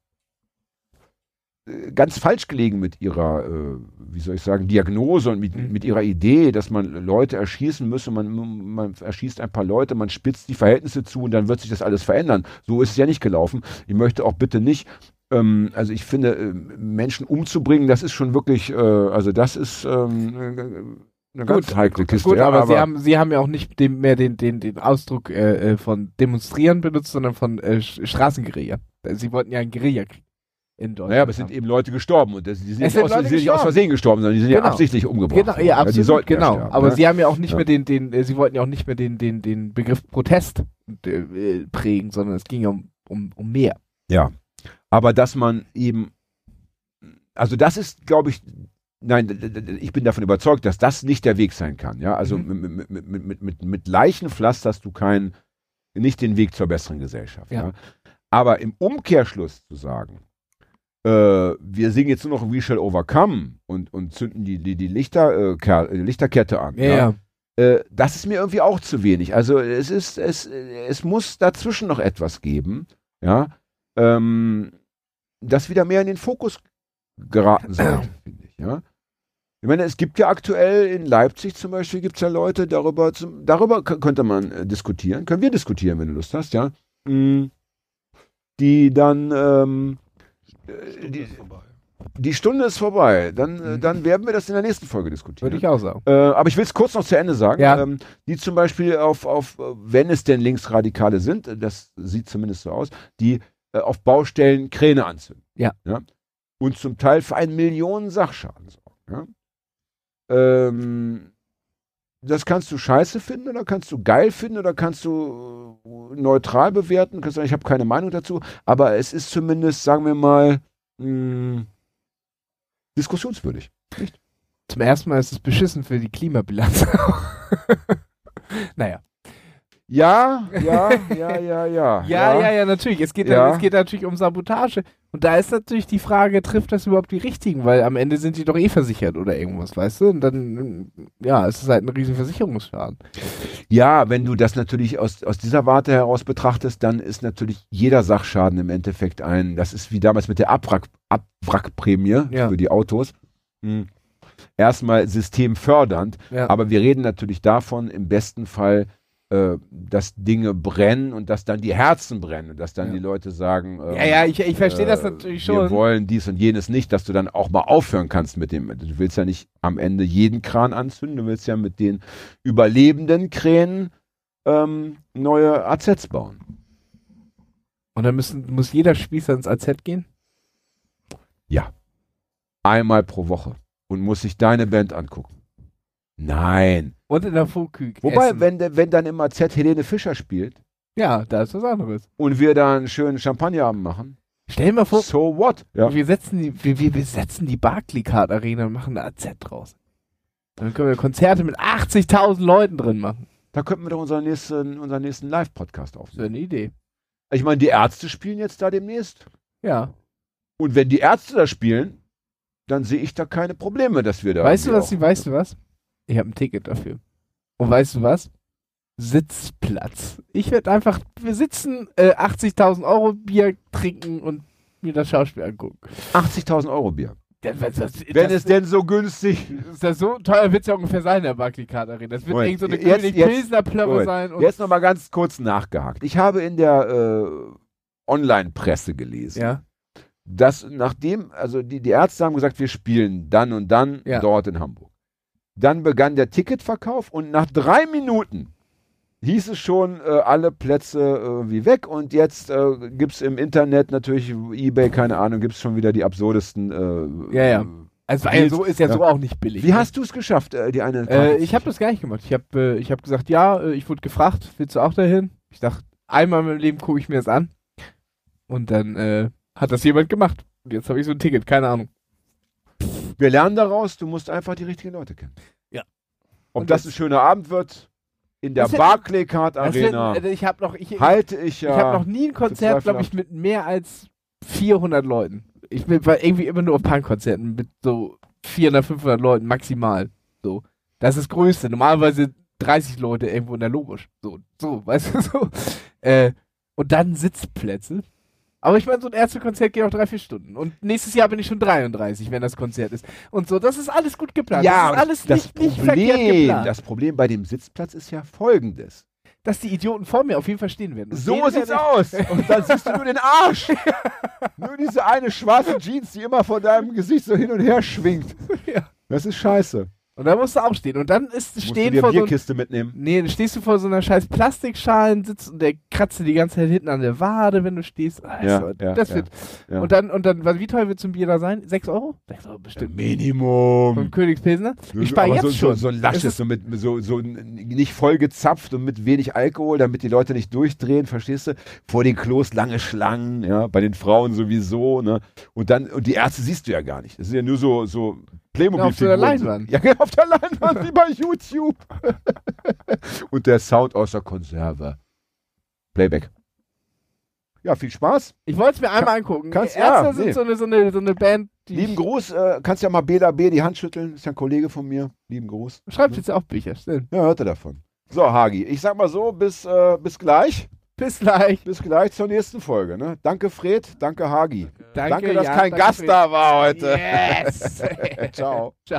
[1.69, 5.73] äh, ganz falsch gelegen mit ihrer, äh, wie soll ich sagen, Diagnose und mit, Mhm.
[5.73, 8.13] mit ihrer Idee, dass man Leute erschießen müsse.
[8.13, 11.71] Man, man erschießt ein paar Leute, man spitzt die Verhältnisse zu und dann wird sich
[11.71, 12.45] das alles verändern.
[12.67, 13.63] So ist es ja nicht gelaufen.
[13.89, 14.87] Ich möchte auch bitte nicht
[15.31, 19.85] ähm, also ich finde, äh, Menschen umzubringen, das ist schon wirklich, äh, also das ist
[19.85, 21.03] ähm,
[21.35, 22.29] eine ganz Gut, heikle Kiste.
[22.29, 24.79] Gut, ja, aber, sie, haben, sie haben ja auch nicht den, mehr den, den, den
[24.79, 28.79] Ausdruck äh, äh, von demonstrieren benutzt, sondern von äh, Straßenguerilla.
[29.13, 30.25] Sie wollten ja einen Guerillakrieg
[30.79, 31.11] in Deutschland.
[31.11, 33.31] naja, aber es sind eben Leute gestorben und das, die sind, nicht sind aus, sind
[33.33, 33.63] nicht aus.
[33.63, 34.71] Versehen gestorben, sondern die sind ja Genau.
[34.71, 35.41] absichtlich umgebracht.
[35.41, 35.67] Genau, worden.
[35.67, 36.53] ja, die absolut, sollten ja genau.
[36.55, 36.95] sterben, aber ne?
[36.95, 37.57] sie haben ja auch nicht Ja.
[37.57, 40.63] mehr den, den, äh, sie wollten ja auch nicht mehr den, den, den Begriff Protest
[41.05, 43.77] äh, prägen, sondern es ging ja um, um, um mehr.
[44.09, 44.31] Ja,
[44.91, 46.13] aber dass man eben,
[47.35, 48.43] also das ist, glaube ich,
[49.01, 52.01] nein, ich bin davon überzeugt, dass das nicht der Weg sein kann.
[52.01, 52.61] Ja, also Mhm.
[52.61, 55.35] mit, mit, mit, mit, mit, Leichen pflasterst du keinen,
[55.95, 57.51] nicht den Weg zur besseren Gesellschaft.
[57.51, 57.69] Ja.
[57.69, 57.73] Ja.
[58.31, 60.21] Aber im Umkehrschluss zu sagen,
[61.05, 64.89] äh, wir singen jetzt nur noch We Shall Overcome und, und zünden die, die, die
[64.89, 66.77] Lichter, äh, äh, Lichterkette an.
[66.77, 67.15] Ja, ja.
[67.57, 69.35] Äh, das ist mir irgendwie auch zu wenig.
[69.35, 72.87] Also es ist, es, es muss dazwischen noch etwas geben,
[73.25, 73.49] ja,
[73.97, 74.73] ähm,
[75.41, 76.59] das wieder mehr in den Fokus
[77.31, 78.83] geraten sollte, finde ich, ja.
[79.61, 83.13] Ich meine, es gibt ja aktuell in Leipzig zum Beispiel, gibt es ja Leute, darüber,
[83.13, 86.71] zum, darüber könnte man äh, diskutieren, können wir diskutieren, wenn du Lust hast, ja,
[87.09, 87.47] Mm,
[88.61, 89.99] die dann, ähm,
[90.67, 91.61] äh, Stunde die, vorbei.
[92.19, 93.33] die Stunde ist vorbei.
[93.33, 93.81] Dann, äh, Mhm.
[93.81, 95.47] dann werden wir das in der nächsten Folge diskutieren.
[95.47, 96.03] Würde ich auch sagen.
[96.07, 97.63] Äh, aber ich will es kurz noch zu Ende sagen.
[97.63, 97.81] Ja.
[97.83, 102.29] Ähm, die zum Beispiel auf, auf, äh, wenn es denn Linksradikale sind, äh, das sieht
[102.29, 103.39] zumindest so aus, die
[103.73, 105.45] äh, auf Baustellen Kräne anzünden.
[105.85, 106.01] Ja.
[106.61, 108.99] Und zum Teil für einen Millionen Sachschaden sorgen.
[109.11, 109.27] Ja?
[110.69, 111.33] Ähm,
[112.21, 116.73] das kannst du scheiße finden oder kannst du geil finden oder kannst du äh, neutral
[116.73, 117.21] bewerten.
[117.21, 120.61] Kannst sagen, ich habe keine Meinung dazu, aber es ist zumindest, sagen wir mal,
[120.99, 121.65] mh,
[122.97, 123.71] diskussionswürdig.
[124.69, 126.85] Zum ersten Mal ist es beschissen für die Klimabilanz.
[128.77, 129.03] naja.
[129.91, 132.05] Ja, ja, ja, ja, ja.
[132.07, 133.01] Ja, ja, ja, natürlich.
[133.01, 133.53] Es geht, Ja.
[133.55, 134.83] es geht natürlich um Sabotage.
[135.13, 137.65] Und da ist natürlich die Frage, trifft das überhaupt die Richtigen?
[137.65, 140.09] Weil am Ende sind die doch eh versichert oder irgendwas, weißt du?
[140.11, 140.93] Und dann,
[141.25, 142.99] ja, es ist halt ein riesen Versicherungsschaden.
[143.71, 148.03] Ja, wenn du das natürlich aus, aus dieser Warte heraus betrachtest, dann ist natürlich jeder
[148.03, 152.49] Sachschaden im Endeffekt ein, das ist wie damals mit der Abwrack, Abwrackprämie Ja.
[152.51, 153.13] für die Autos.
[153.65, 153.87] Hm.
[154.59, 156.51] Erstmal systemfördernd, Ja.
[156.51, 158.87] aber wir reden natürlich davon, im besten Fall,
[159.31, 162.93] äh, dass Dinge brennen und dass dann die Herzen brennen und dass dann Ja.
[162.95, 165.71] die Leute sagen, ähm, ja, ja, ich, ich verstehe das äh, natürlich Wir schon.
[165.71, 168.69] wollen dies und jenes nicht, dass du dann auch mal aufhören kannst mit dem.
[168.69, 172.01] Du willst ja nicht am Ende jeden Kran anzünden, du willst ja mit den
[172.43, 173.91] überlebenden Kränen
[174.47, 176.41] ähm, neue AZs bauen.
[177.95, 180.07] Und dann müssen, muss jeder Spießer ins AZ gehen?
[182.65, 183.55] Einmal pro Woche
[183.87, 185.38] und muss sich deine Band angucken.
[186.19, 186.95] Nein.
[187.07, 188.03] Und in der Foküg.
[188.03, 188.41] Wobei, essen.
[188.41, 190.61] wenn, wenn dann im AZ Helene Fischer spielt
[190.97, 192.09] Ja, da ist was anderes.
[192.17, 194.19] und wir da einen schönen Champagnerabend machen,
[194.51, 195.67] Stell dir mal vor, so what?
[195.75, 195.93] Ja.
[195.93, 197.05] wir setzen die, wir, wir
[197.47, 199.77] die Barclaycard Arena und machen eine AZ draus.
[200.57, 203.27] Dann können wir Konzerte mit 80.000 Leuten drin machen.
[203.53, 206.19] Da könnten wir doch unseren nächsten, unseren nächsten Live-Podcast Das aufnehmen.
[206.19, 206.71] wäre eine Idee.
[207.31, 209.27] Ich meine, die Ärzte spielen jetzt da demnächst.
[209.63, 209.93] Ja.
[210.57, 212.03] Und wenn die Ärzte da spielen,
[212.69, 214.45] dann sehe ich da keine Probleme, dass wir da.
[214.45, 215.57] weißt du was, weißt du was?
[216.09, 216.99] Ich habe ein Ticket dafür.
[217.59, 218.31] Und weißt du was?
[218.97, 220.21] Sitzplatz.
[220.33, 224.43] Ich werde einfach, wir sitzen, äh, 80.000 Euro Bier trinken und
[224.81, 225.79] mir das Schauspiel angucken.
[226.13, 227.17] auch 80.000 Euro Bier.
[227.43, 229.49] Das, das, das, Wenn es denn so günstig.
[229.71, 232.09] ist das so teuer wird es ja ungefähr sein, der Barclaycard Arena.
[232.17, 234.33] Das wird Moment, irgend so eine jetzt- König Pilsner Plörre sein.
[234.33, 236.03] Und, Jetzt noch mal ganz kurz nachgehakt.
[236.03, 239.63] Ich habe in der äh, Online-Presse gelesen, ja.
[240.25, 244.19] dass nachdem, also die, die Ärzte haben gesagt, wir spielen dann und dann Ja.
[244.21, 244.91] dort in Hamburg.
[245.59, 248.49] Dann begann der Ticketverkauf und nach drei Minuten
[249.23, 253.91] hieß es schon, äh, alle Plätze irgendwie weg und jetzt äh, gibt es im Internet
[253.91, 256.71] natürlich, Ebay, keine Ahnung, gibt es schon wieder die absurdesten.
[257.33, 257.67] Äh, Ja, ja.
[258.07, 258.93] Also weil so ist ja, Ja.
[258.93, 259.63] so auch nicht billig.
[259.65, 259.75] Wie ne?
[259.75, 262.21] hast du es geschafft, äh, die eine Äh, ich habe das gar nicht gemacht.
[262.25, 265.31] Ich habe äh, ich hab gesagt, ja, äh, ich wurde gefragt, willst du auch dahin?
[265.51, 267.51] Ich dachte, einmal in meinem Leben gucke ich mir das an.
[268.47, 270.47] Und dann äh, hat das jemand gemacht.
[270.65, 271.89] Und jetzt habe ich so ein Ticket, keine Ahnung.
[273.19, 275.35] Wir lernen daraus, du musst einfach die richtigen Leute kennen.
[275.71, 275.83] Ja.
[276.53, 277.91] Ob Und das ein schöner Abend wird,
[278.41, 281.71] in der Barclaycard Arena, äh, ich habe noch, ich, ich, halte ich ja.
[281.71, 284.07] ich habe noch nie ein Konzert, glaube ich, mit mehr als
[284.47, 285.45] 400 Leuten.
[285.71, 290.11] Ich bin war irgendwie immer nur auf Punkkonzerten mit so 400, 500 Leuten maximal.
[290.43, 290.63] So,
[291.01, 291.69] das ist das Größte.
[291.69, 294.09] Normalerweise 30 Leute irgendwo in der Logisch.
[294.23, 295.49] So, so, weißt du so.
[296.01, 296.33] Äh,
[296.77, 298.03] und dann Sitzplätze.
[298.61, 300.57] Aber ich meine, so ein Ärztekonzert geht auch drei, vier Stunden.
[300.57, 303.05] Und nächstes Jahr bin ich schon 33, wenn das Konzert ist.
[303.31, 304.65] Und so, das ist alles gut geplant.
[304.65, 306.67] ja, das ist alles das, nicht, nicht verkehrt Problem, geplant.
[306.67, 309.05] das Problem bei dem Sitzplatz ist ja folgendes.
[309.45, 311.11] dass die Idioten vor mir auf jeden Fall stehen werden.
[311.13, 312.13] Und So sieht's aus.
[312.31, 313.69] Und dann siehst du nur den Arsch.
[314.57, 318.35] nur diese eine schwarze Jeans, die immer vor deinem Gesicht so hin und her schwingt.
[318.67, 318.89] Ja.
[319.09, 319.87] Das ist scheiße.
[320.19, 320.97] Und da musst du auch stehen.
[320.97, 322.93] Und dann ist Musst du stehen dir vor so Bierkiste mitnehmen.
[322.97, 326.35] Nee, dann stehst du vor so einer scheiß Plastikschalen, sitzt und der kratzt dir die
[326.35, 328.25] ganze Zeit hinten an der Wade, wenn du stehst.
[328.25, 329.29] Also, ja, das ja, wird.
[329.71, 329.81] ja.
[329.81, 331.63] Und dann, und dann, wie teuer wird so ein Bier da sein?
[331.65, 332.17] 6 Euro?
[332.27, 332.91] 6 Euro bestimmt.
[332.91, 334.11] Vom Minimum.
[334.11, 334.75] Königspilsner?
[335.01, 335.77] Ich spare jetzt so, schon.
[335.77, 339.05] So, so ein Es lasches, ist- so mit so, so nicht voll gezapft und mit
[339.05, 341.55] wenig Alkohol, damit die Leute nicht durchdrehen, verstehst du?
[341.87, 345.21] Vor den Klos lange Schlangen, ja, bei den Frauen sowieso, ne?
[345.55, 347.21] Und dann, und die Ärzte siehst du ja gar nicht.
[347.21, 348.19] Das sind ja nur so, so
[348.59, 349.71] playmobil Ja, auf der Leinwand.
[349.71, 351.77] Ja, genau, auf der Leinwand, wie bei YouTube.
[353.31, 354.99] und der Sound aus der Konserve.
[355.95, 356.31] Playback.
[357.63, 358.35] Ja, viel Spaß.
[358.47, 359.51] Ich wollte es mir einmal angucken.
[359.51, 360.33] kannst- Ärzte ja, sind nee.
[360.33, 361.75] so, eine, so, eine, so eine Band, die.
[361.77, 363.51] Lieben Gruß, äh, kannst ja mal Bela B.
[363.51, 365.11] die Hand schütteln, ist ja ein Kollege von mir.
[365.29, 365.83] Lieben Gruß.
[365.89, 367.09] Schreibt jetzt ja auch Bücher, stimmt.
[367.13, 367.83] Ja, hört er davon.
[368.11, 370.69] So, Hagi, ich sag mal so, bis, äh, bis gleich.
[370.99, 371.63] Bis gleich.
[371.65, 372.99] Bis gleich zur nächsten Folge.
[372.99, 373.17] Ne?
[373.23, 373.89] Danke, Fred.
[374.01, 374.69] Danke, Hagi.
[374.93, 376.87] Danke, Danke, dass Jan, kein danke Gast für- da war heute.
[376.99, 377.83] Yes!
[378.33, 378.75] Ciao.
[378.87, 378.97] Ciao.